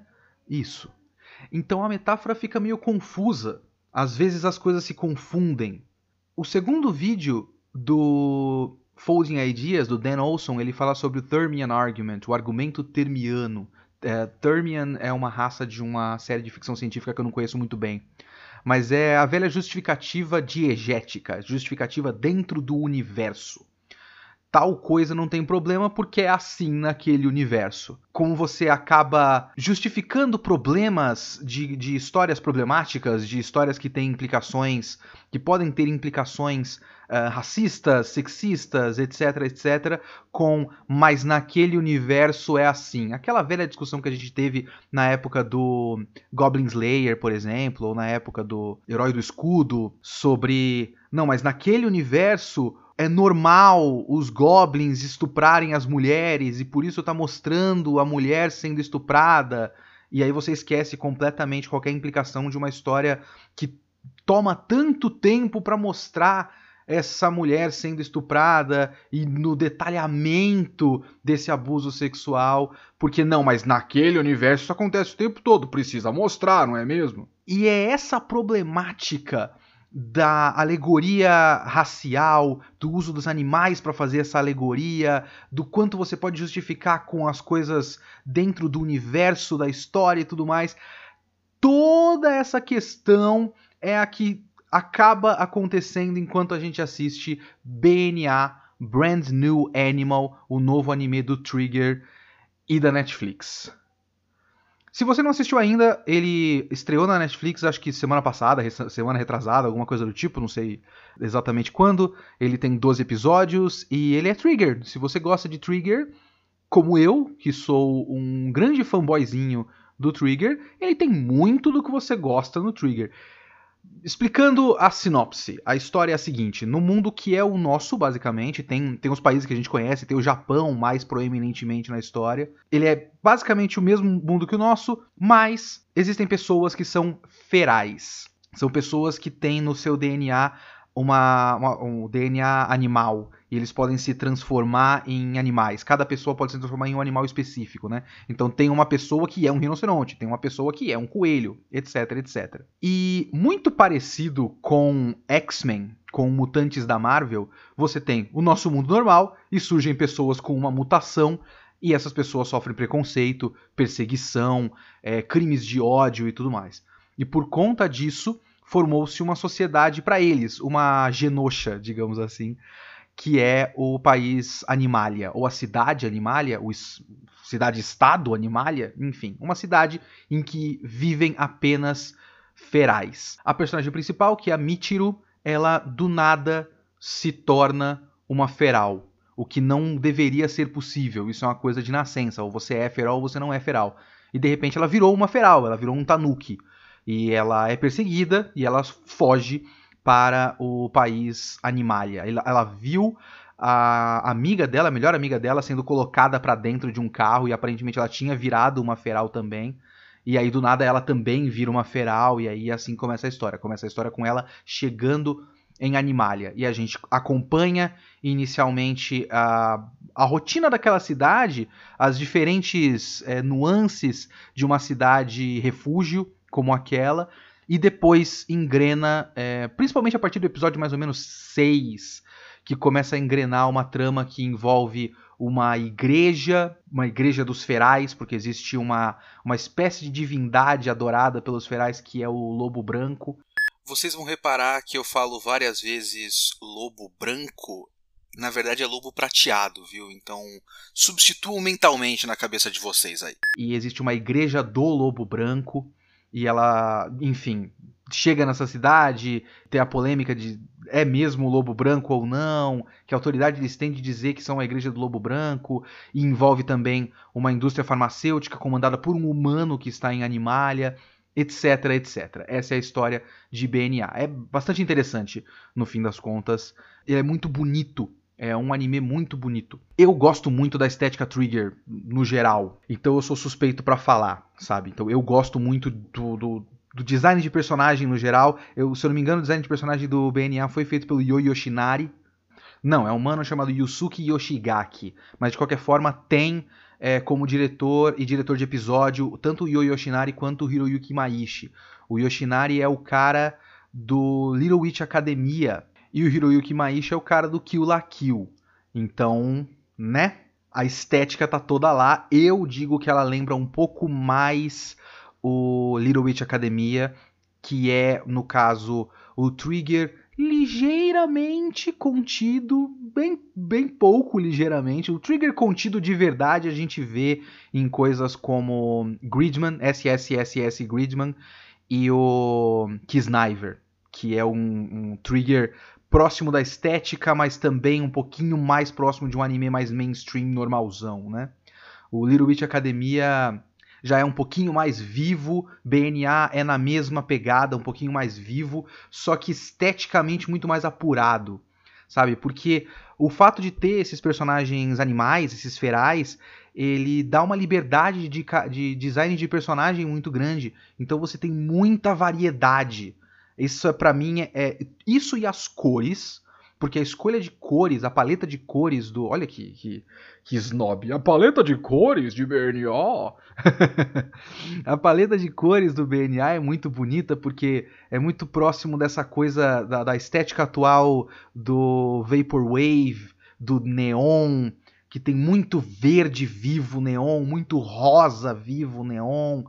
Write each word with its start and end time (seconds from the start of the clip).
Isso. 0.48 0.90
Então 1.50 1.84
a 1.84 1.88
metáfora 1.88 2.34
fica 2.34 2.60
meio 2.60 2.78
confusa. 2.78 3.62
Às 3.92 4.16
vezes 4.16 4.44
as 4.44 4.58
coisas 4.58 4.84
se 4.84 4.94
confundem. 4.94 5.82
O 6.36 6.44
segundo 6.44 6.92
vídeo 6.92 7.48
do 7.74 8.76
Folding 8.94 9.38
Ideas, 9.38 9.88
do 9.88 9.98
Dan 9.98 10.22
Olson, 10.22 10.60
ele 10.60 10.72
fala 10.72 10.94
sobre 10.94 11.18
o 11.18 11.22
Thermian 11.22 11.72
Argument, 11.72 12.20
o 12.26 12.34
argumento 12.34 12.84
termiano. 12.84 13.68
É, 14.02 14.26
Thermian 14.26 14.96
é 15.00 15.12
uma 15.12 15.28
raça 15.28 15.66
de 15.66 15.82
uma 15.82 16.18
série 16.18 16.42
de 16.42 16.50
ficção 16.50 16.76
científica 16.76 17.14
que 17.14 17.20
eu 17.20 17.24
não 17.24 17.30
conheço 17.30 17.56
muito 17.56 17.76
bem. 17.76 18.02
Mas 18.64 18.92
é 18.92 19.16
a 19.16 19.24
velha 19.24 19.48
justificativa 19.48 20.42
diegética, 20.42 21.40
justificativa 21.40 22.12
dentro 22.12 22.60
do 22.60 22.76
universo 22.76 23.64
tal 24.50 24.76
coisa 24.76 25.14
não 25.14 25.28
tem 25.28 25.44
problema 25.44 25.90
porque 25.90 26.22
é 26.22 26.28
assim 26.28 26.72
naquele 26.72 27.26
universo. 27.26 27.98
Como 28.12 28.34
você 28.34 28.68
acaba 28.68 29.50
justificando 29.56 30.38
problemas 30.38 31.38
de, 31.42 31.76
de 31.76 31.94
histórias 31.94 32.40
problemáticas, 32.40 33.28
de 33.28 33.38
histórias 33.38 33.78
que 33.78 33.90
têm 33.90 34.08
implicações, 34.08 34.98
que 35.30 35.38
podem 35.38 35.70
ter 35.70 35.86
implicações 35.88 36.76
uh, 37.10 37.28
racistas, 37.30 38.08
sexistas, 38.08 38.98
etc, 38.98 39.42
etc, 39.42 40.00
com 40.32 40.68
mas 40.88 41.24
naquele 41.24 41.76
universo 41.76 42.56
é 42.56 42.66
assim. 42.66 43.12
Aquela 43.12 43.42
velha 43.42 43.66
discussão 43.66 44.00
que 44.00 44.08
a 44.08 44.12
gente 44.12 44.32
teve 44.32 44.68
na 44.90 45.08
época 45.08 45.44
do 45.44 46.02
Goblin 46.32 46.64
Slayer, 46.66 47.18
por 47.18 47.32
exemplo, 47.32 47.88
ou 47.88 47.94
na 47.94 48.06
época 48.06 48.42
do 48.42 48.78
Herói 48.88 49.12
do 49.12 49.20
Escudo, 49.20 49.92
sobre 50.00 50.94
não, 51.10 51.26
mas 51.26 51.42
naquele 51.42 51.86
universo 51.86 52.76
é 52.98 53.08
normal 53.08 54.04
os 54.08 54.30
goblins 54.30 55.02
estuprarem 55.02 55.74
as 55.74 55.84
mulheres 55.84 56.60
e 56.60 56.64
por 56.64 56.84
isso 56.84 57.02
tá 57.02 57.12
mostrando 57.12 57.98
a 57.98 58.04
mulher 58.04 58.50
sendo 58.50 58.80
estuprada. 58.80 59.72
E 60.10 60.22
aí 60.22 60.32
você 60.32 60.52
esquece 60.52 60.96
completamente 60.96 61.68
qualquer 61.68 61.90
implicação 61.90 62.48
de 62.48 62.56
uma 62.56 62.68
história 62.68 63.20
que 63.54 63.78
toma 64.24 64.54
tanto 64.54 65.10
tempo 65.10 65.60
para 65.60 65.76
mostrar 65.76 66.54
essa 66.86 67.30
mulher 67.30 67.72
sendo 67.72 68.00
estuprada 68.00 68.94
e 69.12 69.26
no 69.26 69.56
detalhamento 69.56 71.02
desse 71.22 71.50
abuso 71.50 71.90
sexual, 71.90 72.72
porque 72.98 73.24
não, 73.24 73.42
mas 73.42 73.64
naquele 73.64 74.18
universo 74.18 74.64
isso 74.64 74.72
acontece 74.72 75.14
o 75.14 75.16
tempo 75.16 75.42
todo, 75.42 75.66
precisa 75.66 76.12
mostrar, 76.12 76.66
não 76.66 76.76
é 76.76 76.84
mesmo? 76.84 77.28
E 77.46 77.66
é 77.66 77.90
essa 77.90 78.20
problemática 78.20 79.50
da 79.98 80.52
alegoria 80.54 81.62
racial, 81.64 82.60
do 82.78 82.92
uso 82.92 83.14
dos 83.14 83.26
animais 83.26 83.80
para 83.80 83.94
fazer 83.94 84.18
essa 84.18 84.38
alegoria, 84.38 85.24
do 85.50 85.64
quanto 85.64 85.96
você 85.96 86.14
pode 86.14 86.38
justificar 86.38 87.06
com 87.06 87.26
as 87.26 87.40
coisas 87.40 87.98
dentro 88.24 88.68
do 88.68 88.78
universo 88.78 89.56
da 89.56 89.66
história 89.66 90.20
e 90.20 90.24
tudo 90.26 90.44
mais. 90.44 90.76
Toda 91.58 92.30
essa 92.30 92.60
questão 92.60 93.54
é 93.80 93.98
a 93.98 94.04
que 94.04 94.44
acaba 94.70 95.32
acontecendo 95.32 96.18
enquanto 96.18 96.52
a 96.52 96.60
gente 96.60 96.82
assiste 96.82 97.40
BNA 97.64 98.54
Brand 98.78 99.30
New 99.30 99.70
Animal, 99.74 100.44
o 100.46 100.60
novo 100.60 100.92
anime 100.92 101.22
do 101.22 101.38
Trigger 101.38 102.06
e 102.68 102.78
da 102.78 102.92
Netflix. 102.92 103.72
Se 104.96 105.04
você 105.04 105.22
não 105.22 105.30
assistiu 105.30 105.58
ainda, 105.58 106.02
ele 106.06 106.66
estreou 106.70 107.06
na 107.06 107.18
Netflix, 107.18 107.62
acho 107.62 107.78
que 107.78 107.92
semana 107.92 108.22
passada, 108.22 108.62
semana 108.88 109.18
retrasada, 109.18 109.66
alguma 109.68 109.84
coisa 109.84 110.06
do 110.06 110.12
tipo, 110.14 110.40
não 110.40 110.48
sei 110.48 110.80
exatamente 111.20 111.70
quando. 111.70 112.14
Ele 112.40 112.56
tem 112.56 112.78
12 112.78 113.02
episódios 113.02 113.86
e 113.90 114.14
ele 114.14 114.30
é 114.30 114.34
Trigger. 114.34 114.82
Se 114.86 114.98
você 114.98 115.20
gosta 115.20 115.50
de 115.50 115.58
Trigger, 115.58 116.10
como 116.70 116.96
eu, 116.96 117.30
que 117.38 117.52
sou 117.52 118.10
um 118.10 118.50
grande 118.50 118.82
fanboyzinho 118.84 119.68
do 119.98 120.10
Trigger, 120.10 120.58
ele 120.80 120.94
tem 120.94 121.10
muito 121.10 121.70
do 121.70 121.82
que 121.82 121.90
você 121.90 122.16
gosta 122.16 122.58
no 122.58 122.72
Trigger. 122.72 123.12
Explicando 124.02 124.76
a 124.78 124.88
sinopse, 124.88 125.60
a 125.66 125.74
história 125.74 126.12
é 126.12 126.14
a 126.14 126.18
seguinte: 126.18 126.64
no 126.64 126.80
mundo 126.80 127.10
que 127.10 127.34
é 127.34 127.42
o 127.42 127.58
nosso, 127.58 127.98
basicamente, 127.98 128.62
tem, 128.62 128.96
tem 128.96 129.10
os 129.10 129.18
países 129.18 129.44
que 129.44 129.52
a 129.52 129.56
gente 129.56 129.68
conhece, 129.68 130.06
tem 130.06 130.16
o 130.16 130.22
Japão 130.22 130.72
mais 130.72 131.02
proeminentemente 131.02 131.90
na 131.90 131.98
história. 131.98 132.50
Ele 132.70 132.86
é 132.86 133.10
basicamente 133.22 133.78
o 133.78 133.82
mesmo 133.82 134.08
mundo 134.08 134.46
que 134.46 134.54
o 134.54 134.58
nosso, 134.58 135.02
mas 135.18 135.84
existem 135.94 136.26
pessoas 136.26 136.74
que 136.74 136.84
são 136.84 137.18
ferais. 137.28 138.28
São 138.54 138.70
pessoas 138.70 139.18
que 139.18 139.30
têm 139.30 139.60
no 139.60 139.74
seu 139.74 139.96
DNA 139.96 140.52
uma, 140.94 141.56
uma, 141.56 141.84
um 141.84 142.08
DNA 142.08 142.72
animal 142.72 143.30
e 143.50 143.56
eles 143.56 143.72
podem 143.72 143.96
se 143.96 144.14
transformar 144.14 145.04
em 145.06 145.38
animais. 145.38 145.82
Cada 145.82 146.04
pessoa 146.04 146.34
pode 146.34 146.52
se 146.52 146.58
transformar 146.58 146.88
em 146.88 146.94
um 146.94 147.00
animal 147.00 147.24
específico, 147.24 147.88
né? 147.88 148.02
Então 148.28 148.50
tem 148.50 148.70
uma 148.70 148.86
pessoa 148.86 149.28
que 149.28 149.46
é 149.46 149.52
um 149.52 149.58
rinoceronte, 149.58 150.16
tem 150.16 150.26
uma 150.26 150.38
pessoa 150.38 150.72
que 150.72 150.90
é 150.90 150.98
um 150.98 151.06
coelho, 151.06 151.58
etc, 151.70 152.12
etc. 152.12 152.62
E 152.82 153.30
muito 153.32 153.70
parecido 153.70 154.50
com 154.60 155.14
X-Men, 155.28 155.96
com 156.10 156.28
mutantes 156.30 156.86
da 156.86 156.98
Marvel, 156.98 157.48
você 157.76 158.00
tem 158.00 158.28
o 158.32 158.42
nosso 158.42 158.70
mundo 158.70 158.88
normal 158.88 159.36
e 159.50 159.60
surgem 159.60 159.94
pessoas 159.94 160.40
com 160.40 160.56
uma 160.56 160.70
mutação 160.70 161.38
e 161.80 161.94
essas 161.94 162.12
pessoas 162.12 162.48
sofrem 162.48 162.74
preconceito, 162.74 163.54
perseguição, 163.76 164.72
é, 165.02 165.22
crimes 165.22 165.64
de 165.64 165.80
ódio 165.80 166.26
e 166.26 166.32
tudo 166.32 166.50
mais. 166.50 166.82
E 167.18 167.24
por 167.24 167.48
conta 167.48 167.88
disso, 167.88 168.40
formou-se 168.64 169.22
uma 169.22 169.36
sociedade 169.36 170.02
para 170.02 170.20
eles, 170.20 170.60
uma 170.60 171.10
genoxa, 171.10 171.78
digamos 171.78 172.18
assim, 172.18 172.56
que 173.16 173.40
é 173.40 173.72
o 173.74 173.98
país 173.98 174.62
Animalia, 174.68 175.30
ou 175.32 175.46
a 175.46 175.50
cidade 175.50 176.06
Animalia, 176.06 176.60
o 176.60 176.70
cidade-estado 177.42 178.34
Animalia, 178.34 178.94
enfim, 178.98 179.36
uma 179.40 179.54
cidade 179.54 180.00
em 180.30 180.42
que 180.42 180.78
vivem 180.84 181.34
apenas 181.38 182.14
ferais. 182.54 183.38
A 183.42 183.54
personagem 183.54 183.90
principal, 183.90 184.36
que 184.36 184.50
é 184.50 184.54
a 184.54 184.58
Michiru, 184.58 185.18
ela 185.42 185.78
do 185.78 186.08
nada 186.08 186.70
se 187.00 187.32
torna 187.32 188.02
uma 188.28 188.48
feral, 188.48 189.08
o 189.36 189.46
que 189.46 189.60
não 189.60 189.96
deveria 189.96 190.48
ser 190.48 190.72
possível. 190.72 191.30
Isso 191.30 191.44
é 191.44 191.48
uma 191.48 191.54
coisa 191.54 191.82
de 191.82 191.92
nascença, 191.92 192.42
ou 192.42 192.50
você 192.50 192.74
é 192.74 192.90
feral 192.90 193.16
ou 193.16 193.22
você 193.22 193.38
não 193.38 193.52
é 193.52 193.60
feral. 193.60 193.96
E 194.34 194.38
de 194.38 194.48
repente 194.48 194.76
ela 194.76 194.88
virou 194.88 195.14
uma 195.14 195.28
feral, 195.28 195.66
ela 195.66 195.76
virou 195.76 195.94
um 195.94 196.04
tanuki. 196.04 196.58
E 197.06 197.30
ela 197.30 197.70
é 197.70 197.76
perseguida 197.76 198.50
e 198.56 198.66
ela 198.66 198.82
foge 198.82 199.64
para 200.06 200.54
o 200.60 200.88
país 200.88 201.58
Animalia. 201.60 202.22
Ela, 202.44 202.62
viu 202.62 203.18
a 203.58 204.30
amiga 204.30 204.64
dela, 204.64 204.86
a 204.86 204.90
melhor 204.92 205.16
amiga 205.16 205.36
dela, 205.36 205.60
sendo 205.60 205.82
colocada 205.82 206.38
para 206.38 206.54
dentro 206.54 206.92
de 206.92 207.00
um 207.00 207.08
carro 207.08 207.48
e 207.48 207.52
aparentemente 207.52 207.98
ela 207.98 208.08
tinha 208.08 208.36
virado 208.36 208.80
uma 208.80 208.94
feral 208.94 209.28
também. 209.28 209.76
E 210.24 210.38
aí 210.38 210.48
do 210.48 210.62
nada 210.62 210.84
ela 210.84 211.00
também 211.00 211.48
vira 211.48 211.68
uma 211.68 211.82
feral 211.82 212.40
e 212.40 212.48
aí 212.48 212.70
assim 212.70 212.94
começa 212.94 213.26
a 213.26 213.28
história. 213.28 213.58
Começa 213.58 213.84
a 213.84 213.88
história 213.88 214.08
com 214.08 214.24
ela 214.24 214.46
chegando 214.64 215.44
em 215.80 215.96
Animalia. 215.96 216.52
E 216.54 216.64
a 216.64 216.72
gente 216.72 216.96
acompanha 217.10 217.92
inicialmente 218.22 219.26
a, 219.28 219.88
a 220.14 220.24
rotina 220.24 220.70
daquela 220.70 221.00
cidade, 221.00 221.68
as 221.98 222.16
diferentes 222.16 223.24
é, 223.26 223.42
nuances 223.42 224.28
de 224.54 224.64
uma 224.64 224.78
cidade 224.78 225.58
refúgio 225.58 226.32
como 226.48 226.72
aquela, 226.72 227.28
e 227.68 227.78
depois 227.78 228.44
engrena, 228.48 229.30
é, 229.34 229.68
principalmente 229.68 230.16
a 230.16 230.18
partir 230.18 230.38
do 230.38 230.46
episódio 230.46 230.78
mais 230.78 230.92
ou 230.92 230.98
menos 230.98 231.18
6, 231.54 232.22
que 232.64 232.76
começa 232.76 233.16
a 233.16 233.18
engrenar 233.18 233.68
uma 233.68 233.84
trama 233.84 234.24
que 234.24 234.42
envolve 234.42 235.14
uma 235.38 235.76
igreja, 235.76 236.76
uma 236.90 237.06
igreja 237.06 237.44
dos 237.44 237.62
ferais, 237.62 238.14
porque 238.14 238.34
existe 238.34 238.76
uma, 238.76 239.18
uma 239.44 239.54
espécie 239.54 240.04
de 240.04 240.10
divindade 240.10 240.88
adorada 240.88 241.42
pelos 241.42 241.66
ferais 241.66 242.00
que 242.00 242.22
é 242.22 242.28
o 242.28 242.50
lobo 242.50 242.82
branco. 242.82 243.38
Vocês 243.84 244.14
vão 244.14 244.24
reparar 244.24 244.82
que 244.82 244.96
eu 244.96 245.04
falo 245.04 245.38
várias 245.38 245.80
vezes 245.80 246.50
lobo 246.60 247.12
branco, 247.20 247.88
na 248.36 248.50
verdade 248.50 248.82
é 248.82 248.86
lobo 248.86 249.12
prateado, 249.12 249.84
viu? 249.84 250.10
Então 250.10 250.42
substituam 250.92 251.60
mentalmente 251.60 252.26
na 252.26 252.34
cabeça 252.34 252.70
de 252.70 252.80
vocês 252.80 253.22
aí. 253.22 253.36
E 253.56 253.74
existe 253.74 254.02
uma 254.02 254.14
igreja 254.14 254.62
do 254.62 254.82
lobo 254.82 255.24
branco 255.24 255.88
e 256.32 256.46
ela, 256.46 257.10
enfim, 257.20 257.70
chega 258.10 258.46
nessa 258.46 258.66
cidade, 258.66 259.44
tem 259.70 259.80
a 259.80 259.86
polêmica 259.86 260.34
de 260.34 260.60
é 260.88 261.04
mesmo 261.04 261.46
o 261.46 261.50
Lobo 261.50 261.74
Branco 261.74 262.14
ou 262.14 262.24
não, 262.24 262.86
que 263.06 263.14
a 263.14 263.18
autoridade 263.18 263.60
eles 263.60 263.76
têm 263.76 263.90
de 263.90 264.00
dizer 264.00 264.34
que 264.34 264.42
são 264.42 264.60
a 264.60 264.64
igreja 264.64 264.90
do 264.90 265.00
Lobo 265.00 265.18
Branco, 265.18 265.84
e 266.14 266.22
envolve 266.22 266.62
também 266.62 267.12
uma 267.34 267.52
indústria 267.52 267.84
farmacêutica 267.84 268.56
comandada 268.56 268.96
por 268.96 269.16
um 269.16 269.28
humano 269.28 269.78
que 269.78 269.88
está 269.88 270.14
em 270.14 270.22
Animalia, 270.22 270.96
etc, 271.34 271.86
etc. 271.86 272.44
Essa 272.46 272.74
é 272.74 272.76
a 272.76 272.80
história 272.80 273.22
de 273.50 273.66
BNA. 273.66 274.12
É 274.14 274.26
bastante 274.26 274.80
interessante, 274.80 275.44
no 275.74 275.84
fim 275.84 276.00
das 276.00 276.18
contas. 276.18 276.74
Ele 277.06 277.18
é 277.18 277.22
muito 277.22 277.48
bonito 277.48 278.12
é 278.38 278.56
um 278.56 278.72
anime 278.72 279.00
muito 279.00 279.36
bonito. 279.36 279.80
Eu 279.96 280.12
gosto 280.12 280.50
muito 280.50 280.76
da 280.76 280.86
estética 280.86 281.24
Trigger 281.24 281.74
no 281.86 282.24
geral, 282.24 282.80
então 282.88 283.14
eu 283.14 283.22
sou 283.22 283.36
suspeito 283.36 283.82
para 283.82 283.96
falar, 283.96 284.46
sabe? 284.58 284.90
Então 284.90 285.10
eu 285.10 285.20
gosto 285.22 285.58
muito 285.58 285.90
do, 285.90 286.36
do, 286.36 286.66
do, 286.94 287.04
design 287.04 287.40
de 287.40 287.50
personagem 287.50 288.06
no 288.06 288.16
geral. 288.16 288.58
Eu, 288.76 288.94
se 288.94 289.06
eu 289.06 289.08
não 289.08 289.14
me 289.14 289.20
engano, 289.20 289.38
o 289.38 289.42
design 289.42 289.62
de 289.62 289.68
personagem 289.68 290.08
do 290.08 290.30
BNA 290.30 290.68
foi 290.68 290.84
feito 290.84 291.06
pelo 291.06 291.22
Yo 291.22 291.40
Yoshinari. 291.40 292.10
Não, 292.82 293.08
é 293.08 293.12
um 293.12 293.18
mano 293.18 293.44
chamado 293.44 293.70
Yusuke 293.70 294.22
Yoshigaki. 294.22 295.14
Mas 295.38 295.52
de 295.52 295.58
qualquer 295.58 295.78
forma, 295.78 296.12
tem 296.12 296.66
é, 297.00 297.20
como 297.20 297.46
diretor 297.46 298.14
e 298.18 298.24
diretor 298.24 298.56
de 298.56 298.64
episódio 298.64 299.36
tanto 299.38 299.64
o 299.64 299.68
Yo 299.68 299.82
Yoshinari 299.82 300.32
quanto 300.32 300.66
o 300.66 300.70
Hiroyuki 300.70 301.14
Maishi. 301.14 301.70
O 302.08 302.18
Yoshinari 302.18 302.80
é 302.80 302.88
o 302.88 302.96
cara 302.96 303.58
do 303.92 304.54
Little 304.54 304.80
Witch 304.80 305.00
Academia, 305.00 305.84
e 306.16 306.24
o 306.24 306.28
Hiroyuki 306.28 306.72
Maishi 306.72 307.12
é 307.12 307.16
o 307.16 307.20
cara 307.20 307.46
do 307.46 307.60
Kill 307.60 307.84
la 307.84 308.00
Kill. 308.00 308.48
Então, 308.94 309.68
né? 309.98 310.38
A 310.72 310.82
estética 310.82 311.46
tá 311.46 311.60
toda 311.60 311.92
lá. 311.92 312.26
Eu 312.30 312.66
digo 312.66 312.98
que 312.98 313.10
ela 313.10 313.22
lembra 313.22 313.54
um 313.54 313.66
pouco 313.66 314.08
mais 314.08 314.96
o 315.42 315.98
Little 315.98 316.22
Witch 316.22 316.40
Academia, 316.40 317.14
que 317.60 317.90
é, 317.90 318.22
no 318.26 318.42
caso, 318.42 319.10
o 319.36 319.50
Trigger 319.50 320.14
ligeiramente 320.38 321.92
contido, 321.92 322.90
bem, 323.14 323.38
bem 323.54 323.86
pouco 323.86 324.38
ligeiramente. 324.38 325.12
O 325.12 325.18
trigger 325.18 325.52
contido 325.52 326.00
de 326.00 326.14
verdade 326.14 326.66
a 326.66 326.72
gente 326.72 327.02
vê 327.02 327.42
em 327.74 327.90
coisas 327.90 328.34
como 328.34 329.14
Gridman, 329.22 329.78
SSSS 329.82 330.82
Gridman 330.86 331.34
e 331.90 332.10
o 332.10 332.88
Kisniver, 333.06 333.80
que 334.10 334.36
é 334.36 334.44
um, 334.44 334.52
um 335.12 335.18
trigger 335.22 335.74
próximo 336.16 336.50
da 336.50 336.62
estética, 336.62 337.34
mas 337.34 337.58
também 337.58 338.00
um 338.00 338.08
pouquinho 338.08 338.56
mais 338.56 338.90
próximo 338.90 339.28
de 339.28 339.36
um 339.36 339.42
anime 339.42 339.68
mais 339.68 339.90
mainstream 339.90 340.46
normalzão, 340.46 341.28
né? 341.28 341.50
O 342.10 342.26
Little 342.26 342.46
Witch 342.46 342.62
Academia 342.62 343.62
já 344.02 344.18
é 344.18 344.24
um 344.24 344.32
pouquinho 344.32 344.72
mais 344.72 344.98
vivo, 344.98 345.68
BNA 345.84 346.48
é 346.54 346.64
na 346.64 346.78
mesma 346.78 347.22
pegada, 347.22 347.76
um 347.76 347.82
pouquinho 347.82 348.10
mais 348.10 348.38
vivo, 348.38 348.86
só 349.10 349.36
que 349.36 349.52
esteticamente 349.52 350.48
muito 350.48 350.66
mais 350.66 350.86
apurado, 350.86 351.60
sabe? 352.08 352.34
Porque 352.34 352.86
o 353.18 353.28
fato 353.28 353.60
de 353.60 353.70
ter 353.70 354.00
esses 354.00 354.18
personagens 354.18 354.98
animais, 354.98 355.52
esses 355.52 355.76
ferais, 355.76 356.38
ele 356.74 357.22
dá 357.22 357.42
uma 357.42 357.54
liberdade 357.54 358.26
de, 358.26 358.42
de 358.70 358.94
design 358.94 359.36
de 359.36 359.46
personagem 359.46 360.06
muito 360.06 360.30
grande, 360.30 360.72
então 360.98 361.20
você 361.20 361.36
tem 361.36 361.52
muita 361.52 362.14
variedade 362.14 363.14
isso 363.56 363.88
é 363.88 363.92
para 363.92 364.12
mim 364.12 364.40
é, 364.52 364.78
isso 365.06 365.36
e 365.36 365.46
as 365.46 365.66
cores, 365.66 366.42
porque 366.78 366.98
a 366.98 367.02
escolha 367.02 367.40
de 367.40 367.50
cores, 367.50 368.04
a 368.04 368.10
paleta 368.10 368.46
de 368.46 368.58
cores 368.58 369.10
do, 369.10 369.26
olha 369.26 369.46
que 369.46 369.72
que, 369.72 370.04
que 370.44 370.56
snob, 370.56 371.10
a 371.10 371.18
paleta 371.18 371.64
de 371.64 371.74
cores 371.74 372.34
de 372.34 372.44
BNA. 372.44 373.32
a 374.84 374.96
paleta 374.96 375.38
de 375.38 375.48
cores 375.48 375.94
do 375.94 376.06
BNA 376.06 376.50
é 376.50 376.60
muito 376.60 376.90
bonita 376.90 377.34
porque 377.34 377.88
é 378.10 378.18
muito 378.18 378.46
próximo 378.46 378.98
dessa 378.98 379.24
coisa 379.24 379.82
da, 379.84 380.04
da 380.04 380.16
estética 380.16 380.64
atual 380.64 381.28
do 381.54 382.22
vaporwave, 382.24 383.30
do 383.58 383.80
neon, 383.80 384.70
que 385.08 385.18
tem 385.18 385.34
muito 385.34 385.80
verde 385.80 386.44
vivo 386.44 387.00
neon, 387.00 387.42
muito 387.42 387.78
rosa 387.78 388.52
vivo 388.52 389.02
neon 389.02 389.64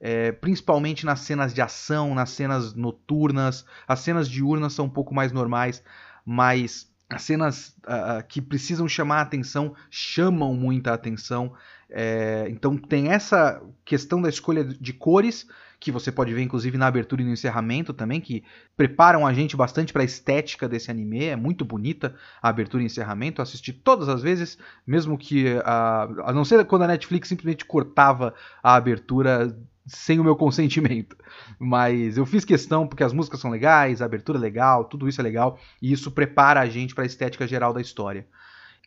é, 0.00 0.32
principalmente 0.32 1.04
nas 1.04 1.20
cenas 1.20 1.52
de 1.52 1.60
ação, 1.60 2.14
nas 2.14 2.30
cenas 2.30 2.74
noturnas. 2.74 3.64
As 3.86 4.00
cenas 4.00 4.28
diurnas 4.28 4.72
são 4.72 4.86
um 4.86 4.90
pouco 4.90 5.14
mais 5.14 5.32
normais, 5.32 5.82
mas 6.24 6.88
as 7.10 7.22
cenas 7.22 7.74
uh, 7.84 8.22
que 8.28 8.40
precisam 8.40 8.86
chamar 8.86 9.18
a 9.18 9.22
atenção 9.22 9.74
chamam 9.90 10.54
muita 10.54 10.92
atenção. 10.92 11.52
É, 11.90 12.46
então 12.50 12.76
tem 12.76 13.08
essa 13.08 13.62
questão 13.84 14.20
da 14.20 14.28
escolha 14.28 14.62
de 14.62 14.92
cores, 14.92 15.46
que 15.80 15.92
você 15.92 16.12
pode 16.12 16.34
ver 16.34 16.42
inclusive 16.42 16.76
na 16.76 16.86
abertura 16.86 17.22
e 17.22 17.24
no 17.24 17.32
encerramento 17.32 17.94
também, 17.94 18.20
que 18.20 18.44
preparam 18.76 19.26
a 19.26 19.32
gente 19.32 19.56
bastante 19.56 19.92
para 19.92 20.02
a 20.02 20.04
estética 20.04 20.68
desse 20.68 20.90
anime. 20.90 21.24
É 21.24 21.36
muito 21.36 21.64
bonita 21.64 22.14
a 22.42 22.48
abertura 22.50 22.82
e 22.82 22.86
encerramento. 22.86 23.40
Eu 23.40 23.44
assisti 23.44 23.72
todas 23.72 24.08
as 24.08 24.20
vezes, 24.20 24.58
mesmo 24.86 25.16
que. 25.16 25.54
Uh, 25.54 26.22
a 26.24 26.32
não 26.34 26.44
ser 26.44 26.62
quando 26.66 26.82
a 26.82 26.88
Netflix 26.88 27.28
simplesmente 27.28 27.64
cortava 27.64 28.34
a 28.62 28.74
abertura 28.74 29.56
sem 29.88 30.20
o 30.20 30.24
meu 30.24 30.36
consentimento. 30.36 31.16
Mas 31.58 32.16
eu 32.16 32.26
fiz 32.26 32.44
questão 32.44 32.86
porque 32.86 33.02
as 33.02 33.12
músicas 33.12 33.40
são 33.40 33.50
legais, 33.50 34.00
a 34.00 34.04
abertura 34.04 34.38
é 34.38 34.40
legal, 34.40 34.84
tudo 34.84 35.08
isso 35.08 35.20
é 35.20 35.24
legal 35.24 35.58
e 35.82 35.90
isso 35.90 36.10
prepara 36.10 36.60
a 36.60 36.66
gente 36.66 36.94
para 36.94 37.04
a 37.04 37.06
estética 37.06 37.46
geral 37.46 37.72
da 37.72 37.80
história. 37.80 38.26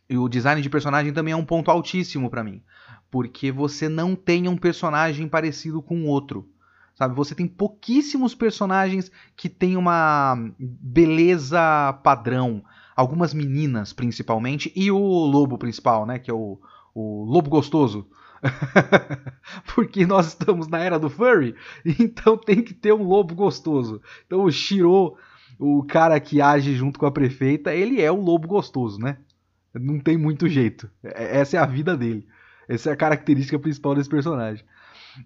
E 0.09 0.17
o 0.17 0.29
design 0.29 0.61
de 0.61 0.69
personagem 0.69 1.11
também 1.13 1.33
é 1.33 1.37
um 1.37 1.45
ponto 1.45 1.71
altíssimo 1.71 2.29
para 2.29 2.43
mim, 2.43 2.61
porque 3.09 3.51
você 3.51 3.89
não 3.89 4.15
tem 4.15 4.47
um 4.47 4.57
personagem 4.57 5.27
parecido 5.27 5.81
com 5.81 6.05
outro. 6.05 6.47
sabe? 6.95 7.15
Você 7.15 7.33
tem 7.33 7.47
pouquíssimos 7.47 8.35
personagens 8.35 9.11
que 9.35 9.49
têm 9.49 9.77
uma 9.77 10.37
beleza 10.59 11.93
padrão. 12.03 12.63
Algumas 12.95 13.33
meninas, 13.33 13.93
principalmente, 13.93 14.71
e 14.75 14.91
o 14.91 14.99
lobo 14.99 15.57
principal, 15.57 16.05
né? 16.05 16.19
Que 16.19 16.29
é 16.29 16.33
o, 16.33 16.59
o 16.93 17.23
lobo 17.23 17.49
gostoso. 17.49 18.05
Porque 19.75 20.05
nós 20.05 20.27
estamos 20.27 20.67
na 20.67 20.79
era 20.79 20.97
do 20.99 21.09
furry, 21.09 21.55
então 21.99 22.37
tem 22.37 22.61
que 22.61 22.73
ter 22.73 22.93
um 22.93 23.03
lobo 23.03 23.35
gostoso. 23.35 24.01
Então 24.25 24.43
o 24.43 24.51
Shiro, 24.51 25.15
o 25.59 25.83
cara 25.83 26.19
que 26.19 26.41
age 26.41 26.75
junto 26.75 26.99
com 26.99 27.05
a 27.05 27.11
prefeita, 27.11 27.73
ele 27.73 28.01
é 28.01 28.11
o 28.11 28.21
lobo 28.21 28.47
gostoso, 28.47 28.99
né? 28.99 29.17
Não 29.73 29.99
tem 29.99 30.17
muito 30.17 30.47
jeito. 30.47 30.89
É, 31.03 31.39
essa 31.39 31.57
é 31.57 31.59
a 31.59 31.65
vida 31.65 31.95
dele. 31.95 32.27
Essa 32.67 32.89
é 32.89 32.93
a 32.93 32.97
característica 32.97 33.59
principal 33.59 33.95
desse 33.95 34.09
personagem. 34.09 34.65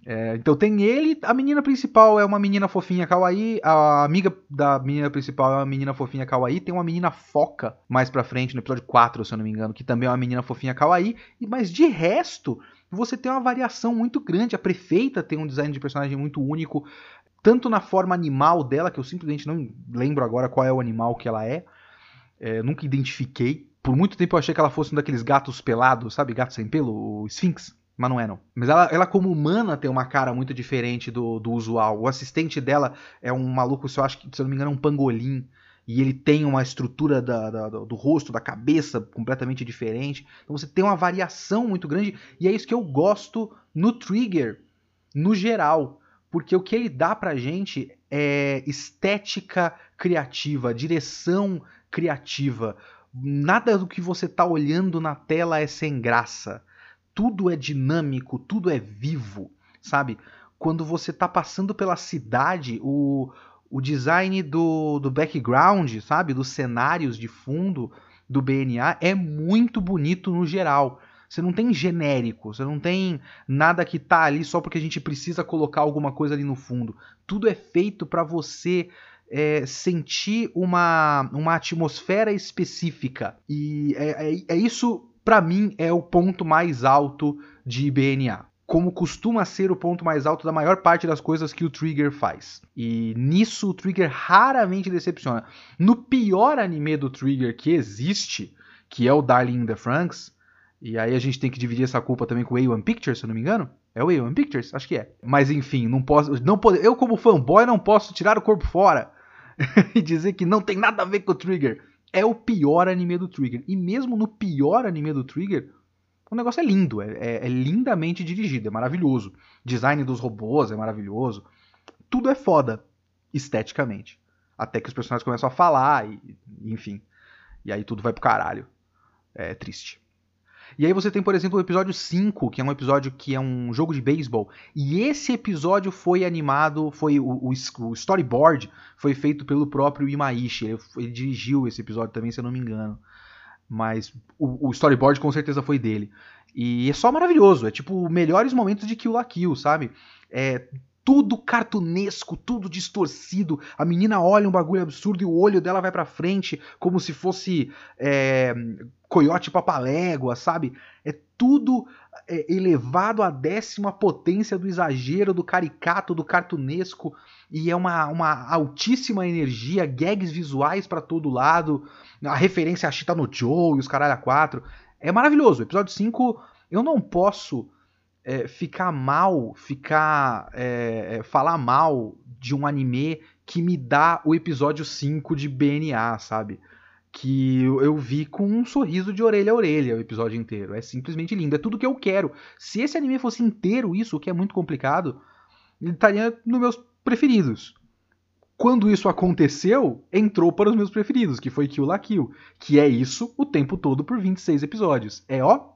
É, 0.05 0.35
então 0.35 0.55
tem 0.55 0.81
ele, 0.81 1.17
a 1.21 1.33
menina 1.33 1.61
principal 1.61 2.19
é 2.19 2.25
uma 2.25 2.39
menina 2.39 2.67
fofinha 2.67 3.05
kawaii, 3.05 3.59
a 3.63 4.03
amiga 4.03 4.35
da 4.49 4.79
menina 4.79 5.09
principal 5.09 5.51
é 5.51 5.55
uma 5.57 5.65
menina 5.65 5.93
fofinha 5.93 6.25
kawaii, 6.25 6.59
tem 6.59 6.73
uma 6.73 6.83
menina 6.83 7.11
foca 7.11 7.77
mais 7.87 8.09
pra 8.09 8.23
frente, 8.23 8.55
no 8.55 8.61
episódio 8.61 8.83
4, 8.83 9.23
se 9.23 9.33
eu 9.33 9.37
não 9.37 9.43
me 9.43 9.51
engano, 9.51 9.73
que 9.73 9.83
também 9.83 10.07
é 10.07 10.09
uma 10.09 10.17
menina 10.17 10.41
fofinha 10.41 10.73
kawaii, 10.73 11.15
mas 11.47 11.71
de 11.71 11.85
resto, 11.85 12.59
você 12.91 13.17
tem 13.17 13.31
uma 13.31 13.41
variação 13.41 13.93
muito 13.95 14.19
grande. 14.19 14.55
A 14.55 14.59
prefeita 14.59 15.23
tem 15.23 15.37
um 15.37 15.47
design 15.47 15.71
de 15.71 15.79
personagem 15.79 16.17
muito 16.17 16.41
único, 16.41 16.85
tanto 17.41 17.69
na 17.69 17.81
forma 17.81 18.15
animal 18.15 18.63
dela, 18.63 18.89
que 18.89 18.99
eu 18.99 19.03
simplesmente 19.03 19.47
não 19.47 19.69
lembro 19.91 20.23
agora 20.23 20.49
qual 20.49 20.65
é 20.65 20.71
o 20.71 20.79
animal 20.79 21.15
que 21.15 21.27
ela 21.27 21.45
é, 21.45 21.65
é 22.39 22.63
nunca 22.63 22.85
identifiquei. 22.85 23.69
Por 23.83 23.95
muito 23.95 24.17
tempo 24.17 24.35
eu 24.35 24.39
achei 24.39 24.53
que 24.53 24.59
ela 24.59 24.69
fosse 24.69 24.93
um 24.93 24.95
daqueles 24.95 25.21
gatos 25.21 25.61
pelados, 25.61 26.13
sabe? 26.13 26.33
Gato 26.33 26.53
sem 26.53 26.67
pelo, 26.67 27.21
o 27.21 27.27
Sphinx. 27.27 27.75
Mas 27.97 28.09
não 28.09 28.19
é, 28.19 28.27
não. 28.27 28.39
Mas 28.53 28.67
ela, 28.67 28.89
ela, 28.91 29.05
como 29.05 29.31
humana, 29.31 29.77
tem 29.77 29.89
uma 29.89 30.05
cara 30.05 30.33
muito 30.33 30.53
diferente 30.53 31.09
do, 31.09 31.39
do 31.39 31.51
usual. 31.51 32.01
O 32.01 32.07
assistente 32.07 32.59
dela 32.59 32.93
é 33.21 33.31
um 33.31 33.47
maluco, 33.47 33.87
se 33.87 33.99
eu 33.99 34.03
acho 34.03 34.17
que, 34.17 34.29
se 34.35 34.41
eu 34.41 34.43
não 34.43 34.49
me 34.49 34.55
engano, 34.55 34.71
é 34.71 34.73
um 34.73 34.77
pangolim. 34.77 35.47
E 35.87 36.01
ele 36.01 36.13
tem 36.13 36.45
uma 36.45 36.63
estrutura 36.63 37.21
da, 37.21 37.49
da, 37.49 37.69
do 37.69 37.95
rosto, 37.95 38.31
da 38.31 38.39
cabeça, 38.39 38.99
completamente 38.99 39.63
diferente. 39.63 40.25
Então 40.43 40.57
você 40.57 40.65
tem 40.65 40.83
uma 40.83 40.95
variação 40.95 41.67
muito 41.67 41.87
grande. 41.87 42.17
E 42.39 42.47
é 42.47 42.51
isso 42.51 42.67
que 42.67 42.73
eu 42.73 42.81
gosto 42.81 43.55
no 43.73 43.91
Trigger, 43.93 44.61
no 45.13 45.35
geral. 45.35 46.01
Porque 46.31 46.55
o 46.55 46.61
que 46.61 46.75
ele 46.75 46.89
dá 46.89 47.15
pra 47.15 47.35
gente 47.35 47.91
é 48.09 48.63
estética 48.65 49.75
criativa, 49.97 50.73
direção 50.73 51.61
criativa. 51.91 52.75
Nada 53.13 53.77
do 53.77 53.87
que 53.87 54.01
você 54.01 54.27
tá 54.27 54.45
olhando 54.45 54.99
na 54.99 55.15
tela 55.15 55.59
é 55.59 55.67
sem 55.67 56.01
graça 56.01 56.61
tudo 57.15 57.49
é 57.49 57.55
dinâmico, 57.55 58.37
tudo 58.37 58.69
é 58.69 58.77
vivo, 58.77 59.49
sabe? 59.81 60.17
Quando 60.59 60.83
você 60.83 61.13
tá 61.13 61.27
passando 61.27 61.73
pela 61.73 61.95
cidade, 61.95 62.77
o, 62.83 63.31
o 63.69 63.81
design 63.81 64.41
do, 64.43 64.99
do 64.99 65.11
background, 65.11 65.99
sabe? 65.99 66.33
Dos 66.33 66.49
cenários 66.49 67.17
de 67.17 67.27
fundo 67.27 67.91
do 68.29 68.41
BNA 68.41 68.97
é 69.01 69.13
muito 69.13 69.79
bonito 69.79 70.31
no 70.31 70.45
geral. 70.45 71.01
Você 71.27 71.41
não 71.41 71.51
tem 71.51 71.73
genérico, 71.73 72.53
você 72.53 72.63
não 72.63 72.79
tem 72.79 73.19
nada 73.47 73.83
que 73.83 73.99
tá 73.99 74.23
ali 74.23 74.43
só 74.43 74.61
porque 74.61 74.77
a 74.77 74.81
gente 74.81 75.01
precisa 75.01 75.43
colocar 75.43 75.81
alguma 75.81 76.11
coisa 76.11 76.33
ali 76.33 76.43
no 76.43 76.55
fundo. 76.55 76.95
Tudo 77.25 77.47
é 77.47 77.55
feito 77.55 78.05
para 78.05 78.23
você 78.23 78.89
é, 79.29 79.65
sentir 79.65 80.51
uma, 80.53 81.29
uma 81.33 81.55
atmosfera 81.55 82.31
específica. 82.31 83.37
E 83.49 83.93
é, 83.97 84.33
é, 84.33 84.45
é 84.49 84.55
isso 84.55 85.09
para 85.23 85.41
mim 85.41 85.73
é 85.77 85.91
o 85.91 86.01
ponto 86.01 86.45
mais 86.45 86.83
alto 86.83 87.37
de 87.65 87.89
BNA. 87.89 88.45
Como 88.65 88.91
costuma 88.91 89.45
ser 89.45 89.71
o 89.71 89.75
ponto 89.75 90.03
mais 90.03 90.25
alto 90.25 90.45
da 90.45 90.51
maior 90.51 90.77
parte 90.77 91.05
das 91.05 91.21
coisas 91.21 91.53
que 91.53 91.63
o 91.63 91.69
Trigger 91.69 92.11
faz. 92.11 92.61
E 92.75 93.13
nisso 93.15 93.69
o 93.69 93.73
Trigger 93.73 94.09
raramente 94.11 94.89
decepciona. 94.89 95.43
No 95.77 95.95
pior 95.95 96.57
anime 96.57 96.97
do 96.97 97.09
Trigger 97.09 97.55
que 97.55 97.71
existe, 97.71 98.55
que 98.89 99.07
é 99.07 99.13
o 99.13 99.21
Darling 99.21 99.61
in 99.61 99.65
the 99.65 99.75
Franks, 99.75 100.33
e 100.81 100.97
aí 100.97 101.15
a 101.15 101.19
gente 101.19 101.39
tem 101.39 101.49
que 101.49 101.59
dividir 101.59 101.83
essa 101.83 102.01
culpa 102.01 102.25
também 102.25 102.43
com 102.43 102.55
o 102.55 102.57
A1 102.57 102.83
Pictures, 102.83 103.19
se 103.19 103.25
eu 103.25 103.27
não 103.27 103.35
me 103.35 103.41
engano. 103.41 103.69
É 103.93 104.03
o 104.03 104.07
A1 104.07 104.33
Pictures? 104.33 104.73
Acho 104.73 104.87
que 104.87 104.97
é. 104.97 105.11
Mas 105.23 105.51
enfim, 105.51 105.87
não 105.87 106.01
posso, 106.01 106.43
não 106.43 106.57
pode, 106.57 106.83
eu 106.83 106.95
como 106.95 107.17
fanboy 107.17 107.65
não 107.65 107.79
posso 107.79 108.13
tirar 108.13 108.37
o 108.37 108.41
corpo 108.41 108.65
fora 108.67 109.11
e 109.95 110.01
dizer 110.01 110.33
que 110.33 110.45
não 110.45 110.61
tem 110.61 110.77
nada 110.77 111.03
a 111.03 111.05
ver 111.05 111.21
com 111.21 111.31
o 111.31 111.35
Trigger 111.35 111.81
é 112.15 112.23
o 112.23 112.33
pior 112.33 112.87
anime 112.87 113.17
do 113.17 113.27
Trigger. 113.27 113.63
E 113.67 113.75
mesmo 113.75 114.15
no 114.15 114.27
pior 114.27 114.85
anime 114.85 115.11
do 115.11 115.23
Trigger, 115.23 115.69
o 116.31 116.35
negócio 116.35 116.59
é 116.59 116.63
lindo, 116.65 117.01
é, 117.01 117.11
é, 117.13 117.45
é 117.45 117.47
lindamente 117.47 118.23
dirigido, 118.23 118.67
é 118.67 118.71
maravilhoso. 118.71 119.33
Design 119.63 120.03
dos 120.03 120.19
robôs 120.19 120.71
é 120.71 120.75
maravilhoso. 120.75 121.43
Tudo 122.09 122.29
é 122.29 122.35
foda, 122.35 122.83
esteticamente. 123.33 124.19
Até 124.57 124.79
que 124.79 124.87
os 124.87 124.93
personagens 124.93 125.23
começam 125.23 125.47
a 125.47 125.51
falar, 125.51 126.07
e, 126.07 126.19
enfim. 126.63 127.01
E 127.63 127.71
aí 127.71 127.83
tudo 127.83 128.01
vai 128.01 128.13
pro 128.13 128.21
caralho. 128.21 128.65
É 129.33 129.53
triste. 129.53 130.01
E 130.77 130.85
aí 130.85 130.93
você 130.93 131.11
tem, 131.11 131.21
por 131.21 131.35
exemplo, 131.35 131.57
o 131.57 131.61
episódio 131.61 131.93
5, 131.93 132.49
que 132.49 132.59
é 132.59 132.63
um 132.63 132.71
episódio 132.71 133.11
que 133.11 133.35
é 133.35 133.39
um 133.39 133.71
jogo 133.73 133.93
de 133.93 134.01
beisebol. 134.01 134.49
E 134.75 135.01
esse 135.01 135.31
episódio 135.31 135.91
foi 135.91 136.25
animado, 136.25 136.91
foi 136.91 137.19
o, 137.19 137.39
o, 137.43 137.93
storyboard 137.93 138.69
foi 138.97 139.13
feito 139.13 139.45
pelo 139.45 139.67
próprio 139.67 140.09
Imaishi. 140.09 140.65
Ele, 140.65 140.79
ele, 140.97 141.11
dirigiu 141.11 141.67
esse 141.67 141.81
episódio 141.81 142.13
também, 142.13 142.31
se 142.31 142.39
eu 142.39 142.43
não 142.43 142.51
me 142.51 142.59
engano. 142.59 142.99
Mas 143.69 144.13
o, 144.37 144.67
o, 144.67 144.71
storyboard 144.71 145.19
com 145.19 145.31
certeza 145.31 145.61
foi 145.61 145.79
dele. 145.79 146.11
E 146.53 146.89
é 146.89 146.93
só 146.93 147.11
maravilhoso. 147.11 147.67
É 147.67 147.71
tipo 147.71 148.09
melhores 148.09 148.53
momentos 148.53 148.87
de 148.87 148.95
Kill 148.95 149.11
la 149.11 149.23
Kill, 149.23 149.55
sabe? 149.55 149.91
É 150.29 150.67
tudo 151.05 151.37
cartunesco, 151.37 152.35
tudo 152.35 152.67
distorcido. 152.67 153.59
A 153.77 153.85
menina 153.85 154.19
olha 154.19 154.49
um 154.49 154.51
bagulho 154.51 154.81
absurdo 154.81 155.21
e 155.21 155.25
o 155.25 155.37
olho 155.37 155.61
dela 155.61 155.79
vai 155.79 155.91
para 155.91 156.03
frente, 156.03 156.59
como 156.79 156.99
se 156.99 157.13
fosse 157.13 157.71
é, 157.99 158.55
coiote 159.07 159.51
papalégua, 159.51 160.35
sabe? 160.35 160.73
É 161.05 161.15
tudo 161.37 161.87
é, 162.27 162.45
elevado 162.51 163.21
à 163.21 163.29
décima 163.29 163.91
potência 163.91 164.57
do 164.57 164.67
exagero, 164.67 165.33
do 165.33 165.43
caricato, 165.43 166.15
do 166.15 166.23
cartunesco. 166.23 167.15
E 167.51 167.69
é 167.69 167.75
uma, 167.75 168.07
uma 168.07 168.51
altíssima 168.51 169.27
energia, 169.27 169.85
gags 169.85 170.31
visuais 170.31 170.87
para 170.87 171.01
todo 171.01 171.29
lado, 171.29 171.87
a 172.23 172.35
referência 172.35 172.89
a 172.89 172.91
Chita 172.91 173.13
no 173.13 173.27
Joe 173.31 173.77
e 173.77 173.79
os 173.79 173.87
caralho 173.87 174.13
a 174.13 174.17
quatro. 174.17 174.63
É 174.99 175.11
maravilhoso. 175.11 175.63
Episódio 175.63 175.93
5, 175.93 176.41
eu 176.71 176.81
não 176.81 176.99
posso 176.99 177.69
é, 178.23 178.47
ficar 178.47 178.91
mal, 178.91 179.53
ficar. 179.55 180.49
É, 180.53 181.17
é, 181.17 181.23
falar 181.23 181.57
mal 181.57 182.17
de 182.39 182.55
um 182.55 182.65
anime 182.65 183.21
que 183.45 183.61
me 183.61 183.77
dá 183.77 184.21
o 184.25 184.33
episódio 184.33 184.83
5 184.83 185.35
de 185.35 185.47
BNA, 185.47 186.17
sabe? 186.17 186.59
Que 187.17 187.63
eu 187.63 187.95
vi 187.95 188.25
com 188.25 188.45
um 188.45 188.65
sorriso 188.65 189.13
de 189.13 189.23
orelha 189.23 189.53
a 189.53 189.55
orelha 189.55 189.95
o 189.95 190.01
episódio 190.01 190.37
inteiro. 190.37 190.73
É 190.75 190.81
simplesmente 190.81 191.33
lindo. 191.33 191.55
É 191.55 191.57
tudo 191.57 191.77
que 191.77 191.85
eu 191.85 191.95
quero. 191.95 192.33
Se 192.59 192.81
esse 192.81 192.97
anime 192.97 193.17
fosse 193.17 193.41
inteiro 193.41 193.95
isso, 193.95 194.17
o 194.17 194.19
que 194.19 194.29
é 194.29 194.33
muito 194.33 194.53
complicado, 194.53 195.21
ele 195.81 195.91
estaria 195.91 196.37
nos 196.45 196.59
meus 196.59 196.79
preferidos. 197.05 197.73
Quando 198.57 198.91
isso 198.91 199.07
aconteceu, 199.07 200.03
entrou 200.11 200.51
para 200.51 200.69
os 200.69 200.75
meus 200.75 200.89
preferidos, 200.89 201.39
que 201.39 201.49
foi 201.49 201.69
Kill 201.69 201.85
la 201.85 201.97
Kill. 201.97 202.31
Que 202.59 202.79
é 202.79 202.87
isso 202.87 203.33
o 203.37 203.45
tempo 203.45 203.77
todo 203.77 204.03
por 204.03 204.19
26 204.19 204.63
episódios. 204.63 205.23
É 205.27 205.41
ó, 205.41 205.69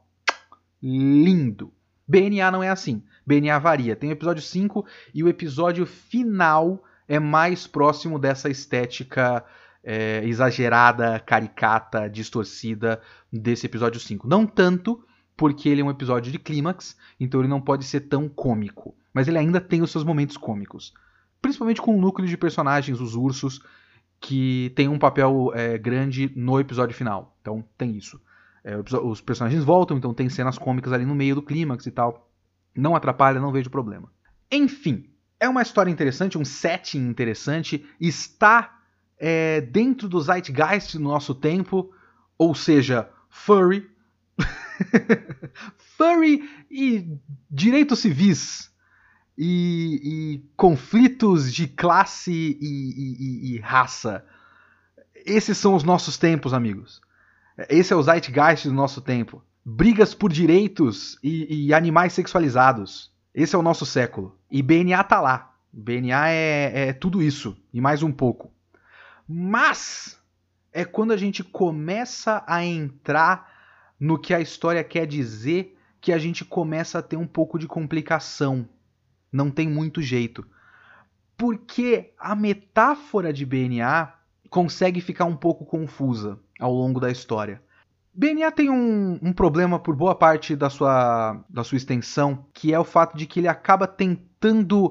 lindo. 0.84 1.72
BNA 2.06 2.52
não 2.52 2.64
é 2.64 2.70
assim. 2.70 3.02
BNA 3.26 3.60
varia. 3.60 3.96
Tem 3.96 4.10
o 4.10 4.14
episódio 4.14 4.42
5 4.42 4.86
e 5.14 5.24
o 5.24 5.30
episódio 5.30 5.86
final 5.86 6.84
é 7.08 7.18
mais 7.18 7.66
próximo 7.66 8.20
dessa 8.20 8.50
estética 8.50 9.46
é, 9.84 10.24
exagerada, 10.26 11.20
caricata, 11.20 12.10
distorcida 12.10 13.02
desse 13.32 13.66
episódio 13.66 14.00
5. 14.00 14.28
Não 14.28 14.46
tanto, 14.46 15.04
porque 15.36 15.70
ele 15.70 15.82
é 15.82 15.84
um 15.84 15.90
episódio 15.90 16.32
de 16.32 16.40
clímax, 16.40 16.98
então 17.20 17.40
ele 17.42 17.48
não 17.48 17.62
pode 17.62 17.86
ser 17.86 18.02
tão 18.02 18.28
cômico. 18.28 18.96
Mas 19.14 19.28
ele 19.28 19.38
ainda 19.38 19.60
tem 19.62 19.82
os 19.82 19.92
seus 19.92 20.04
momentos 20.04 20.38
cômicos. 20.38 20.94
Principalmente 21.42 21.82
com 21.82 21.98
o 21.98 22.02
núcleo 22.02 22.28
de 22.28 22.38
personagens, 22.38 23.00
os 23.00 23.16
ursos, 23.16 23.62
que 24.20 24.72
tem 24.76 24.88
um 24.88 25.00
papel 25.00 25.52
é, 25.56 25.78
grande 25.78 26.32
no 26.36 26.60
episódio 26.60 26.96
final. 26.96 27.38
Então 27.42 27.64
tem 27.78 27.96
isso. 27.98 28.20
É, 28.64 28.76
os 28.78 29.22
personagens 29.22 29.64
voltam, 29.64 29.98
então 29.98 30.14
tem 30.14 30.30
cenas 30.30 30.58
cômicas 30.58 30.92
ali 30.92 31.06
no 31.06 31.16
meio 31.16 31.36
do 31.36 31.42
clímax 31.42 31.86
e 31.86 31.92
tal. 31.92 32.30
Não 32.76 32.96
atrapalha, 32.96 33.40
não 33.40 33.52
vejo 33.52 33.70
problema. 33.70 34.12
Enfim, 34.52 35.10
é 35.40 35.48
uma 35.48 35.62
história 35.62 35.90
interessante, 35.90 36.38
um 36.38 36.44
setting 36.44 37.08
interessante, 37.08 37.86
está 38.00 38.79
é, 39.20 39.60
dentro 39.62 40.08
do 40.08 40.22
zeitgeist 40.22 40.98
do 40.98 41.04
nosso 41.04 41.36
tempo, 41.36 41.92
ou 42.38 42.56
seja, 42.56 43.10
furry. 43.30 43.88
furry 45.98 46.50
e 46.72 47.18
direitos 47.52 48.00
civis. 48.00 48.70
E, 49.38 50.02
e 50.04 50.50
conflitos 50.58 51.54
de 51.54 51.66
classe 51.66 52.32
e, 52.32 52.58
e, 52.62 53.56
e 53.56 53.60
raça. 53.60 54.26
Esses 55.26 55.58
são 55.58 55.76
os 55.76 55.84
nossos 55.84 56.18
tempos, 56.18 56.54
amigos. 56.54 57.00
Esse 57.70 57.94
é 57.94 57.96
o 57.96 58.04
zeitgeist 58.04 58.68
do 58.68 58.74
nosso 58.74 59.02
tempo. 59.02 59.42
Brigas 59.64 60.14
por 60.14 60.32
direitos 60.32 61.18
e, 61.24 61.74
animais 61.74 62.14
sexualizados. 62.14 63.14
Esse 63.34 63.56
é 63.56 63.60
o 63.60 63.62
nosso 63.62 63.86
século. 63.86 64.38
E 64.52 64.62
BNA 64.62 65.04
tá 65.06 65.22
lá. 65.22 65.54
BNA 65.72 66.30
é, 66.30 66.90
é 66.90 66.94
tudo 66.94 67.22
isso 67.22 67.56
e 67.74 67.80
mais 67.80 68.04
um 68.04 68.12
pouco. 68.12 68.52
Mas 69.32 70.20
é 70.74 70.84
quando 70.84 71.12
a 71.12 71.18
gente 71.18 71.44
começa 71.44 72.44
a 72.48 72.66
entrar 72.66 73.48
no 74.00 74.18
que 74.18 74.34
a 74.34 74.42
história 74.42 74.84
quer 74.84 75.06
dizer 75.06 75.78
que 76.02 76.12
a 76.12 76.18
gente 76.18 76.44
começa 76.44 76.98
a 76.98 77.02
ter 77.04 77.16
um 77.16 77.28
pouco 77.28 77.60
de 77.60 77.68
complicação. 77.68 78.68
Não 79.32 79.52
tem 79.52 79.70
muito 79.70 80.02
jeito. 80.02 80.44
Porque 81.38 82.12
a 82.18 82.36
metáfora 82.36 83.32
de 83.32 83.46
BNA 83.46 84.12
consegue 84.50 85.00
ficar 85.00 85.26
um 85.26 85.36
pouco 85.36 85.64
confusa 85.64 86.40
ao 86.60 86.74
longo 86.74 87.00
da 87.00 87.12
história. 87.12 87.62
BNA 88.12 88.52
tem 88.52 88.72
um, 88.72 89.20
um, 89.22 89.32
problema 89.32 89.78
por 89.78 89.96
boa 89.96 90.16
parte 90.16 90.56
da 90.56 90.72
sua, 90.72 91.40
da 91.48 91.64
sua 91.64 91.78
extensão, 91.78 92.48
que 92.52 92.74
é 92.74 92.80
o 92.80 92.84
fato 92.84 93.16
de 93.16 93.28
que 93.28 93.40
ele 93.40 93.48
acaba 93.48 93.86
tentando 93.86 94.29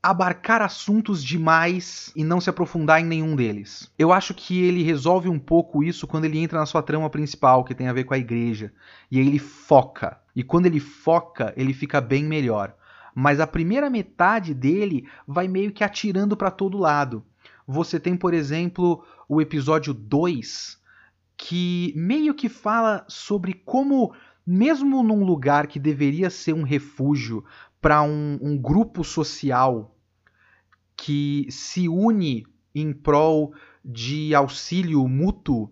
abarcar 0.02 0.60
assuntos 0.60 1.24
demais 1.24 2.12
e 2.14 2.22
não 2.22 2.40
se 2.40 2.50
aprofundar 2.50 3.00
em 3.00 3.04
nenhum 3.04 3.34
deles. 3.34 3.90
Eu 3.98 4.12
acho 4.12 4.34
que 4.34 4.62
ele 4.62 4.82
resolve 4.82 5.28
um 5.28 5.38
pouco 5.38 5.82
isso 5.82 6.06
quando 6.06 6.26
ele 6.26 6.38
entra 6.38 6.58
na 6.58 6.66
sua 6.66 6.82
trama 6.82 7.08
principal, 7.08 7.64
que 7.64 7.74
tem 7.74 7.88
a 7.88 7.92
ver 7.92 8.04
com 8.04 8.12
a 8.12 8.18
igreja. 8.18 8.72
E 9.10 9.18
aí 9.18 9.26
ele 9.26 9.38
foca. 9.38 10.20
E 10.36 10.42
quando 10.42 10.66
ele 10.66 10.80
foca, 10.80 11.54
ele 11.56 11.72
fica 11.72 12.00
bem 12.00 12.24
melhor. 12.24 12.74
Mas 13.14 13.40
a 13.40 13.46
primeira 13.46 13.88
metade 13.88 14.52
dele 14.52 15.08
vai 15.26 15.48
meio 15.48 15.72
que 15.72 15.82
atirando 15.82 16.36
para 16.36 16.50
todo 16.50 16.78
lado. 16.78 17.24
Você 17.66 17.98
tem, 17.98 18.16
por 18.16 18.34
exemplo, 18.34 19.04
o 19.28 19.40
episódio 19.40 19.92
2, 19.92 20.78
que 21.36 21.92
meio 21.96 22.34
que 22.34 22.48
fala 22.48 23.04
sobre 23.08 23.54
como, 23.54 24.14
mesmo 24.46 25.02
num 25.02 25.24
lugar 25.24 25.66
que 25.66 25.78
deveria 25.78 26.30
ser 26.30 26.52
um 26.52 26.62
refúgio 26.62 27.44
para 27.80 28.02
um, 28.02 28.38
um 28.40 28.56
grupo 28.56 29.04
social 29.04 29.94
que 30.96 31.46
se 31.50 31.88
une 31.88 32.46
em 32.74 32.92
prol 32.92 33.54
de 33.84 34.34
auxílio 34.34 35.06
mútuo, 35.06 35.70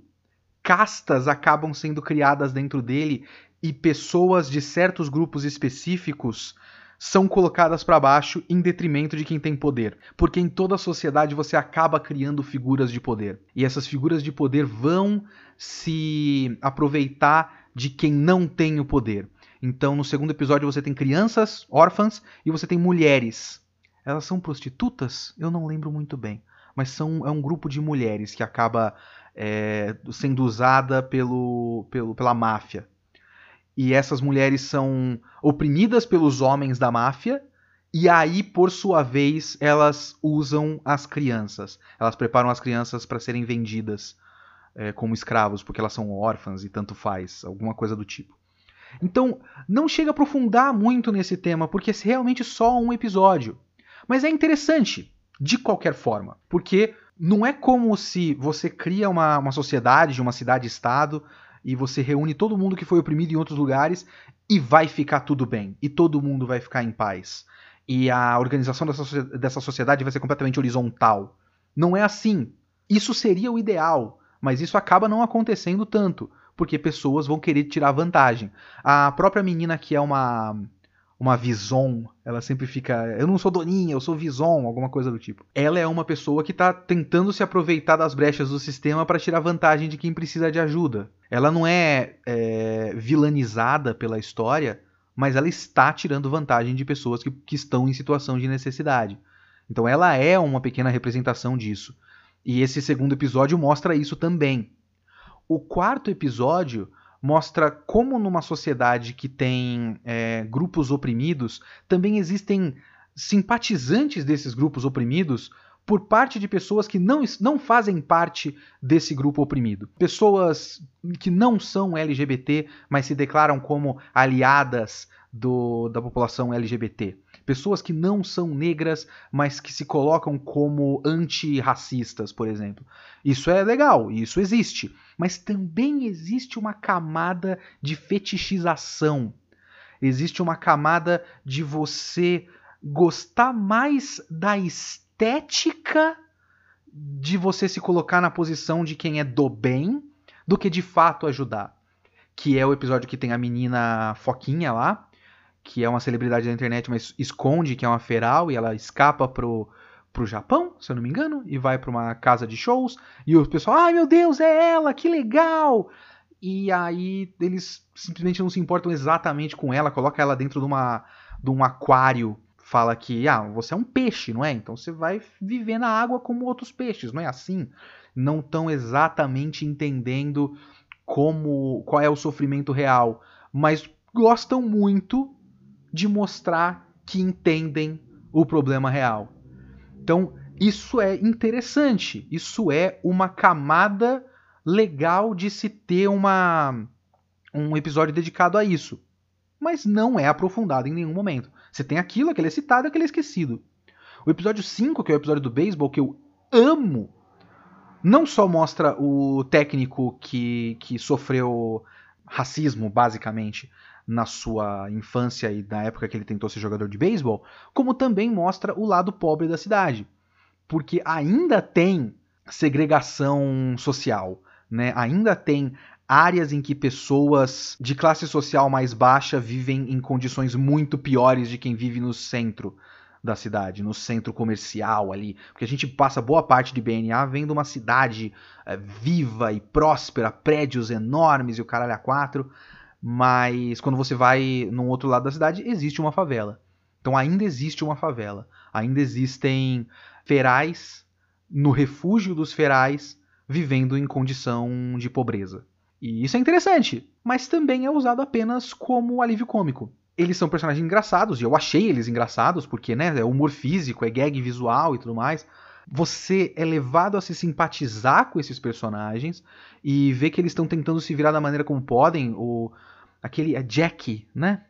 castas 0.63 1.29
acabam 1.29 1.75
sendo 1.75 2.01
criadas 2.01 2.53
dentro 2.53 2.81
dele 2.81 3.25
e 3.63 3.73
pessoas 3.73 4.51
de 4.51 4.61
certos 4.61 5.09
grupos 5.09 5.45
específicos 5.45 6.55
são 6.99 7.29
colocadas 7.29 7.85
para 7.85 8.01
baixo 8.01 8.43
em 8.49 8.61
detrimento 8.61 9.17
de 9.17 9.25
quem 9.25 9.39
tem 9.39 9.55
poder. 9.55 9.99
Porque 10.17 10.41
em 10.41 10.49
toda 10.49 10.77
a 10.77 10.79
sociedade 10.79 11.35
você 11.35 11.57
acaba 11.57 12.01
criando 12.01 12.43
figuras 12.43 12.91
de 12.91 13.01
poder. 13.01 13.39
E 13.55 13.65
essas 13.65 13.87
figuras 13.87 14.23
de 14.23 14.33
poder 14.33 14.65
vão 14.65 15.23
se 15.59 16.57
aproveitar 16.63 17.67
de 17.75 17.91
quem 17.91 18.13
não 18.13 18.47
tem 18.47 18.81
o 18.81 18.85
poder. 18.85 19.29
Então, 19.69 19.97
no 19.97 20.05
segundo 20.05 20.31
episódio, 20.31 20.71
você 20.71 20.81
tem 20.81 20.95
crianças, 20.95 21.67
órfãs, 21.71 22.23
e 22.45 22.51
você 22.51 22.67
tem 22.67 22.79
mulheres. 22.79 23.61
Elas 24.05 24.25
são 24.25 24.39
prostitutas? 24.39 25.35
Eu 25.39 25.51
não 25.51 25.67
lembro 25.67 25.91
muito 25.91 26.17
bem. 26.17 26.43
Mas 26.75 26.91
são, 26.91 27.27
é 27.27 27.31
um 27.31 27.41
grupo 27.41 27.69
de 27.69 27.81
mulheres 27.81 28.35
que 28.35 28.43
acaba 28.43 28.95
é, 29.35 29.97
sendo 30.13 30.45
usada 30.45 31.03
pelo, 31.03 31.87
pelo, 31.91 32.15
pela 32.15 32.35
máfia 32.35 32.87
e 33.77 33.93
essas 33.93 34.21
mulheres 34.21 34.63
são 34.63 35.21
oprimidas 35.43 36.07
pelos 36.07 36.41
homens 36.41 36.79
da 36.79 36.91
máfia, 36.91 37.43
e 37.93 38.09
aí, 38.09 38.43
por 38.43 38.71
sua 38.71 39.03
vez, 39.03 39.57
elas 39.61 40.17
usam 40.23 40.81
as 40.85 41.07
crianças. 41.07 41.79
Elas 41.99 42.17
preparam 42.17 42.51
as 42.51 42.61
crianças 42.61 43.07
para 43.07 43.21
serem 43.21 43.45
vendidas 43.45 44.17
é, 44.75 44.93
como 44.93 45.15
escravos, 45.15 45.63
porque 45.63 45.81
elas 45.81 45.93
são 45.93 46.11
órfãs 46.11 46.65
e 46.65 46.69
tanto 46.69 46.95
faz, 46.95 47.45
alguma 47.45 47.75
coisa 47.75 47.95
do 47.95 48.05
tipo. 48.05 48.37
Então, 49.03 49.39
não 49.69 49.89
chega 49.89 50.11
a 50.11 50.13
aprofundar 50.13 50.73
muito 50.73 51.13
nesse 51.13 51.37
tema, 51.37 51.69
porque 51.69 51.91
é 51.91 51.95
realmente 52.03 52.43
só 52.45 52.79
um 52.79 52.93
episódio. 52.93 53.59
Mas 54.09 54.25
é 54.25 54.31
interessante, 54.31 55.13
de 55.41 55.59
qualquer 55.59 55.95
forma, 55.95 56.37
porque 56.49 56.95
não 57.19 57.45
é 57.45 57.53
como 57.53 57.97
se 57.97 58.35
você 58.35 58.69
cria 58.69 59.09
uma, 59.09 59.39
uma 59.39 59.53
sociedade, 59.53 60.21
uma 60.21 60.33
cidade-estado, 60.33 61.23
e 61.65 61.75
você 61.75 62.01
reúne 62.01 62.33
todo 62.33 62.57
mundo 62.57 62.77
que 62.77 62.85
foi 62.85 62.99
oprimido 62.99 63.33
em 63.33 63.37
outros 63.37 63.59
lugares 63.59 64.07
e 64.49 64.61
vai 64.61 64.87
ficar 64.87 65.21
tudo 65.21 65.45
bem. 65.45 65.77
E 65.83 65.89
todo 65.89 66.23
mundo 66.23 66.47
vai 66.47 66.61
ficar 66.61 66.85
em 66.85 66.93
paz. 66.93 67.45
E 67.89 68.09
a 68.09 68.39
organização 68.39 68.87
dessa, 68.87 69.25
dessa 69.25 69.61
sociedade 69.61 70.05
vai 70.05 70.13
ser 70.13 70.21
completamente 70.21 70.61
horizontal. 70.61 71.37
Não 71.75 71.97
é 71.97 72.03
assim. 72.03 72.53
Isso 72.89 73.13
seria 73.13 73.51
o 73.51 73.59
ideal, 73.59 74.21
mas 74.41 74.61
isso 74.61 74.79
acaba 74.79 75.09
não 75.09 75.23
acontecendo 75.23 75.85
tanto, 75.85 76.31
porque 76.57 76.79
pessoas 76.79 77.27
vão 77.27 77.39
querer 77.39 77.65
tirar 77.65 77.93
vantagem. 77.93 78.51
A 78.83 79.13
própria 79.13 79.43
menina 79.43 79.77
que 79.77 79.95
é 79.95 80.01
uma 80.01 80.57
uma 81.19 81.37
Vison, 81.37 82.05
ela 82.25 82.43
sempre 82.43 82.67
fica, 82.67 83.07
eu 83.19 83.27
não 83.27 83.39
sou 83.39 83.51
doninha, 83.51 83.95
eu 83.95 84.01
sou 84.01 84.15
Vison, 84.15 84.67
alguma 84.67 84.91
coisa 84.91 85.11
do 85.11 85.19
tipo. 85.19 85.47
Ela 85.55 85.79
é 85.79 85.87
uma 85.87 86.05
pessoa 86.05 86.45
que 86.45 86.53
está 86.53 86.75
tentando 86.75 87.33
se 87.33 87.43
aproveitar 87.43 87.97
das 87.97 88.13
brechas 88.13 88.51
do 88.51 88.59
sistema 88.59 89.07
para 89.07 89.19
tirar 89.19 89.41
vantagem 89.41 89.89
de 89.89 89.97
quem 89.97 90.13
precisa 90.13 90.53
de 90.53 90.61
ajuda. 90.61 91.11
Ela 91.31 91.51
não 91.51 91.67
é, 91.67 92.17
é, 92.27 92.93
vilanizada 92.95 93.95
pela 93.95 94.19
história, 94.19 94.81
mas 95.15 95.37
ela 95.37 95.49
está 95.49 95.91
tirando 95.91 96.29
vantagem 96.29 96.75
de 96.75 96.85
pessoas 96.85 97.23
que, 97.23 97.31
que 97.31 97.57
estão 97.57 97.89
em 97.89 97.95
situação 97.95 98.39
de 98.39 98.47
necessidade. 98.47 99.19
Então 99.71 99.89
ela 99.89 100.15
é 100.15 100.39
uma 100.39 100.61
pequena 100.61 100.91
representação 100.91 101.57
disso. 101.57 101.97
E 102.45 102.61
esse 102.61 102.83
segundo 102.83 103.15
episódio 103.15 103.57
mostra 103.57 103.97
isso 103.97 104.15
também. 104.15 104.71
O 105.49 105.59
quarto 105.59 106.11
episódio 106.11 106.89
mostra 107.23 107.71
como 107.71 108.19
numa 108.19 108.43
sociedade 108.43 109.13
que 109.13 109.29
tem 109.29 109.99
é, 110.05 110.45
grupos 110.45 110.91
oprimidos, 110.91 111.61
também 111.89 112.19
existem 112.19 112.77
simpatizantes 113.15 114.25
desses 114.25 114.55
grupos 114.55 114.85
oprimidos 114.85 115.51
por 115.87 116.01
parte 116.01 116.41
de 116.41 116.49
pessoas 116.49 116.89
que 116.89 116.99
não, 116.99 117.23
não 117.41 117.59
fazem 117.59 118.01
parte 118.01 118.57
desse 118.83 119.15
grupo 119.15 119.41
oprimido. 119.41 119.89
Pessoas 119.99 120.83
que 121.21 121.31
não 121.31 121.61
são 121.61 121.97
LGBT, 121.97 122.67
mas 122.89 123.07
se 123.07 123.15
declaram 123.15 123.61
como 123.61 123.99
aliadas 124.13 125.09
do, 125.33 125.89
da 125.89 126.03
população 126.03 126.53
LGBT. 126.53 127.17
Pessoas 127.47 127.81
que 127.81 127.93
não 127.93 128.25
são 128.25 128.49
negras, 128.49 129.07
mas 129.31 129.61
que 129.61 129.73
se 129.73 129.85
colocam 129.85 130.37
como 130.37 131.01
antirracistas, 131.05 132.33
por 132.33 132.49
exemplo. 132.49 132.85
Isso 133.25 133.51
é 133.51 133.63
legal, 133.63 134.11
isso 134.11 134.41
existe. 134.41 134.95
Mas 135.17 135.39
também 135.39 136.07
existe 136.07 136.59
uma 136.59 136.75
camada 136.75 137.59
de 137.81 137.95
fetichização. 137.95 139.33
Existe 140.03 140.43
uma 140.43 140.57
camada 140.57 141.25
de 141.45 141.63
você 141.63 142.47
gostar 142.83 143.53
mais 143.53 144.21
da 144.29 144.59
estética 144.59 146.17
de 146.93 147.37
você 147.37 147.69
se 147.69 147.81
colocar 147.81 148.21
na 148.21 148.31
posição 148.31 148.85
de 148.85 148.95
quem 148.95 149.21
é 149.21 149.25
do 149.25 149.49
bem 149.49 150.03
do 150.47 150.57
que 150.57 150.71
de 150.71 150.83
fato 150.83 151.27
ajudar. 151.27 151.77
Que 152.35 152.59
é 152.59 152.67
o 152.67 152.73
episódio 152.73 153.09
que 153.09 153.17
tem 153.17 153.33
a 153.33 153.39
menina 153.39 154.15
Foquinha 154.17 154.73
lá, 154.73 155.06
que 155.67 155.83
é 155.83 155.89
uma 155.89 155.99
celebridade 155.99 156.47
da 156.47 156.53
internet, 156.53 156.89
mas 156.89 157.13
esconde 157.19 157.75
que 157.75 157.85
é 157.85 157.89
uma 157.89 157.99
feral 157.99 158.53
e 158.53 158.57
ela 158.57 158.73
escapa 158.73 159.27
pro, 159.27 159.69
pro 160.13 160.25
Japão, 160.25 160.77
se 160.79 160.93
eu 160.93 160.97
não 160.97 161.03
me 161.03 161.09
engano, 161.09 161.43
e 161.45 161.59
vai 161.59 161.77
para 161.77 161.91
uma 161.91 162.15
casa 162.15 162.47
de 162.47 162.57
shows, 162.57 162.97
e 163.27 163.37
o 163.37 163.45
pessoal, 163.45 163.77
ai 163.77 163.93
meu 163.93 164.07
Deus, 164.07 164.39
é 164.39 164.71
ela, 164.71 164.95
que 164.95 165.09
legal! 165.09 165.91
E 166.41 166.71
aí 166.71 167.35
eles 167.41 167.85
simplesmente 167.97 168.41
não 168.41 168.49
se 168.49 168.61
importam 168.61 168.93
exatamente 168.93 169.57
com 169.57 169.75
ela, 169.75 169.91
coloca 169.91 170.23
ela 170.23 170.37
dentro 170.37 170.61
de, 170.61 170.67
uma, 170.67 171.05
de 171.43 171.51
um 171.51 171.65
aquário, 171.65 172.39
fala 172.59 172.95
que, 172.95 173.27
ah, 173.27 173.43
você 173.43 173.75
é 173.75 173.77
um 173.77 173.83
peixe, 173.83 174.33
não 174.33 174.45
é? 174.45 174.53
Então 174.53 174.77
você 174.77 174.93
vai 174.93 175.21
viver 175.41 175.79
na 175.79 175.89
água 175.89 176.21
como 176.21 176.45
outros 176.45 176.71
peixes, 176.71 177.13
não 177.13 177.21
é 177.21 177.27
assim? 177.27 177.69
Não 178.15 178.39
estão 178.39 178.71
exatamente 178.71 179.67
entendendo 179.67 180.57
como 181.05 181.83
qual 181.85 182.01
é 182.01 182.09
o 182.09 182.17
sofrimento 182.17 182.71
real, 182.71 183.21
mas 183.53 183.89
gostam 184.15 184.63
muito 184.63 185.36
de 185.97 186.07
mostrar 186.07 186.93
que 187.07 187.21
entendem 187.21 187.99
o 188.31 188.45
problema 188.45 188.91
real. 188.91 189.33
Então, 189.99 190.35
isso 190.61 191.01
é 191.01 191.17
interessante, 191.17 192.29
isso 192.31 192.71
é 192.71 193.01
uma 193.03 193.31
camada 193.31 194.23
legal 194.65 195.35
de 195.35 195.49
se 195.49 195.71
ter 195.71 196.09
uma, 196.09 196.87
um 197.55 197.75
episódio 197.77 198.15
dedicado 198.15 198.59
a 198.59 198.65
isso. 198.65 199.03
Mas 199.59 199.87
não 199.87 200.19
é 200.19 200.29
aprofundado 200.29 200.87
em 200.87 200.93
nenhum 200.93 201.15
momento. 201.15 201.51
Você 201.73 201.83
tem 201.83 201.97
aquilo, 201.97 202.31
aquele 202.31 202.49
é 202.49 202.51
citado, 202.51 202.87
aquele 202.87 203.05
é 203.05 203.07
esquecido. 203.07 203.63
O 204.27 204.31
episódio 204.31 204.63
5, 204.63 205.03
que 205.03 205.13
é 205.13 205.15
o 205.15 205.17
episódio 205.17 205.43
do 205.43 205.51
beisebol, 205.51 205.89
que 205.89 206.01
eu 206.01 206.21
amo, 206.53 207.09
não 208.03 208.27
só 208.27 208.47
mostra 208.47 208.95
o 209.01 209.45
técnico 209.45 210.19
que, 210.21 210.77
que 210.79 210.99
sofreu 210.99 211.83
racismo, 212.27 212.91
basicamente, 212.91 213.71
na 214.07 214.25
sua 214.25 214.91
infância 214.91 215.51
e 215.51 215.67
na 215.69 215.83
época 215.83 216.07
que 216.07 216.17
ele 216.17 216.25
tentou 216.25 216.49
ser 216.49 216.61
jogador 216.61 216.89
de 216.89 216.97
beisebol, 216.97 217.43
como 217.75 217.93
também 217.93 218.31
mostra 218.31 218.79
o 218.79 218.87
lado 218.87 219.13
pobre 219.13 219.49
da 219.49 219.57
cidade. 219.57 220.07
Porque 220.69 221.03
ainda 221.05 221.61
tem 221.61 222.15
segregação 222.47 223.75
social, 223.77 224.41
né? 224.71 224.93
Ainda 224.95 225.35
tem 225.35 225.73
áreas 226.09 226.53
em 226.53 226.63
que 226.63 226.75
pessoas 226.75 227.77
de 227.81 227.95
classe 227.95 228.29
social 228.29 228.71
mais 228.71 228.93
baixa 228.93 229.41
vivem 229.41 229.91
em 229.91 230.01
condições 230.01 230.55
muito 230.55 230.97
piores 230.97 231.49
de 231.49 231.59
quem 231.59 231.75
vive 231.75 232.01
no 232.01 232.15
centro 232.15 232.77
da 233.25 233.35
cidade, 233.35 233.83
no 233.83 233.93
centro 233.93 234.33
comercial 234.33 235.13
ali, 235.13 235.37
porque 235.51 235.65
a 235.65 235.69
gente 235.69 235.87
passa 235.87 236.23
boa 236.23 236.45
parte 236.45 236.73
de 236.73 236.81
BNA 236.81 237.27
vendo 237.27 237.51
uma 237.51 237.65
cidade 237.65 238.33
é, 238.65 238.77
viva 238.77 239.53
e 239.53 239.61
próspera, 239.61 240.31
prédios 240.31 240.91
enormes 240.91 241.59
e 241.59 241.63
o 241.63 241.65
caralho 241.65 241.93
a 241.93 241.99
quatro, 241.99 242.49
mas 243.03 243.81
quando 243.81 243.97
você 243.97 244.15
vai 244.15 244.69
no 244.71 244.87
outro 244.87 245.09
lado 245.09 245.25
da 245.25 245.31
cidade, 245.31 245.63
existe 245.67 246.01
uma 246.01 246.13
favela. 246.13 246.61
Então 247.01 247.17
ainda 247.17 247.45
existe 247.45 247.85
uma 247.85 247.97
favela, 247.97 248.49
ainda 248.73 249.01
existem 249.01 249.87
ferais 250.25 251.07
no 251.49 251.71
refúgio 251.71 252.35
dos 252.35 252.53
ferais 252.53 253.19
vivendo 253.49 253.97
em 253.97 254.07
condição 254.07 254.97
de 254.99 255.09
pobreza. 255.09 255.65
E 256.01 256.25
isso 256.25 256.37
é 256.37 256.41
interessante, 256.41 257.09
mas 257.23 257.47
também 257.49 257.87
é 257.87 257.91
usado 257.91 258.21
apenas 258.21 258.75
como 258.75 259.23
alívio 259.23 259.47
cômico. 259.47 259.93
Eles 260.17 260.37
são 260.37 260.49
personagens 260.49 260.85
engraçados, 260.85 261.41
e 261.41 261.45
eu 261.45 261.55
achei 261.55 261.89
eles 261.89 262.09
engraçados, 262.09 262.67
porque 262.67 262.97
né, 262.97 263.19
é 263.19 263.25
humor 263.25 263.51
físico, 263.51 264.05
é 264.05 264.11
gag 264.11 264.41
visual 264.41 264.95
e 264.95 264.99
tudo 264.99 265.15
mais. 265.15 265.47
Você 265.87 266.53
é 266.57 266.65
levado 266.65 267.17
a 267.17 267.21
se 267.21 267.35
simpatizar 267.35 268.31
com 268.31 268.41
esses 268.41 268.59
personagens 268.59 269.43
e 269.83 270.13
ver 270.13 270.31
que 270.31 270.41
eles 270.41 270.51
estão 270.51 270.67
tentando 270.67 271.01
se 271.01 271.15
virar 271.15 271.33
da 271.33 271.41
maneira 271.41 271.63
como 271.63 271.81
podem. 271.81 272.35
O, 272.37 272.73
aquele 273.23 273.55
é 273.55 273.63
Jack, 273.63 274.27
né? 274.35 274.66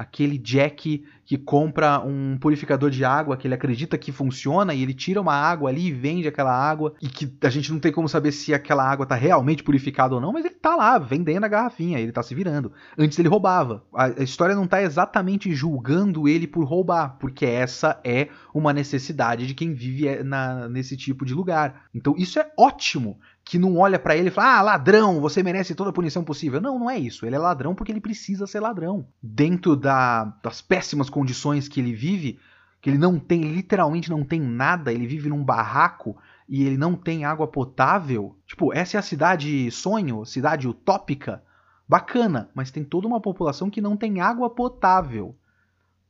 Aquele 0.00 0.38
Jack 0.38 1.04
que 1.26 1.36
compra 1.36 2.00
um 2.00 2.38
purificador 2.38 2.88
de 2.88 3.04
água 3.04 3.36
que 3.36 3.46
ele 3.46 3.52
acredita 3.52 3.98
que 3.98 4.10
funciona 4.10 4.72
e 4.72 4.82
ele 4.82 4.94
tira 4.94 5.20
uma 5.20 5.34
água 5.34 5.68
ali 5.68 5.88
e 5.88 5.92
vende 5.92 6.26
aquela 6.26 6.50
água 6.50 6.94
e 7.02 7.06
que 7.06 7.30
a 7.42 7.50
gente 7.50 7.70
não 7.70 7.78
tem 7.78 7.92
como 7.92 8.08
saber 8.08 8.32
se 8.32 8.54
aquela 8.54 8.82
água 8.82 9.04
tá 9.04 9.14
realmente 9.14 9.62
purificada 9.62 10.14
ou 10.14 10.20
não, 10.20 10.32
mas 10.32 10.46
ele 10.46 10.54
tá 10.54 10.74
lá 10.74 10.98
vendendo 10.98 11.44
a 11.44 11.48
garrafinha, 11.48 12.00
ele 12.00 12.12
tá 12.12 12.22
se 12.22 12.34
virando. 12.34 12.72
Antes 12.96 13.18
ele 13.18 13.28
roubava. 13.28 13.84
A, 13.94 14.08
história 14.22 14.54
não 14.54 14.66
tá 14.66 14.80
exatamente 14.80 15.54
julgando 15.54 16.26
ele 16.26 16.46
por 16.46 16.64
roubar, 16.64 17.18
porque 17.20 17.44
essa 17.44 18.00
é 18.02 18.28
uma 18.54 18.72
necessidade 18.72 19.46
de 19.46 19.52
quem 19.52 19.74
vive 19.74 20.08
é, 20.08 20.24
na, 20.24 20.66
nesse 20.66 20.96
tipo 20.96 21.26
de 21.26 21.34
lugar. 21.34 21.82
Então 21.94 22.14
isso 22.16 22.40
é 22.40 22.50
ótimo 22.58 23.18
que 23.50 23.58
não 23.58 23.78
olha 23.78 23.98
para 23.98 24.16
ele 24.16 24.28
e 24.28 24.30
fala: 24.30 24.58
"Ah, 24.58 24.62
ladrão, 24.62 25.20
você 25.20 25.42
merece 25.42 25.74
toda 25.74 25.90
a 25.90 25.92
punição 25.92 26.22
possível". 26.22 26.60
Não, 26.60 26.78
não 26.78 26.88
é 26.88 26.96
isso. 26.96 27.26
Ele 27.26 27.34
é 27.34 27.38
ladrão 27.38 27.74
porque 27.74 27.90
ele 27.90 28.00
precisa 28.00 28.46
ser 28.46 28.60
ladrão. 28.60 29.08
Dentro 29.20 29.74
da, 29.74 30.26
das 30.40 30.62
péssimas 30.62 31.10
condições 31.10 31.66
que 31.66 31.80
ele 31.80 31.92
vive, 31.92 32.38
que 32.80 32.88
ele 32.88 32.96
não 32.96 33.18
tem, 33.18 33.40
literalmente 33.52 34.08
não 34.08 34.22
tem 34.24 34.40
nada, 34.40 34.92
ele 34.92 35.04
vive 35.04 35.28
num 35.28 35.42
barraco 35.42 36.16
e 36.48 36.62
ele 36.62 36.76
não 36.76 36.94
tem 36.94 37.24
água 37.24 37.48
potável. 37.48 38.36
Tipo, 38.46 38.72
essa 38.72 38.96
é 38.96 39.00
a 39.00 39.02
cidade 39.02 39.68
sonho, 39.72 40.24
cidade 40.24 40.68
utópica. 40.68 41.42
Bacana, 41.88 42.50
mas 42.54 42.70
tem 42.70 42.84
toda 42.84 43.08
uma 43.08 43.20
população 43.20 43.68
que 43.68 43.80
não 43.80 43.96
tem 43.96 44.20
água 44.20 44.48
potável. 44.48 45.34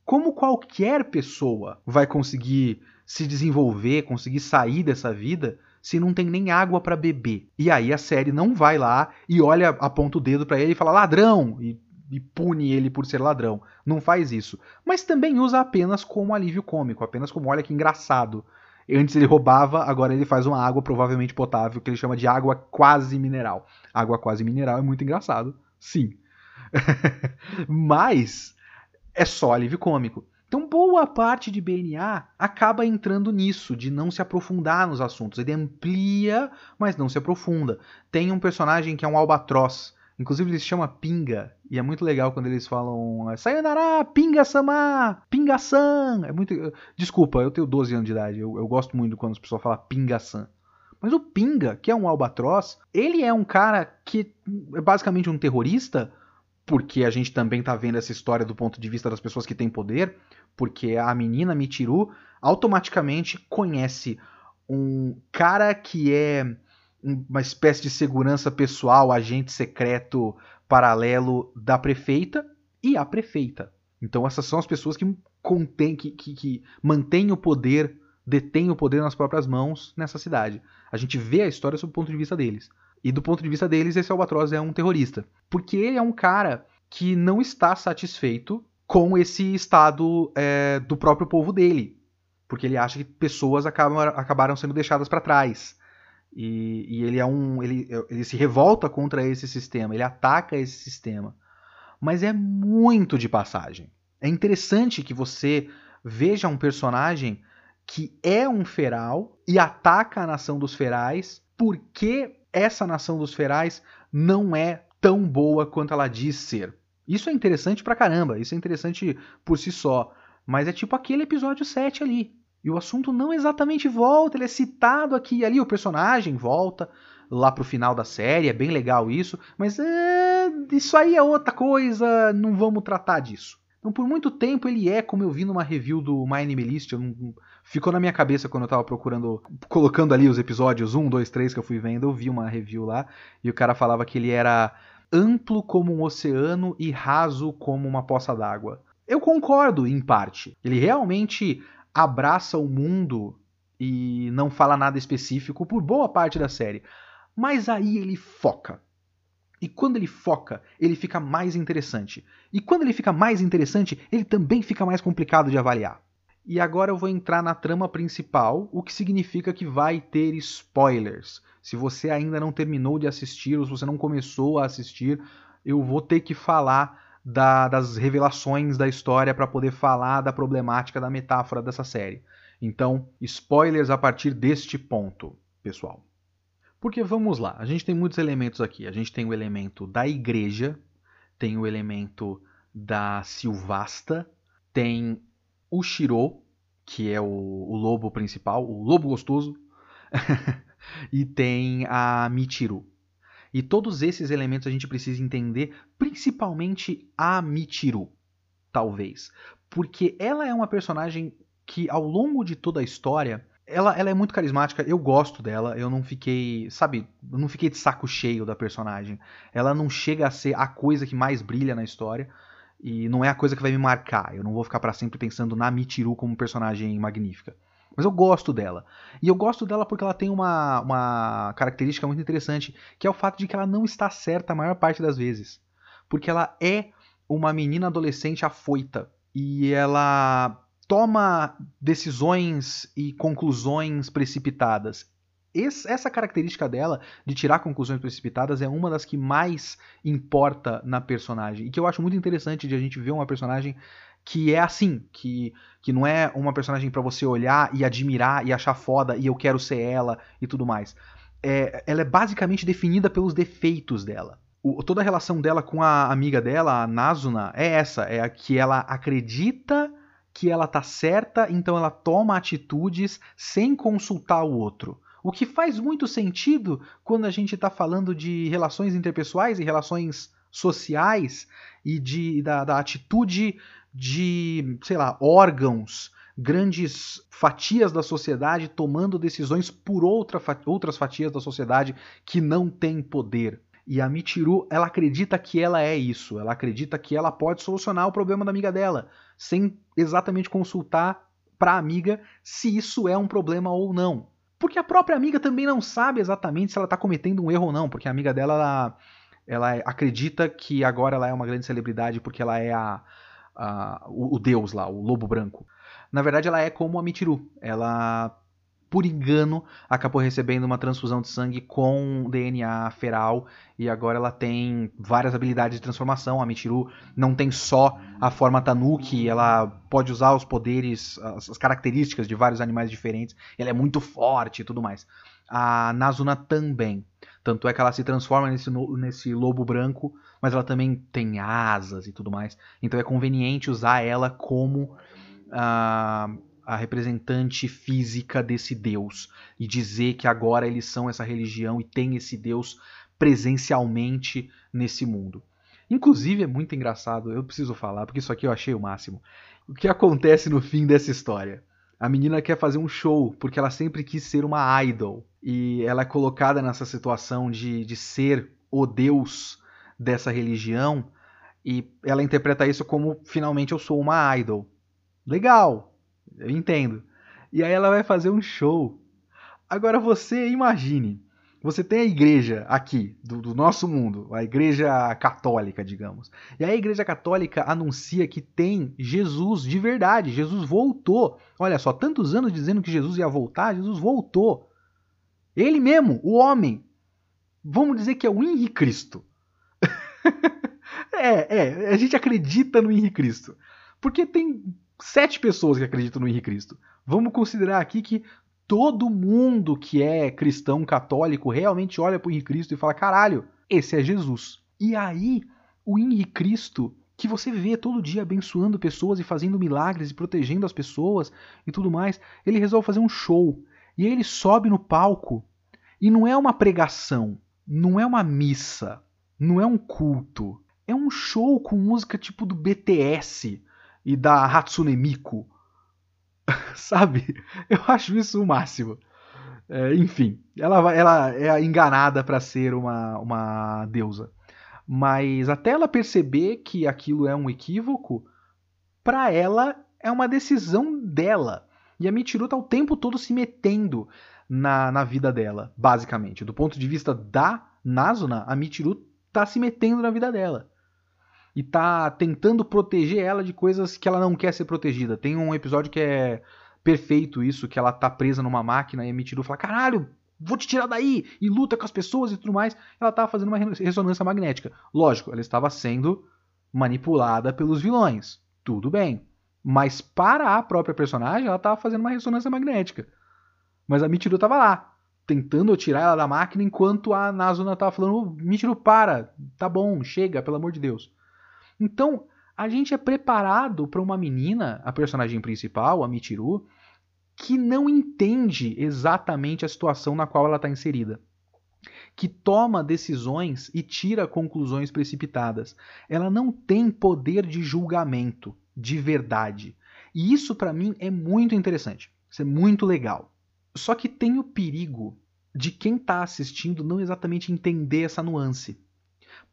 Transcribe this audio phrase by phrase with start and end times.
[0.05, 6.51] Como qualquer pessoa vai conseguir se desenvolver, conseguir sair dessa vida se não tem nem
[6.51, 7.49] água para beber?
[7.57, 10.75] E aí a série não vai lá e olha, aponta o dedo para ele e
[10.75, 13.61] fala ladrão e, e, pune ele por ser ladrão.
[13.85, 14.59] Não faz isso.
[14.85, 18.45] Mas também usa apenas como alívio cômico, apenas como olha que engraçado.
[18.89, 22.55] Antes ele roubava, agora ele faz uma água provavelmente potável que ele chama de água
[22.55, 23.65] quase mineral.
[23.93, 26.17] Água quase mineral é muito engraçado, sim.
[27.67, 28.55] Mas
[29.13, 30.25] é só alívio cômico.
[30.51, 35.39] Então, boa parte de BNA acaba entrando nisso, de não se aprofundar nos assuntos.
[35.39, 37.79] Ele amplia, mas não se aprofunda.
[38.11, 39.93] Tem um personagem que é um albatroz.
[40.19, 41.55] Inclusive, ele se chama Pinga.
[41.69, 46.23] E é muito legal quando eles falam Sayonara, Pinga-sama, Pinga-san.
[46.25, 46.53] É muito...
[46.97, 48.39] Desculpa, eu tenho 12 anos de idade.
[48.41, 50.49] Eu, eu gosto muito quando as pessoas falam Pinga-san.
[50.99, 54.35] Mas o Pinga, que é um albatroz, ele é um cara que
[54.75, 56.11] é basicamente um terrorista,
[56.65, 59.55] porque a gente também tá vendo essa história do ponto de vista das pessoas que
[59.55, 60.15] têm poder,
[60.61, 64.19] porque a menina Michiru automaticamente conhece
[64.69, 66.55] um cara que é
[67.03, 70.35] uma espécie de segurança pessoal, agente secreto
[70.67, 72.45] paralelo da prefeita
[72.83, 73.73] e a prefeita.
[73.99, 78.75] Então essas são as pessoas que contém, que, que, que mantêm o poder, detêm o
[78.75, 80.61] poder nas próprias mãos nessa cidade.
[80.91, 82.69] A gente vê a história sob o ponto de vista deles.
[83.03, 85.25] E do ponto de vista deles, esse Albatroz é um terrorista.
[85.49, 91.25] Porque ele é um cara que não está satisfeito com esse estado é, do próprio
[91.25, 91.97] povo dele.
[92.45, 95.77] Porque ele acha que pessoas acabam, acabaram sendo deixadas para trás.
[96.33, 97.63] E, e, ele é um.
[97.63, 101.33] Ele, ele se revolta contra esse sistema, ele ataca esse sistema.
[102.01, 103.89] Mas é muito de passagem.
[104.19, 105.69] É interessante que você
[106.03, 107.41] veja um personagem
[107.87, 113.81] que é um feral e ataca a nação dos ferais porque essa nação dos ferais
[114.11, 116.80] não é tão boa quanto ela diz ser.
[117.13, 120.13] Isso é interessante pra caramba, isso é interessante por si só.
[120.45, 122.33] Mas é tipo aquele episódio 7 ali.
[122.63, 126.89] E o assunto não exatamente volta, ele é citado aqui e ali, o personagem volta
[127.29, 131.53] lá pro final da série, é bem legal isso, mas é, isso aí é outra
[131.53, 133.57] coisa, não vamos tratar disso.
[133.79, 136.91] Então, por muito tempo ele é, como eu vi numa review do My Anime List,
[136.93, 141.29] não, ficou na minha cabeça quando eu tava procurando, colocando ali os episódios 1, 2,
[141.29, 143.07] 3 que eu fui vendo, eu vi uma review lá,
[143.43, 144.71] e o cara falava que ele era
[145.11, 148.81] amplo como um oceano e raso como uma poça d'água.
[149.07, 150.57] Eu concordo, em parte.
[150.63, 151.61] Ele realmente
[151.93, 153.37] abraça o mundo
[153.79, 156.83] e não fala nada específico por boa parte da série.
[157.35, 158.81] Mas aí ele foca.
[159.61, 162.25] E quando ele foca, ele fica mais interessante.
[162.51, 166.01] E quando ele fica mais interessante, ele também fica mais complicado de avaliar.
[166.45, 171.41] E agora eu vou entrar na trama principal, o que significa que vai ter spoilers.
[171.61, 175.21] Se você ainda não terminou de assistir ou se você não começou a assistir,
[175.63, 180.99] eu vou ter que falar da, das revelações da história para poder falar da problemática
[180.99, 182.23] da metáfora dessa série.
[182.59, 186.03] Então, spoilers a partir deste ponto, pessoal.
[186.79, 188.87] Porque vamos lá, a gente tem muitos elementos aqui.
[188.87, 190.79] A gente tem o elemento da igreja,
[191.37, 192.41] tem o elemento
[192.73, 194.27] da Silvasta,
[194.73, 195.21] tem
[195.71, 196.43] o Shiro,
[196.85, 199.55] que é o, o lobo principal, o lobo gostoso,
[201.11, 202.85] e tem a Michiru.
[203.53, 208.11] E todos esses elementos a gente precisa entender, principalmente a Michiru,
[208.71, 209.31] talvez.
[209.69, 211.33] Porque ela é uma personagem
[211.65, 215.77] que ao longo de toda a história, ela, ela é muito carismática, eu gosto dela,
[215.77, 219.17] eu não fiquei, sabe, eu não fiquei de saco cheio da personagem.
[219.53, 222.29] Ela não chega a ser a coisa que mais brilha na história
[222.83, 224.35] e não é a coisa que vai me marcar.
[224.35, 227.55] Eu não vou ficar para sempre pensando na Michiru como personagem magnífica.
[227.95, 228.85] Mas eu gosto dela.
[229.21, 233.13] E eu gosto dela porque ela tem uma, uma característica muito interessante, que é o
[233.13, 235.59] fato de que ela não está certa a maior parte das vezes.
[236.09, 236.89] Porque ela é
[237.27, 239.09] uma menina adolescente afoita.
[239.35, 245.09] E ela toma decisões e conclusões precipitadas.
[245.53, 251.67] Essa característica dela de tirar conclusões precipitadas é uma das que mais importa na personagem.
[251.67, 253.75] E que eu acho muito interessante de a gente ver uma personagem
[254.23, 258.53] que é assim, que, que não é uma personagem para você olhar e admirar e
[258.53, 260.95] achar foda e eu quero ser ela e tudo mais.
[261.43, 264.39] É, ela é basicamente definida pelos defeitos dela.
[264.63, 268.29] O, toda a relação dela com a amiga dela, a Nazuna, é essa: é a
[268.29, 269.91] que ela acredita
[270.33, 274.99] que ela tá certa, então ela toma atitudes sem consultar o outro.
[275.23, 280.33] O que faz muito sentido quando a gente está falando de relações interpessoais e relações
[280.49, 281.47] sociais
[281.85, 283.59] e de, da, da atitude
[283.93, 291.39] de, sei lá, órgãos, grandes fatias da sociedade tomando decisões por outra, outras fatias da
[291.39, 293.61] sociedade que não têm poder.
[293.85, 298.07] E a Michiru, ela acredita que ela é isso, ela acredita que ela pode solucionar
[298.07, 303.27] o problema da amiga dela, sem exatamente consultar para a amiga se isso é um
[303.27, 304.30] problema ou não.
[304.61, 307.71] Porque a própria amiga também não sabe exatamente se ela está cometendo um erro ou
[307.71, 308.97] não, porque a amiga dela, ela,
[309.47, 313.01] ela acredita que agora ela é uma grande celebridade porque ela é a,
[313.55, 315.65] a, o, o, deus lá, o lobo branco.
[316.11, 317.49] Na verdade, ela é como a Michiru.
[317.59, 318.37] Ela,
[318.91, 323.47] por engano, acabou recebendo uma transfusão de sangue com DNA feral
[323.79, 326.41] e agora ela tem várias habilidades de transformação.
[326.41, 331.57] A Michiru não tem só a forma Tanuki, ela pode usar os poderes, as, as
[331.57, 333.33] características de vários animais diferentes.
[333.57, 335.07] Ela é muito forte e tudo mais.
[335.49, 337.05] A Nazuna também.
[337.41, 342.07] Tanto é que ela se transforma nesse, nesse lobo branco, mas ela também tem asas
[342.07, 342.57] e tudo mais.
[342.83, 344.97] Então é conveniente usar ela como
[345.49, 346.29] a,
[346.71, 349.29] a representante física desse deus
[349.59, 352.79] e dizer que agora eles são essa religião e tem esse deus
[353.19, 355.43] presencialmente nesse mundo.
[355.89, 359.21] Inclusive é muito engraçado, eu preciso falar, porque isso aqui eu achei o máximo.
[359.67, 361.61] O que acontece no fim dessa história?
[361.99, 365.27] A menina quer fazer um show, porque ela sempre quis ser uma idol.
[365.43, 369.59] E ela é colocada nessa situação de, de ser o deus
[369.99, 371.03] dessa religião.
[371.65, 374.65] E ela interpreta isso como finalmente eu sou uma idol.
[375.27, 375.90] Legal,
[376.41, 377.03] eu entendo.
[377.51, 378.99] E aí ela vai fazer um show.
[379.69, 381.23] Agora você imagine
[381.63, 386.31] você tem a igreja aqui, do, do, nosso mundo, a igreja católica, digamos.
[386.59, 390.31] E a igreja católica anuncia que tem Jesus de verdade.
[390.31, 391.37] Jesus voltou.
[391.59, 394.71] Olha só, tantos anos dizendo que Jesus ia voltar, Jesus voltou.
[395.55, 396.83] Ele mesmo, o homem.
[397.63, 399.23] Vamos dizer que é o Henri Cristo.
[401.13, 403.55] é, é, a gente acredita no Henri Cristo.
[403.99, 404.63] Porque tem
[405.01, 406.77] sete pessoas que acreditam no Henri Cristo.
[407.05, 408.23] Vamos considerar aqui que
[408.67, 413.45] todo mundo que é cristão católico realmente olha para o Henrique Cristo e fala: caralho,
[413.69, 414.61] esse é Jesus.
[414.79, 415.41] E aí,
[415.85, 420.65] o Henrique Cristo, que você vê todo dia abençoando pessoas e fazendo milagres e protegendo
[420.65, 421.31] as pessoas
[421.65, 423.63] e tudo mais, ele resolve fazer um show.
[423.97, 425.43] E aí ele sobe no palco
[425.99, 427.37] e não é uma pregação,
[427.67, 429.03] não é uma missa,
[429.37, 430.61] não é um culto.
[430.87, 433.61] É um show com música tipo do BTS
[434.05, 435.47] e da Hatsune Miku
[436.75, 437.35] sabe?
[437.69, 438.97] Eu acho isso o máximo.
[439.69, 444.31] É, enfim, ela, ela é enganada para ser uma, uma deusa.
[444.87, 448.25] Mas até ela perceber que aquilo é um equívoco,
[449.03, 451.67] para ela é uma decisão dela.
[451.99, 454.09] E a Michiru tá o tempo todo se metendo
[454.49, 456.43] na, na vida dela, basicamente.
[456.43, 460.70] Do ponto de vista da Nazuna, a Michiru tá se metendo na vida dela
[461.55, 465.17] e tá tentando proteger ela de coisas que ela não quer ser protegida.
[465.17, 466.41] Tem um episódio que é
[466.83, 470.09] perfeito isso, que ela tá presa numa máquina e a Michiru fala, caralho,
[470.39, 472.75] vou te tirar daí, e luta com as pessoas e tudo mais.
[472.99, 474.71] Ela tava fazendo uma ressonância magnética.
[474.93, 476.25] Lógico, ela estava sendo
[476.73, 478.39] manipulada pelos vilões.
[478.63, 479.25] Tudo bem.
[479.63, 483.07] Mas para a própria personagem, ela tava fazendo uma ressonância magnética.
[483.87, 484.95] Mas a Michiru tava lá,
[485.27, 490.41] tentando tirar ela da máquina, enquanto a Nazuna tava falando, Michiru, para, tá bom, chega,
[490.41, 491.11] pelo amor de Deus.
[491.81, 496.67] Então, a gente é preparado para uma menina, a personagem principal, a Michiru,
[497.35, 501.19] que não entende exatamente a situação na qual ela está inserida.
[502.15, 505.75] Que toma decisões e tira conclusões precipitadas.
[506.07, 509.75] Ela não tem poder de julgamento, de verdade.
[510.13, 512.13] E isso para mim é muito interessante.
[512.29, 513.33] Isso é muito legal.
[513.75, 515.17] Só que tem o perigo
[515.55, 518.79] de quem está assistindo não exatamente entender essa nuance.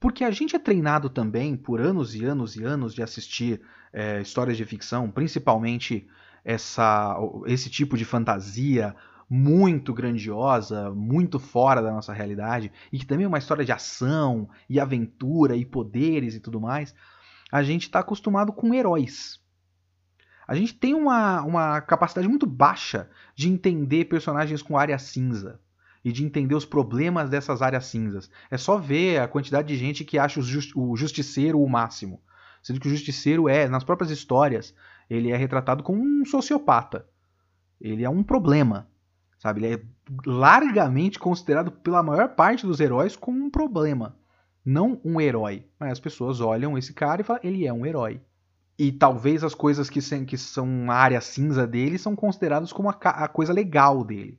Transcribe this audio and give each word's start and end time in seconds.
Porque 0.01 0.23
a 0.23 0.31
gente 0.31 0.55
é 0.55 0.59
treinado 0.59 1.11
também 1.11 1.57
por 1.57 1.81
anos 1.81 2.15
e 2.15 2.25
anos 2.25 2.57
e 2.57 2.63
anos 2.63 2.95
de 2.95 3.03
assistir 3.03 3.61
é, 3.93 4.21
histórias 4.21 4.57
de 4.57 4.65
ficção, 4.65 5.11
principalmente 5.11 6.09
essa, 6.45 7.17
esse 7.47 7.69
tipo 7.69 7.97
de 7.97 8.05
fantasia 8.05 8.95
muito 9.29 9.93
grandiosa, 9.93 10.91
muito 10.91 11.39
fora 11.39 11.83
da 11.83 11.91
nossa 11.91 12.13
realidade, 12.13 12.73
e 12.93 12.99
que 12.99 13.07
também 13.07 13.25
é 13.25 13.29
uma 13.29 13.39
história 13.39 13.65
de 13.65 13.73
ação 13.73 14.49
e 14.69 14.81
aventura 14.81 15.57
e 15.57 15.65
poderes 15.65 16.35
e 16.35 16.41
tudo 16.41 16.61
mais, 16.61 16.95
a 17.51 17.63
gente 17.63 17.83
está 17.83 17.99
acostumado 17.99 18.53
com 18.53 18.73
heróis. 18.73 19.41
A 20.47 20.55
gente 20.55 20.75
tem 20.75 20.95
uma, 20.95 21.43
uma 21.43 21.81
capacidade 21.81 22.27
muito 22.27 22.47
baixa 22.47 23.11
de 23.35 23.51
entender 23.51 24.07
personagens 24.07 24.63
com 24.63 24.79
área 24.79 24.99
cinza 24.99 25.61
e 26.05 26.13
de 26.13 26.25
entender 26.25 26.55
os 26.55 26.65
problemas 26.65 27.29
dessas 27.29 27.63
áreas 27.63 27.87
cinzas. 27.87 28.31
É 28.51 28.57
só 28.57 28.79
ver 28.79 29.21
a 29.21 29.29
quantidade 29.29 29.69
de 29.69 29.77
gente 29.77 30.05
que 30.05 30.19
acha 30.19 30.41
o 30.41 30.97
justiceiro 30.97 31.61
o 31.61 31.69
máximo. 31.69 32.23
Sendo 32.63 32.81
que 32.81 32.89
o 32.89 32.91
justiceiro 32.91 33.49
é, 33.49 33.69
nas 33.69 33.85
próprias 33.85 34.11
histórias, 34.11 34.75
ele 35.09 35.31
é 35.31 35.37
retratado 35.37 35.83
como 35.83 36.03
um 36.03 36.25
sociopata. 36.25 37.07
Ele 37.81 38.05
é 38.05 38.11
um 38.11 38.23
problema. 38.23 38.89
Sabe? 39.39 39.65
Ele 39.65 39.75
é 39.75 39.83
largamente 40.27 41.19
considerado 41.19 41.71
pela 41.71 42.03
maior 42.03 42.35
parte 42.35 42.67
dos 42.67 42.81
heróis 42.81 43.17
como 43.17 43.45
um 43.45 43.51
problema. 43.51 44.17
Não 44.65 45.01
um 45.05 45.21
herói. 45.21 45.67
Mas 45.79 45.93
as 45.93 46.01
pessoas 46.01 46.41
olham 46.41 46.77
esse 46.77 46.93
cara 46.93 47.21
e 47.21 47.25
falam, 47.25 47.43
ele 47.45 47.67
é 47.67 47.73
um 47.73 47.87
herói. 47.87 48.21
E 48.79 48.93
talvez 48.93 49.43
as 49.43 49.55
coisas 49.55 49.89
que, 49.89 50.01
que 50.25 50.39
são 50.39 50.91
a 50.91 50.95
área 50.95 51.21
cinza 51.21 51.67
dele 51.67 51.99
são 51.99 52.15
consideradas 52.15 52.73
como 52.73 52.91
a, 52.91 52.93
a 52.93 53.29
coisa 53.29 53.53
legal 53.53 54.05
dele. 54.05 54.39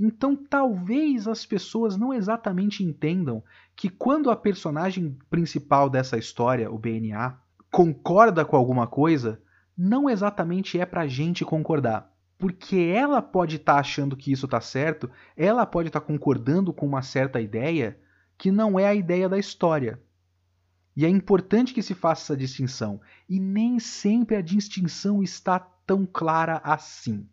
Então 0.00 0.34
talvez 0.34 1.28
as 1.28 1.44
pessoas 1.44 1.96
não 1.96 2.12
exatamente 2.12 2.82
entendam 2.82 3.44
que 3.76 3.88
quando 3.88 4.30
a 4.30 4.36
personagem 4.36 5.16
principal 5.28 5.90
dessa 5.90 6.16
história, 6.16 6.70
o 6.70 6.78
BNA, 6.78 7.38
concorda 7.70 8.44
com 8.44 8.56
alguma 8.56 8.86
coisa, 8.86 9.40
não 9.76 10.08
exatamente 10.08 10.80
é 10.80 10.86
pra 10.86 11.06
gente 11.06 11.44
concordar 11.44 12.10
porque 12.40 12.76
ela 12.76 13.20
pode 13.20 13.56
estar 13.56 13.74
tá 13.74 13.80
achando 13.80 14.16
que 14.16 14.32
isso 14.32 14.46
está 14.46 14.62
certo, 14.62 15.10
ela 15.36 15.66
pode 15.66 15.90
estar 15.90 16.00
tá 16.00 16.06
concordando 16.06 16.72
com 16.72 16.86
uma 16.86 17.02
certa 17.02 17.38
ideia 17.38 18.00
que 18.38 18.50
não 18.50 18.80
é 18.80 18.86
a 18.86 18.94
ideia 18.94 19.28
da 19.28 19.38
história. 19.38 20.00
E 20.96 21.04
é 21.04 21.08
importante 21.08 21.74
que 21.74 21.82
se 21.82 21.94
faça 21.94 22.22
essa 22.22 22.36
distinção, 22.36 22.98
e 23.28 23.38
nem 23.38 23.78
sempre 23.78 24.36
a 24.36 24.40
distinção 24.40 25.22
está 25.22 25.58
tão 25.58 26.06
clara 26.06 26.62
assim. 26.64 27.28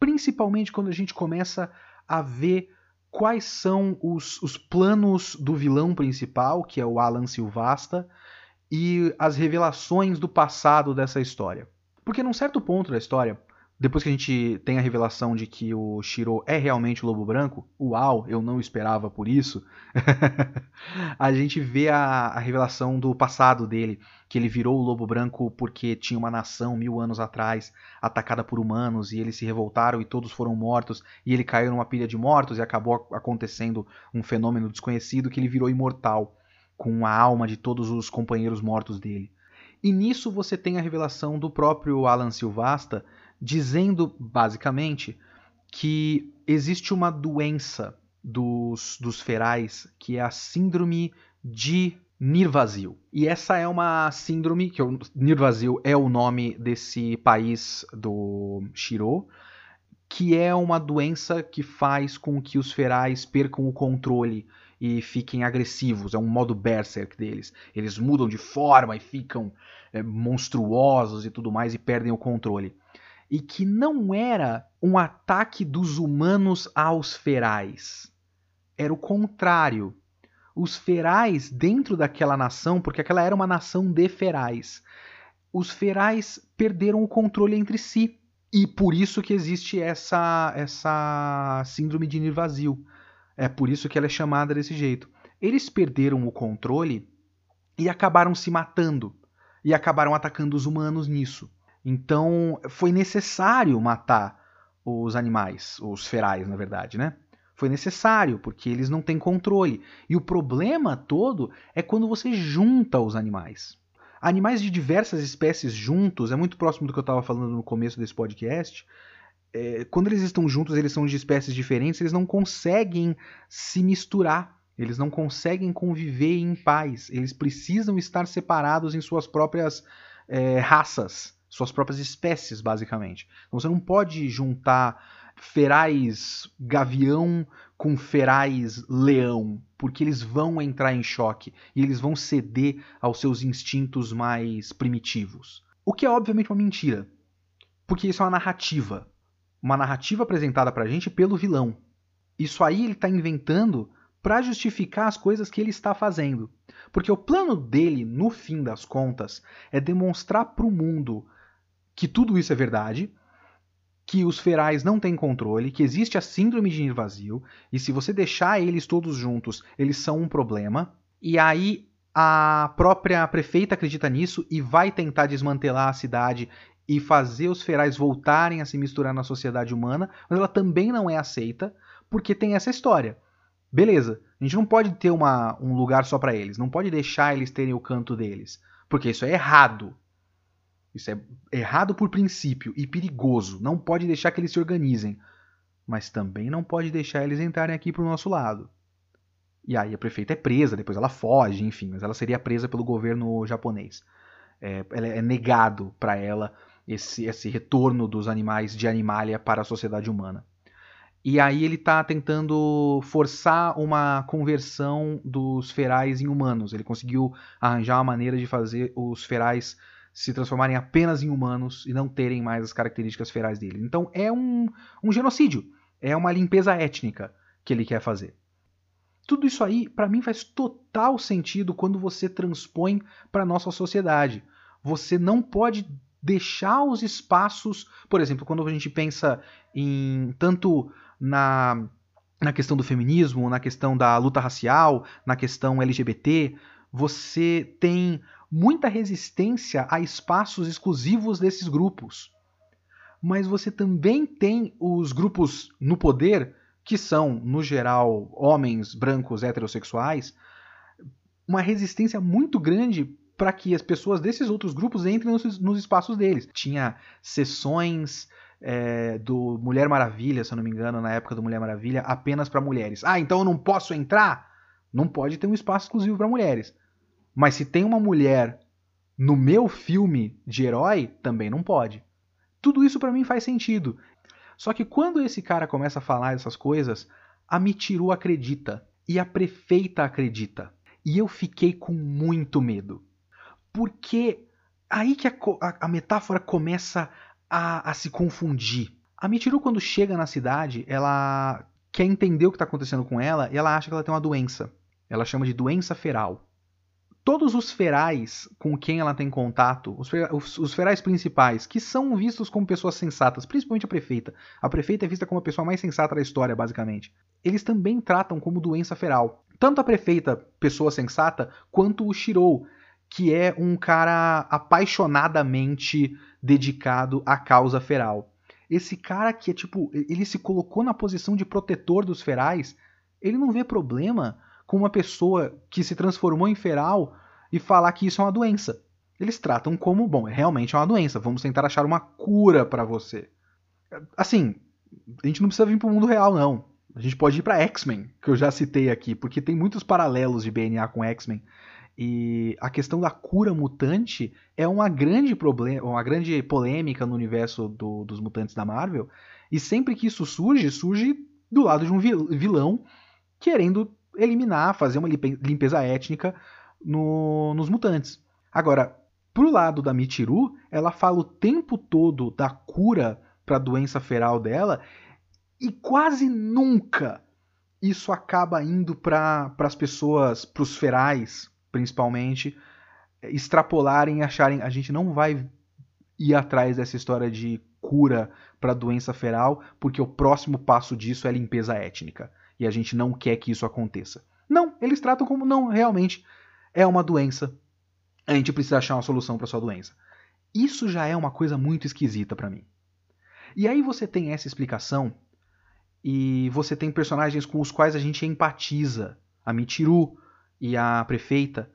Principalmente 0.00 0.72
quando 0.72 0.88
a 0.88 0.92
gente 0.92 1.14
começa 1.14 1.70
a 2.06 2.22
ver 2.22 2.70
quais 3.10 3.44
são 3.44 3.96
os, 4.02 4.42
os 4.42 4.58
planos 4.58 5.36
do 5.36 5.54
vilão 5.54 5.94
principal, 5.94 6.64
que 6.64 6.80
é 6.80 6.86
o 6.86 6.98
Alan 6.98 7.26
Silvasta, 7.26 8.08
e 8.70 9.14
as 9.18 9.36
revelações 9.36 10.18
do 10.18 10.28
passado 10.28 10.94
dessa 10.94 11.20
história. 11.20 11.68
Porque 12.04 12.22
num 12.22 12.32
certo 12.32 12.60
ponto 12.60 12.90
da 12.90 12.98
história, 12.98 13.40
depois 13.84 14.02
que 14.02 14.08
a 14.08 14.12
gente 14.12 14.58
tem 14.64 14.78
a 14.78 14.80
revelação 14.80 15.36
de 15.36 15.46
que 15.46 15.74
o 15.74 16.00
Shiro 16.00 16.42
é 16.46 16.56
realmente 16.56 17.04
o 17.04 17.06
Lobo 17.06 17.22
Branco, 17.22 17.68
uau, 17.78 18.24
eu 18.26 18.40
não 18.40 18.58
esperava 18.58 19.10
por 19.10 19.28
isso, 19.28 19.62
a 21.18 21.30
gente 21.34 21.60
vê 21.60 21.90
a, 21.90 22.28
a, 22.28 22.38
revelação 22.38 22.98
do 22.98 23.14
passado 23.14 23.66
dele, 23.66 24.00
que 24.26 24.38
ele 24.38 24.48
virou 24.48 24.78
o 24.78 24.82
Lobo 24.82 25.06
Branco 25.06 25.50
porque 25.50 25.94
tinha 25.94 26.16
uma 26.16 26.30
nação 26.30 26.74
mil 26.78 26.98
anos 26.98 27.20
atrás 27.20 27.74
atacada 28.00 28.42
por 28.42 28.58
humanos 28.58 29.12
e 29.12 29.20
eles 29.20 29.36
se 29.36 29.44
revoltaram 29.44 30.00
e 30.00 30.06
todos 30.06 30.32
foram 30.32 30.56
mortos 30.56 31.04
e 31.26 31.34
ele 31.34 31.44
caiu 31.44 31.70
numa 31.70 31.84
pilha 31.84 32.08
de 32.08 32.16
mortos 32.16 32.56
e 32.56 32.62
acabou 32.62 33.06
acontecendo 33.12 33.86
um 34.14 34.22
fenômeno 34.22 34.70
desconhecido 34.70 35.28
que 35.28 35.38
ele 35.38 35.46
virou 35.46 35.68
imortal 35.68 36.34
com 36.74 37.04
a 37.04 37.14
alma 37.14 37.46
de 37.46 37.58
todos 37.58 37.90
os 37.90 38.08
companheiros 38.08 38.62
mortos 38.62 38.98
dele. 38.98 39.30
E 39.84 39.92
nisso 39.92 40.30
você 40.30 40.56
tem 40.56 40.78
a 40.78 40.80
revelação 40.80 41.38
do 41.38 41.50
próprio 41.50 42.06
Alan 42.06 42.30
Silvasta, 42.30 43.04
dizendo 43.44 44.16
basicamente 44.18 45.18
que 45.70 46.32
existe 46.46 46.94
uma 46.94 47.10
doença 47.10 47.94
dos, 48.22 48.96
dos 48.98 49.20
ferais 49.20 49.86
que 49.98 50.16
é 50.16 50.22
a 50.22 50.30
síndrome 50.30 51.12
de 51.44 51.94
Nirvazil. 52.18 52.98
E 53.12 53.28
essa 53.28 53.58
é 53.58 53.68
uma 53.68 54.10
síndrome, 54.10 54.70
que 54.70 54.80
o 54.80 54.98
Nirvazil 55.14 55.78
é 55.84 55.94
o 55.94 56.08
nome 56.08 56.56
desse 56.58 57.18
país 57.18 57.84
do 57.92 58.62
Shiro, 58.72 59.28
que 60.08 60.34
é 60.34 60.54
uma 60.54 60.78
doença 60.78 61.42
que 61.42 61.62
faz 61.62 62.16
com 62.16 62.40
que 62.40 62.58
os 62.58 62.72
ferais 62.72 63.26
percam 63.26 63.68
o 63.68 63.72
controle 63.74 64.46
e 64.80 65.02
fiquem 65.02 65.44
agressivos. 65.44 66.14
É 66.14 66.18
um 66.18 66.26
modo 66.26 66.54
berserk 66.54 67.14
deles. 67.14 67.52
Eles 67.76 67.98
mudam 67.98 68.26
de 68.26 68.38
forma 68.38 68.96
e 68.96 69.00
ficam 69.00 69.52
é, 69.92 70.02
monstruosos 70.02 71.26
e 71.26 71.30
tudo 71.30 71.52
mais 71.52 71.74
e 71.74 71.78
perdem 71.78 72.10
o 72.10 72.16
controle 72.16 72.74
e 73.30 73.40
que 73.40 73.64
não 73.64 74.14
era 74.14 74.66
um 74.82 74.98
ataque 74.98 75.64
dos 75.64 75.98
humanos 75.98 76.68
aos 76.74 77.14
ferais. 77.14 78.12
Era 78.76 78.92
o 78.92 78.96
contrário. 78.96 79.96
Os 80.54 80.76
ferais 80.76 81.50
dentro 81.50 81.96
daquela 81.96 82.36
nação, 82.36 82.80
porque 82.80 83.00
aquela 83.00 83.22
era 83.22 83.34
uma 83.34 83.46
nação 83.46 83.92
de 83.92 84.08
ferais, 84.08 84.82
os 85.54 85.70
ferais 85.70 86.40
perderam 86.56 87.04
o 87.04 87.06
controle 87.06 87.54
entre 87.54 87.78
si. 87.78 88.18
E 88.52 88.66
por 88.66 88.92
isso 88.92 89.22
que 89.22 89.32
existe 89.32 89.80
essa, 89.80 90.52
essa 90.56 91.62
síndrome 91.64 92.08
de 92.08 92.18
Nirvazil. 92.18 92.84
É 93.36 93.48
por 93.48 93.68
isso 93.68 93.88
que 93.88 93.96
ela 93.96 94.06
é 94.06 94.10
chamada 94.10 94.52
desse 94.52 94.74
jeito. 94.74 95.08
Eles 95.40 95.68
perderam 95.68 96.26
o 96.26 96.32
controle 96.32 97.08
e 97.78 97.88
acabaram 97.88 98.34
se 98.34 98.50
matando. 98.50 99.14
E 99.64 99.72
acabaram 99.72 100.12
atacando 100.12 100.56
os 100.56 100.66
humanos 100.66 101.06
nisso. 101.06 101.48
Então 101.84 102.58
foi 102.68 102.90
necessário 102.90 103.78
matar 103.80 104.42
os 104.84 105.14
animais, 105.16 105.78
os 105.80 106.06
ferais, 106.06 106.48
na 106.48 106.56
verdade, 106.56 106.96
né? 106.96 107.14
Foi 107.54 107.68
necessário, 107.68 108.38
porque 108.38 108.68
eles 108.68 108.90
não 108.90 109.00
têm 109.00 109.18
controle. 109.18 109.82
E 110.08 110.16
o 110.16 110.20
problema 110.20 110.96
todo 110.96 111.50
é 111.74 111.82
quando 111.82 112.08
você 112.08 112.32
junta 112.32 112.98
os 112.98 113.14
animais. 113.14 113.78
Animais 114.20 114.60
de 114.60 114.70
diversas 114.70 115.22
espécies 115.22 115.72
juntos, 115.72 116.32
é 116.32 116.36
muito 116.36 116.56
próximo 116.56 116.86
do 116.86 116.92
que 116.92 116.98
eu 116.98 117.02
estava 117.02 117.22
falando 117.22 117.50
no 117.50 117.62
começo 117.62 117.98
desse 117.98 118.14
podcast. 118.14 118.84
É, 119.52 119.84
quando 119.84 120.08
eles 120.08 120.22
estão 120.22 120.48
juntos, 120.48 120.76
eles 120.76 120.92
são 120.92 121.06
de 121.06 121.14
espécies 121.14 121.54
diferentes, 121.54 122.00
eles 122.00 122.12
não 122.12 122.26
conseguem 122.26 123.16
se 123.48 123.82
misturar. 123.82 124.58
Eles 124.76 124.98
não 124.98 125.08
conseguem 125.08 125.72
conviver 125.72 126.36
em 126.38 126.56
paz. 126.56 127.08
Eles 127.10 127.32
precisam 127.32 127.96
estar 127.96 128.26
separados 128.26 128.96
em 128.96 129.00
suas 129.00 129.24
próprias 129.24 129.84
é, 130.26 130.58
raças 130.58 131.33
suas 131.54 131.70
próprias 131.70 132.00
espécies, 132.00 132.60
basicamente. 132.60 133.28
Então 133.46 133.60
você 133.60 133.68
não 133.68 133.78
pode 133.78 134.28
juntar 134.28 135.32
ferais 135.36 136.52
gavião 136.58 137.46
com 137.76 137.96
ferais 137.96 138.84
leão, 138.88 139.62
porque 139.78 140.02
eles 140.02 140.20
vão 140.20 140.60
entrar 140.60 140.92
em 140.92 141.02
choque 141.02 141.54
e 141.74 141.82
eles 141.82 142.00
vão 142.00 142.16
ceder 142.16 142.82
aos 143.00 143.20
seus 143.20 143.42
instintos 143.42 144.12
mais 144.12 144.72
primitivos. 144.72 145.64
O 145.84 145.92
que 145.92 146.04
é 146.04 146.10
obviamente 146.10 146.50
uma 146.50 146.58
mentira, 146.58 147.08
porque 147.86 148.08
isso 148.08 148.20
é 148.20 148.24
uma 148.24 148.32
narrativa, 148.32 149.08
uma 149.62 149.76
narrativa 149.76 150.24
apresentada 150.24 150.72
pra 150.72 150.86
gente 150.88 151.08
pelo 151.08 151.36
vilão. 151.36 151.76
Isso 152.36 152.64
aí 152.64 152.82
ele 152.82 152.94
está 152.94 153.08
inventando 153.08 153.88
para 154.20 154.42
justificar 154.42 155.06
as 155.06 155.16
coisas 155.16 155.50
que 155.50 155.60
ele 155.60 155.70
está 155.70 155.94
fazendo. 155.94 156.50
Porque 156.90 157.12
o 157.12 157.16
plano 157.16 157.54
dele, 157.54 158.04
no 158.04 158.28
fim 158.28 158.60
das 158.62 158.84
contas, 158.84 159.40
é 159.70 159.80
demonstrar 159.80 160.46
para 160.46 160.66
o 160.66 160.70
mundo 160.70 161.24
que 161.94 162.08
tudo 162.08 162.38
isso 162.38 162.52
é 162.52 162.56
verdade, 162.56 163.12
que 164.06 164.24
os 164.24 164.38
ferais 164.38 164.84
não 164.84 165.00
têm 165.00 165.16
controle, 165.16 165.70
que 165.70 165.82
existe 165.82 166.18
a 166.18 166.20
síndrome 166.20 166.70
de 166.70 166.90
vazio, 166.90 167.42
e 167.72 167.78
se 167.78 167.92
você 167.92 168.12
deixar 168.12 168.60
eles 168.60 168.86
todos 168.86 169.16
juntos, 169.16 169.64
eles 169.78 169.96
são 169.96 170.20
um 170.20 170.28
problema. 170.28 170.94
E 171.22 171.38
aí 171.38 171.88
a 172.14 172.72
própria 172.76 173.26
prefeita 173.26 173.74
acredita 173.74 174.08
nisso 174.08 174.46
e 174.50 174.60
vai 174.60 174.92
tentar 174.92 175.26
desmantelar 175.26 175.88
a 175.88 175.94
cidade 175.94 176.48
e 176.86 177.00
fazer 177.00 177.48
os 177.48 177.62
ferais 177.62 177.96
voltarem 177.96 178.60
a 178.60 178.66
se 178.66 178.76
misturar 178.76 179.14
na 179.14 179.24
sociedade 179.24 179.72
humana, 179.72 180.10
mas 180.28 180.38
ela 180.38 180.48
também 180.48 180.92
não 180.92 181.08
é 181.08 181.16
aceita, 181.16 181.74
porque 182.10 182.34
tem 182.34 182.54
essa 182.54 182.70
história. 182.70 183.16
Beleza, 183.72 184.20
a 184.40 184.44
gente 184.44 184.54
não 184.54 184.66
pode 184.66 184.92
ter 184.96 185.10
uma, 185.10 185.58
um 185.60 185.74
lugar 185.74 186.04
só 186.04 186.18
para 186.18 186.34
eles, 186.34 186.58
não 186.58 186.68
pode 186.68 186.90
deixar 186.90 187.34
eles 187.34 187.50
terem 187.50 187.74
o 187.74 187.80
canto 187.80 188.14
deles, 188.14 188.60
porque 188.88 189.10
isso 189.10 189.24
é 189.24 189.32
errado. 189.32 189.96
Isso 190.94 191.10
é 191.10 191.18
errado 191.50 191.94
por 191.94 192.08
princípio 192.08 192.72
e 192.76 192.86
perigoso. 192.86 193.60
Não 193.60 193.76
pode 193.76 194.06
deixar 194.06 194.30
que 194.30 194.40
eles 194.40 194.52
se 194.52 194.58
organizem. 194.58 195.18
Mas 195.86 196.08
também 196.08 196.48
não 196.48 196.62
pode 196.62 196.90
deixar 196.90 197.24
eles 197.24 197.40
entrarem 197.40 197.74
aqui 197.74 197.92
para 197.92 198.02
o 198.02 198.06
nosso 198.06 198.28
lado. 198.28 198.70
E 199.66 199.76
aí 199.76 199.94
a 199.94 199.98
prefeita 199.98 200.34
é 200.34 200.36
presa, 200.36 200.76
depois 200.76 200.96
ela 200.96 201.08
foge, 201.08 201.64
enfim, 201.64 201.88
mas 201.88 202.02
ela 202.02 202.14
seria 202.14 202.38
presa 202.38 202.68
pelo 202.68 202.84
governo 202.84 203.46
japonês. 203.46 204.04
É, 204.60 204.84
é 204.90 205.22
negado 205.22 205.94
para 205.98 206.16
ela 206.16 206.54
esse, 206.86 207.24
esse 207.24 207.48
retorno 207.48 208.06
dos 208.06 208.28
animais 208.28 208.76
de 208.76 208.86
animalia 208.86 209.38
para 209.38 209.62
a 209.62 209.64
sociedade 209.64 210.10
humana. 210.10 210.44
E 211.24 211.40
aí 211.40 211.64
ele 211.64 211.76
está 211.76 212.04
tentando 212.04 213.00
forçar 213.02 213.78
uma 213.78 214.22
conversão 214.24 215.18
dos 215.24 215.70
ferais 215.70 216.20
em 216.20 216.28
humanos. 216.28 216.74
Ele 216.74 216.84
conseguiu 216.84 217.32
arranjar 217.58 217.96
uma 217.96 218.04
maneira 218.04 218.36
de 218.36 218.46
fazer 218.46 218.92
os 218.94 219.24
ferais 219.24 219.78
se 220.14 220.32
transformarem 220.32 220.76
apenas 220.76 221.24
em 221.24 221.28
humanos 221.28 221.84
e 221.86 221.92
não 221.92 222.08
terem 222.08 222.40
mais 222.40 222.62
as 222.62 222.72
características 222.72 223.30
ferais 223.30 223.58
dele. 223.58 223.80
Então 223.82 224.08
é 224.14 224.30
um, 224.30 224.68
um 225.02 225.10
genocídio, 225.10 225.64
é 226.00 226.16
uma 226.16 226.30
limpeza 226.30 226.72
étnica 226.72 227.34
que 227.64 227.72
ele 227.72 227.84
quer 227.84 228.00
fazer. 228.00 228.36
Tudo 229.26 229.46
isso 229.46 229.64
aí, 229.64 229.88
para 229.88 230.08
mim, 230.08 230.22
faz 230.22 230.44
total 230.44 231.18
sentido 231.18 231.74
quando 231.74 231.98
você 231.98 232.28
transpõe 232.28 233.02
para 233.32 233.44
nossa 233.44 233.70
sociedade. 233.70 234.44
Você 234.82 235.18
não 235.18 235.42
pode 235.42 235.88
deixar 236.22 236.84
os 236.84 237.02
espaços, 237.02 237.88
por 238.08 238.20
exemplo, 238.20 238.46
quando 238.46 238.64
a 238.66 238.70
gente 238.70 238.88
pensa 238.88 239.40
em 239.74 240.34
tanto 240.38 240.92
na, 241.18 241.88
na 242.40 242.52
questão 242.52 242.76
do 242.76 242.84
feminismo, 242.84 243.48
na 243.50 243.58
questão 243.58 243.96
da 243.96 244.16
luta 244.18 244.40
racial, 244.40 245.04
na 245.26 245.34
questão 245.34 245.82
LGBT, 245.82 246.54
você 246.92 247.76
tem 247.80 248.20
muita 248.54 248.86
resistência 248.86 249.84
a 249.90 249.98
espaços 249.98 250.68
exclusivos 250.68 251.40
desses 251.40 251.66
grupos. 251.66 252.30
Mas 253.20 253.48
você 253.48 253.68
também 253.68 254.24
tem 254.24 254.72
os 254.78 255.10
grupos 255.10 255.72
no 255.80 255.96
poder, 255.96 256.54
que 256.84 256.96
são, 256.96 257.34
no 257.34 257.64
geral, 257.64 258.30
homens 258.32 258.94
brancos 258.94 259.42
heterossexuais, 259.42 260.36
uma 261.48 261.60
resistência 261.60 262.20
muito 262.20 262.60
grande 262.60 263.04
para 263.36 263.52
que 263.52 263.74
as 263.74 263.82
pessoas 263.82 264.20
desses 264.20 264.48
outros 264.48 264.72
grupos 264.72 265.04
entrem 265.04 265.32
nos, 265.32 265.58
nos 265.58 265.76
espaços 265.76 266.16
deles. 266.16 266.48
Tinha 266.52 266.94
sessões 267.20 268.28
é, 268.60 269.18
do 269.18 269.58
Mulher 269.60 269.88
Maravilha, 269.88 270.44
se 270.44 270.52
eu 270.52 270.56
não 270.56 270.62
me 270.62 270.70
engano, 270.70 271.00
na 271.00 271.12
época 271.12 271.34
do 271.34 271.42
Mulher 271.42 271.58
Maravilha, 271.58 272.02
apenas 272.02 272.48
para 272.48 272.60
mulheres. 272.60 273.02
Ah, 273.02 273.18
então 273.18 273.40
eu 273.40 273.44
não 273.44 273.58
posso 273.58 273.92
entrar? 273.92 274.48
Não 274.92 275.08
pode 275.08 275.38
ter 275.38 275.48
um 275.48 275.54
espaço 275.54 275.86
exclusivo 275.86 276.16
para 276.16 276.28
mulheres. 276.28 276.72
Mas 277.34 277.54
se 277.54 277.64
tem 277.64 277.84
uma 277.84 277.98
mulher 277.98 278.60
no 279.16 279.36
meu 279.36 279.68
filme 279.68 280.40
de 280.46 280.64
herói, 280.64 281.08
também 281.22 281.50
não 281.50 281.62
pode. 281.62 282.02
Tudo 282.60 282.84
isso 282.84 282.98
para 282.98 283.12
mim 283.12 283.24
faz 283.24 283.44
sentido. 283.44 283.98
Só 284.56 284.72
que 284.72 284.84
quando 284.84 285.20
esse 285.20 285.42
cara 285.42 285.66
começa 285.66 285.98
a 285.98 286.02
falar 286.02 286.34
essas 286.34 286.56
coisas, 286.56 287.08
a 287.48 287.58
Michiru 287.58 288.12
acredita 288.12 288.86
e 289.08 289.18
a 289.18 289.24
prefeita 289.24 290.04
acredita. 290.04 290.72
E 291.04 291.18
eu 291.18 291.28
fiquei 291.28 291.72
com 291.72 291.92
muito 291.92 292.62
medo. 292.62 293.04
Porque 293.72 294.48
aí 294.88 295.14
que 295.14 295.28
a, 295.28 295.34
a, 295.60 295.86
a 295.86 295.88
metáfora 295.88 296.40
começa 296.40 297.10
a, 297.50 297.90
a 297.90 297.94
se 297.94 298.10
confundir. 298.10 298.96
A 299.16 299.28
Michiru, 299.28 299.60
quando 299.60 299.80
chega 299.80 300.16
na 300.16 300.26
cidade, 300.26 300.84
ela 300.86 301.66
quer 301.92 302.04
entender 302.04 302.46
o 302.46 302.50
que 302.50 302.56
está 302.56 302.64
acontecendo 302.64 303.04
com 303.04 303.20
ela 303.20 303.48
e 303.52 303.56
ela 303.56 303.76
acha 303.76 303.88
que 303.88 303.94
ela 303.94 304.02
tem 304.02 304.12
uma 304.12 304.20
doença. 304.20 304.72
Ela 305.08 305.24
chama 305.24 305.46
de 305.46 305.52
doença 305.52 305.94
feral. 305.94 306.48
Todos 307.24 307.54
os 307.54 307.72
ferais 307.72 308.46
com 308.58 308.76
quem 308.76 309.00
ela 309.00 309.14
tem 309.14 309.30
contato, 309.30 309.96
os, 309.98 310.10
os, 310.30 310.58
os, 310.58 310.74
ferais 310.74 311.00
principais, 311.00 311.66
que 311.66 311.80
são 311.80 312.14
vistos 312.14 312.50
como 312.50 312.66
pessoas 312.66 312.96
sensatas, 312.96 313.46
principalmente 313.46 313.86
a 313.86 313.88
prefeita. 313.88 314.34
A 314.60 314.68
prefeita 314.68 315.06
é 315.06 315.08
vista 315.08 315.24
como 315.24 315.38
a 315.38 315.42
pessoa 315.42 315.64
mais 315.64 315.80
sensata 315.80 316.14
da 316.14 316.20
história, 316.20 316.54
basicamente. 316.54 317.14
Eles 317.42 317.62
também 317.62 317.98
tratam 317.98 318.38
como 318.38 318.60
doença 318.60 318.94
feral. 318.94 319.42
Tanto 319.58 319.80
a 319.80 319.84
prefeita, 319.84 320.36
pessoa 320.60 320.90
sensata, 320.90 321.48
quanto 321.70 322.06
o 322.06 322.12
Shirou, 322.12 322.66
que 323.08 323.32
é 323.32 323.54
um 323.56 323.74
cara 323.74 324.40
apaixonadamente 324.50 326.14
dedicado 326.42 327.22
à 327.24 327.38
causa 327.38 327.80
feral. 327.80 328.34
Esse 328.68 328.98
cara 328.98 329.32
que 329.32 329.50
é 329.50 329.54
tipo, 329.54 329.90
ele 329.94 330.26
se 330.26 330.38
colocou 330.38 330.84
na 330.84 330.92
posição 330.92 331.34
de 331.34 331.44
protetor 331.46 332.04
dos 332.04 332.20
ferais, 332.20 332.76
ele 333.22 333.38
não 333.38 333.50
vê 333.50 333.64
problema 333.64 334.38
com 334.74 334.78
uma 334.78 334.90
pessoa 334.90 335.56
que 335.70 335.84
se 335.84 335.94
transformou 335.94 336.48
em 336.48 336.54
feral 336.56 337.16
e 337.52 337.60
falar 337.60 337.92
que 337.92 338.08
isso 338.08 338.20
é 338.20 338.24
uma 338.24 338.32
doença. 338.32 338.82
Eles 339.20 339.38
tratam 339.38 339.76
como, 339.76 340.08
bom, 340.08 340.24
realmente 340.24 340.74
é 340.74 340.78
uma 340.78 340.86
doença, 340.86 341.20
vamos 341.20 341.42
tentar 341.42 341.64
achar 341.64 341.86
uma 341.86 342.00
cura 342.00 342.66
para 342.66 342.82
você. 342.84 343.30
Assim, 344.16 344.56
a 345.22 345.26
gente 345.28 345.40
não 345.40 345.48
precisa 345.48 345.64
vir 345.64 345.78
pro 345.78 345.88
mundo 345.88 346.08
real 346.08 346.34
não. 346.34 346.64
A 346.92 347.00
gente 347.00 347.14
pode 347.14 347.38
ir 347.38 347.42
para 347.42 347.60
X-Men, 347.60 348.10
que 348.20 348.30
eu 348.30 348.34
já 348.34 348.50
citei 348.50 348.90
aqui, 348.90 349.14
porque 349.14 349.40
tem 349.40 349.54
muitos 349.54 349.84
paralelos 349.84 350.42
de 350.42 350.50
BNA 350.50 350.88
com 350.88 351.04
X-Men. 351.04 351.40
E 351.96 352.56
a 352.60 352.68
questão 352.68 353.00
da 353.00 353.10
cura 353.12 353.54
mutante 353.54 354.34
é 354.56 354.66
uma 354.66 354.88
grande 354.88 355.36
problema, 355.36 355.86
uma 355.86 356.02
grande 356.02 356.42
polêmica 356.42 357.06
no 357.06 357.14
universo 357.14 357.68
do, 357.68 358.04
dos 358.04 358.18
mutantes 358.18 358.56
da 358.56 358.64
Marvel. 358.64 359.08
E 359.52 359.60
sempre 359.60 359.94
que 359.94 360.08
isso 360.08 360.26
surge, 360.26 360.68
surge 360.72 361.14
do 361.48 361.62
lado 361.62 361.86
de 361.86 361.92
um 361.92 361.98
vilão 362.00 362.84
querendo 363.38 363.94
eliminar, 364.16 364.74
fazer 364.74 364.98
uma 364.98 365.08
limpeza 365.08 365.82
étnica 365.82 366.34
no, 366.84 367.54
nos 367.54 367.68
mutantes. 367.68 368.22
Agora, 368.52 368.96
pro 369.32 369.50
lado 369.50 369.82
da 369.82 369.94
Michiru, 369.94 370.54
ela 370.70 370.92
fala 370.92 371.18
o 371.18 371.24
tempo 371.24 371.76
todo 371.76 372.30
da 372.30 372.50
cura 372.50 373.20
para 373.44 373.56
a 373.56 373.60
doença 373.60 374.00
feral 374.00 374.38
dela 374.38 374.80
e 375.60 375.70
quase 375.70 376.28
nunca 376.28 377.22
isso 377.82 378.12
acaba 378.12 378.62
indo 378.62 378.94
para 378.94 379.54
as 379.58 379.74
pessoas, 379.74 380.44
para 380.44 380.62
os 380.62 380.76
ferais, 380.76 381.50
principalmente, 381.70 382.56
extrapolarem 383.22 384.18
e 384.18 384.22
acharem 384.22 384.62
a 384.62 384.70
gente 384.70 384.92
não 384.92 385.12
vai 385.12 385.46
ir 386.18 386.34
atrás 386.34 386.76
dessa 386.76 386.96
história 386.96 387.30
de 387.30 387.60
cura 387.80 388.30
para 388.60 388.72
doença 388.72 389.12
feral, 389.12 389.62
porque 389.78 390.00
o 390.00 390.06
próximo 390.06 390.58
passo 390.58 390.96
disso 390.96 391.28
é 391.28 391.32
limpeza 391.32 391.74
étnica. 391.74 392.32
E 392.58 392.66
a 392.66 392.70
gente 392.70 392.96
não 392.96 393.12
quer 393.12 393.36
que 393.36 393.50
isso 393.50 393.66
aconteça. 393.66 394.24
Não, 394.48 394.76
eles 394.80 395.00
tratam 395.00 395.26
como 395.26 395.44
não, 395.44 395.68
realmente 395.68 396.24
é 396.72 396.86
uma 396.86 397.02
doença. 397.02 397.56
A 398.26 398.34
gente 398.34 398.52
precisa 398.52 398.78
achar 398.78 398.96
uma 398.96 399.02
solução 399.02 399.36
para 399.36 399.46
sua 399.46 399.60
doença. 399.60 399.94
Isso 400.54 400.88
já 400.88 401.06
é 401.06 401.16
uma 401.16 401.30
coisa 401.30 401.58
muito 401.58 401.86
esquisita 401.86 402.36
para 402.36 402.50
mim. 402.50 402.64
E 403.56 403.66
aí 403.66 403.82
você 403.82 404.06
tem 404.06 404.32
essa 404.32 404.46
explicação 404.46 405.14
e 406.02 406.50
você 406.50 406.76
tem 406.76 406.90
personagens 406.90 407.44
com 407.46 407.60
os 407.60 407.70
quais 407.70 407.96
a 407.96 407.98
gente 407.98 408.24
empatiza. 408.24 409.18
A 409.44 409.52
Michiru, 409.52 410.16
e 410.60 410.76
a 410.76 411.04
prefeita 411.04 411.70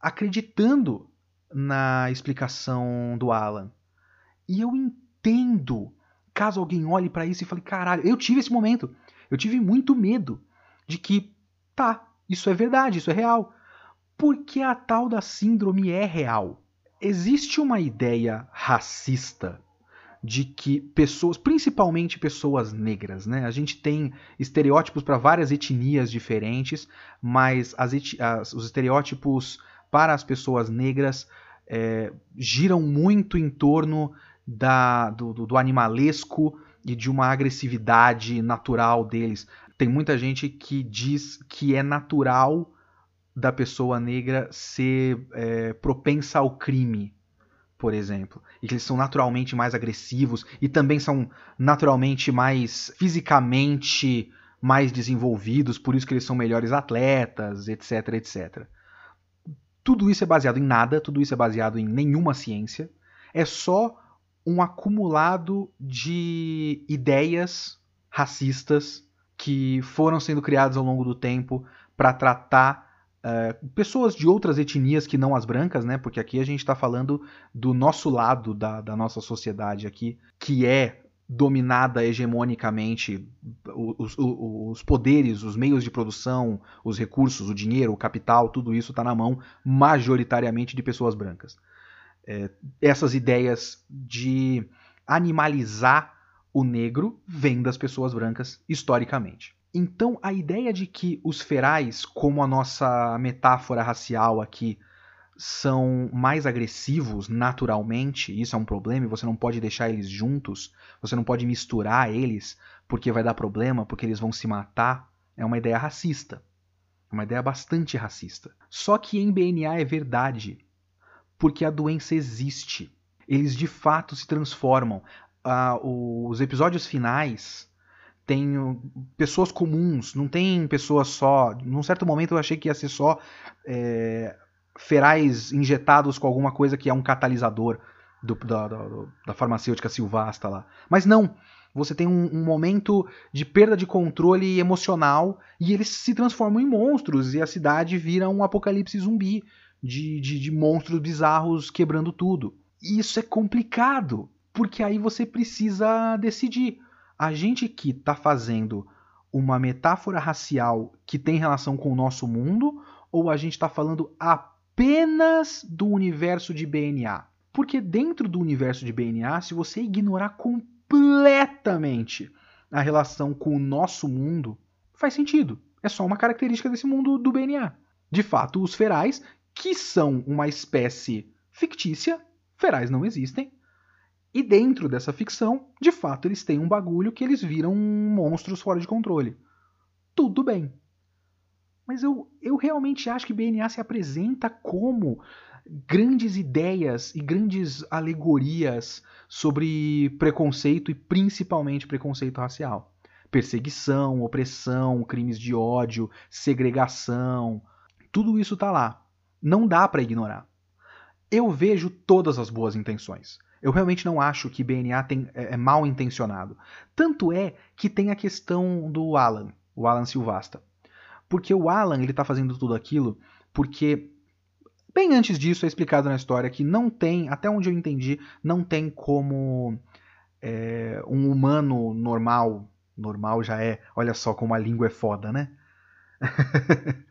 acreditando 0.00 1.10
na 1.52 2.10
explicação 2.10 3.16
do 3.18 3.32
Alan. 3.32 3.70
E 4.48 4.60
eu 4.60 4.74
entendo, 4.74 5.94
caso 6.32 6.58
alguém 6.58 6.86
olhe 6.86 7.10
para 7.10 7.26
isso 7.26 7.42
e 7.42 7.46
fale, 7.46 7.60
caralho, 7.60 8.06
eu 8.06 8.16
tive 8.16 8.40
esse 8.40 8.50
momento. 8.50 8.94
Eu 9.30 9.36
tive 9.36 9.60
muito 9.60 9.94
medo 9.94 10.40
de 10.86 10.98
que, 10.98 11.32
tá, 11.74 12.06
isso 12.28 12.50
é 12.50 12.54
verdade, 12.54 12.98
isso 12.98 13.10
é 13.10 13.14
real. 13.14 13.54
Porque 14.16 14.60
a 14.60 14.74
tal 14.74 15.08
da 15.08 15.20
síndrome 15.20 15.90
é 15.90 16.04
real. 16.04 16.62
Existe 17.00 17.60
uma 17.60 17.80
ideia 17.80 18.46
racista 18.52 19.60
de 20.22 20.44
que 20.44 20.80
pessoas, 20.80 21.38
principalmente 21.38 22.18
pessoas 22.18 22.72
negras, 22.72 23.26
né? 23.26 23.46
A 23.46 23.50
gente 23.50 23.80
tem 23.80 24.12
estereótipos 24.38 25.02
para 25.02 25.16
várias 25.16 25.50
etnias 25.50 26.10
diferentes, 26.10 26.86
mas 27.22 27.74
as, 27.78 27.92
as, 28.18 28.52
os 28.52 28.66
estereótipos 28.66 29.58
para 29.90 30.12
as 30.12 30.22
pessoas 30.22 30.68
negras 30.68 31.26
é, 31.66 32.12
giram 32.36 32.82
muito 32.82 33.38
em 33.38 33.48
torno 33.48 34.12
da, 34.46 35.10
do, 35.10 35.32
do, 35.32 35.56
animalesco 35.56 36.58
e 36.84 36.94
de 36.94 37.10
uma 37.10 37.26
agressividade 37.26 38.40
natural 38.42 39.04
deles. 39.04 39.46
Tem 39.76 39.88
muita 39.88 40.16
gente 40.18 40.48
que 40.48 40.82
diz 40.82 41.38
que 41.48 41.74
é 41.74 41.82
natural 41.82 42.72
da 43.34 43.52
pessoa 43.52 43.98
negra 44.00 44.48
ser 44.50 45.26
é, 45.32 45.72
propensa 45.72 46.38
ao 46.40 46.56
crime, 46.56 47.14
por 47.78 47.94
exemplo, 47.94 48.42
e 48.62 48.68
que 48.68 48.74
eles 48.74 48.82
são 48.82 48.96
naturalmente 48.96 49.56
mais 49.56 49.74
agressivos 49.74 50.44
e 50.60 50.68
também 50.68 50.98
são 50.98 51.30
naturalmente 51.58 52.30
mais 52.30 52.92
fisicamente 52.98 54.30
mais 54.60 54.92
desenvolvidos, 54.92 55.78
por 55.78 55.94
isso 55.94 56.06
que 56.06 56.12
eles 56.12 56.24
são 56.24 56.36
melhores 56.36 56.70
atletas, 56.70 57.66
etc, 57.66 58.08
etc. 58.14 58.66
Tudo 59.82 60.10
isso 60.10 60.22
é 60.22 60.26
baseado 60.26 60.58
em 60.58 60.62
nada, 60.62 61.00
tudo 61.00 61.22
isso 61.22 61.32
é 61.32 61.36
baseado 61.36 61.78
em 61.78 61.86
nenhuma 61.86 62.34
ciência, 62.34 62.90
é 63.32 63.44
só 63.44 63.99
um 64.46 64.62
acumulado 64.62 65.70
de 65.78 66.84
ideias 66.88 67.78
racistas 68.08 69.04
que 69.36 69.80
foram 69.82 70.18
sendo 70.20 70.42
criadas 70.42 70.76
ao 70.76 70.84
longo 70.84 71.04
do 71.04 71.14
tempo 71.14 71.64
para 71.96 72.12
tratar 72.12 72.90
Uh, 73.22 73.68
pessoas 73.74 74.14
de 74.14 74.26
outras 74.26 74.58
etnias 74.58 75.06
que 75.06 75.18
não 75.18 75.36
as 75.36 75.44
brancas, 75.44 75.84
né? 75.84 75.98
Porque 75.98 76.18
aqui 76.18 76.40
a 76.40 76.44
gente 76.46 76.60
está 76.60 76.74
falando 76.74 77.20
do 77.54 77.74
nosso 77.74 78.08
lado 78.08 78.54
da, 78.54 78.80
da 78.80 78.96
nossa 78.96 79.20
sociedade 79.20 79.86
aqui, 79.86 80.16
que 80.38 80.64
é 80.64 81.02
dominada 81.28 82.04
hegemonicamente 82.04 83.28
os, 83.66 84.16
os, 84.16 84.16
os, 84.18 84.82
poderes, 84.82 85.42
os 85.42 85.54
meios 85.54 85.84
de 85.84 85.90
produção, 85.90 86.60
os 86.82 86.98
recursos, 86.98 87.48
o 87.48 87.54
dinheiro, 87.54 87.92
o 87.92 87.96
capital, 87.96 88.48
tudo 88.48 88.74
isso 88.74 88.90
está 88.90 89.04
na 89.04 89.14
mão 89.14 89.38
majoritariamente 89.64 90.74
de 90.74 90.82
pessoas 90.82 91.14
brancas. 91.14 91.56
É, 92.26 92.50
essas 92.80 93.14
ideias 93.14 93.84
de 93.88 94.68
animalizar 95.06 96.14
o 96.52 96.64
negro 96.64 97.20
vêm 97.26 97.62
das 97.62 97.76
pessoas 97.76 98.12
brancas 98.12 98.62
historicamente. 98.68 99.54
Então, 99.72 100.18
a 100.20 100.32
ideia 100.32 100.72
de 100.72 100.86
que 100.86 101.20
os 101.22 101.40
ferais, 101.40 102.04
como 102.04 102.42
a 102.42 102.46
nossa 102.46 103.16
metáfora 103.18 103.82
racial 103.82 104.40
aqui, 104.40 104.78
são 105.36 106.10
mais 106.12 106.44
agressivos 106.44 107.28
naturalmente, 107.28 108.38
isso 108.38 108.54
é 108.54 108.58
um 108.58 108.64
problema, 108.64 109.06
e 109.06 109.08
você 109.08 109.24
não 109.24 109.36
pode 109.36 109.60
deixar 109.60 109.88
eles 109.88 110.08
juntos, 110.08 110.74
você 111.00 111.16
não 111.16 111.24
pode 111.24 111.46
misturar 111.46 112.12
eles, 112.12 112.58
porque 112.86 113.12
vai 113.12 113.22
dar 113.22 113.32
problema, 113.32 113.86
porque 113.86 114.04
eles 114.04 114.20
vão 114.20 114.32
se 114.32 114.46
matar, 114.46 115.10
é 115.36 115.44
uma 115.44 115.56
ideia 115.56 115.78
racista. 115.78 116.42
É 117.10 117.14
uma 117.14 117.24
ideia 117.24 117.42
bastante 117.42 117.96
racista. 117.96 118.54
Só 118.68 118.98
que 118.98 119.18
em 119.18 119.32
BNA 119.32 119.80
é 119.80 119.84
verdade, 119.84 120.58
porque 121.40 121.64
a 121.64 121.70
doença 121.70 122.14
existe. 122.14 122.94
Eles 123.26 123.56
de 123.56 123.66
fato 123.66 124.14
se 124.14 124.26
transformam. 124.26 125.02
Ah, 125.42 125.78
os 125.82 126.38
episódios 126.40 126.86
finais 126.86 127.66
têm 128.26 128.78
pessoas 129.16 129.50
comuns, 129.50 130.14
não 130.14 130.28
tem 130.28 130.68
pessoas 130.68 131.08
só. 131.08 131.54
Num 131.64 131.82
certo 131.82 132.04
momento 132.04 132.34
eu 132.34 132.38
achei 132.38 132.58
que 132.58 132.68
ia 132.68 132.74
ser 132.74 132.90
só 132.90 133.18
é, 133.66 134.36
ferais 134.78 135.50
injetados 135.50 136.18
com 136.18 136.26
alguma 136.26 136.52
coisa 136.52 136.76
que 136.76 136.90
é 136.90 136.94
um 136.94 137.02
catalisador 137.02 137.78
do, 138.22 138.34
da, 138.34 138.68
da, 138.68 138.86
da, 139.26 139.34
farmacêutica 139.34 139.88
Silvasta 139.88 140.46
lá. 140.46 140.66
Mas 140.90 141.06
não. 141.06 141.34
Você 141.72 141.94
tem 141.94 142.06
um, 142.06 142.28
um, 142.34 142.44
momento 142.44 143.08
de 143.32 143.44
perda 143.44 143.76
de 143.76 143.86
controle 143.86 144.58
emocional 144.58 145.38
e 145.58 145.72
eles 145.72 145.88
se 145.88 146.14
transformam 146.14 146.60
em 146.60 146.66
monstros 146.66 147.32
e 147.32 147.40
a 147.40 147.46
cidade 147.46 147.96
vira 147.96 148.28
um 148.28 148.42
apocalipse 148.42 148.98
zumbi 148.98 149.44
de, 149.82 150.20
de, 150.20 150.38
de 150.38 150.50
monstros 150.50 151.00
bizarros 151.00 151.70
quebrando 151.70 152.12
tudo. 152.12 152.54
E 152.82 152.98
isso 152.98 153.18
é 153.18 153.22
complicado, 153.22 154.28
porque 154.52 154.82
aí 154.82 154.98
você 154.98 155.26
precisa 155.26 156.16
decidir. 156.16 156.78
A 157.18 157.32
gente 157.32 157.68
que 157.68 157.90
está 157.90 158.14
fazendo 158.14 158.86
uma 159.32 159.58
metáfora 159.58 160.18
racial 160.18 160.92
que 161.06 161.18
tem 161.18 161.36
relação 161.36 161.76
com 161.76 161.92
o 161.92 161.96
nosso 161.96 162.26
mundo 162.26 162.82
ou 163.12 163.30
a 163.30 163.36
gente 163.36 163.52
está 163.52 163.68
falando 163.68 164.12
apenas 164.18 165.64
do 165.68 165.86
universo 165.86 166.54
de 166.54 166.66
BNA? 166.66 167.26
Porque 167.52 167.80
dentro 167.80 168.28
do 168.28 168.40
universo 168.40 168.84
de 168.84 168.92
BNA, 168.92 169.40
se 169.40 169.54
você 169.54 169.82
ignorar 169.82 170.30
completamente 170.30 172.32
a 172.70 172.80
relação 172.80 173.34
com 173.34 173.56
o 173.56 173.58
nosso 173.58 174.08
mundo, 174.08 174.56
faz 174.94 175.14
sentido. 175.14 175.60
É 175.82 175.88
só 175.88 176.06
uma 176.06 176.16
característica 176.16 176.68
desse 176.68 176.86
mundo 176.86 177.18
do 177.18 177.32
BNA. 177.32 177.74
De 178.10 178.22
fato, 178.22 178.62
os 178.62 178.74
ferais, 178.74 179.22
que 179.54 179.74
são 179.74 180.24
uma 180.26 180.48
espécie 180.48 181.32
fictícia, 181.52 182.20
ferais 182.56 182.90
não 182.90 183.04
existem. 183.04 183.52
E 184.32 184.42
dentro 184.42 184.88
dessa 184.88 185.12
ficção, 185.12 185.68
de 185.80 185.90
fato, 185.90 186.28
eles 186.28 186.44
têm 186.44 186.58
um 186.58 186.68
bagulho 186.68 187.10
que 187.10 187.24
eles 187.24 187.42
viram 187.42 187.74
monstros 187.74 188.60
fora 188.60 188.78
de 188.78 188.86
controle. 188.86 189.36
Tudo 190.14 190.44
bem. 190.44 190.72
Mas 191.86 192.04
eu, 192.04 192.30
eu 192.40 192.54
realmente 192.54 193.10
acho 193.10 193.26
que 193.26 193.32
BNA 193.32 193.68
se 193.68 193.80
apresenta 193.80 194.48
como 194.48 195.20
grandes 195.66 196.36
ideias 196.36 197.14
e 197.14 197.20
grandes 197.20 197.84
alegorias 197.90 199.02
sobre 199.28 200.10
preconceito 200.18 200.90
e 200.90 200.94
principalmente 200.94 201.86
preconceito 201.86 202.38
racial. 202.38 202.94
Perseguição, 203.30 204.22
opressão, 204.22 205.02
crimes 205.02 205.38
de 205.38 205.54
ódio, 205.54 206.08
segregação, 206.28 207.62
tudo 208.12 208.38
isso 208.38 208.54
está 208.54 208.70
lá. 208.70 209.04
Não 209.42 209.66
dá 209.66 209.86
para 209.88 210.02
ignorar. 210.02 210.46
Eu 211.30 211.50
vejo 211.50 211.90
todas 211.90 212.38
as 212.38 212.50
boas 212.50 212.74
intenções. 212.74 213.38
Eu 213.62 213.72
realmente 213.72 214.04
não 214.04 214.20
acho 214.20 214.50
que 214.50 214.64
BNA 214.64 215.02
tem, 215.04 215.28
é, 215.34 215.54
é 215.54 215.56
mal 215.56 215.86
intencionado. 215.86 216.56
Tanto 216.96 217.32
é 217.32 217.54
que 217.76 217.88
tem 217.88 218.10
a 218.10 218.16
questão 218.16 218.90
do 218.90 219.16
Alan, 219.16 219.52
o 219.74 219.86
Alan 219.86 220.04
Silvasta. 220.04 220.62
Porque 221.28 221.54
o 221.54 221.68
Alan 221.68 222.02
ele 222.02 222.10
está 222.10 222.24
fazendo 222.24 222.58
tudo 222.58 222.74
aquilo 222.74 223.18
porque 223.52 224.10
Bem 224.92 225.14
antes 225.14 225.38
disso 225.38 225.64
é 225.64 225.68
explicado 225.68 226.08
na 226.08 226.16
história 226.16 226.50
que 226.50 226.64
não 226.64 226.90
tem, 226.90 227.28
até 227.28 227.48
onde 227.48 227.68
eu 227.68 227.72
entendi, 227.72 228.18
não 228.42 228.64
tem 228.64 228.90
como 228.90 229.78
é, 230.42 231.00
um 231.06 231.30
humano 231.30 231.94
normal, 231.94 232.68
normal 232.96 233.42
já 233.44 233.62
é, 233.62 233.80
olha 233.94 234.12
só 234.14 234.34
como 234.34 234.52
a 234.52 234.58
língua 234.58 234.88
é 234.88 234.90
foda, 234.90 235.32
né? 235.32 235.50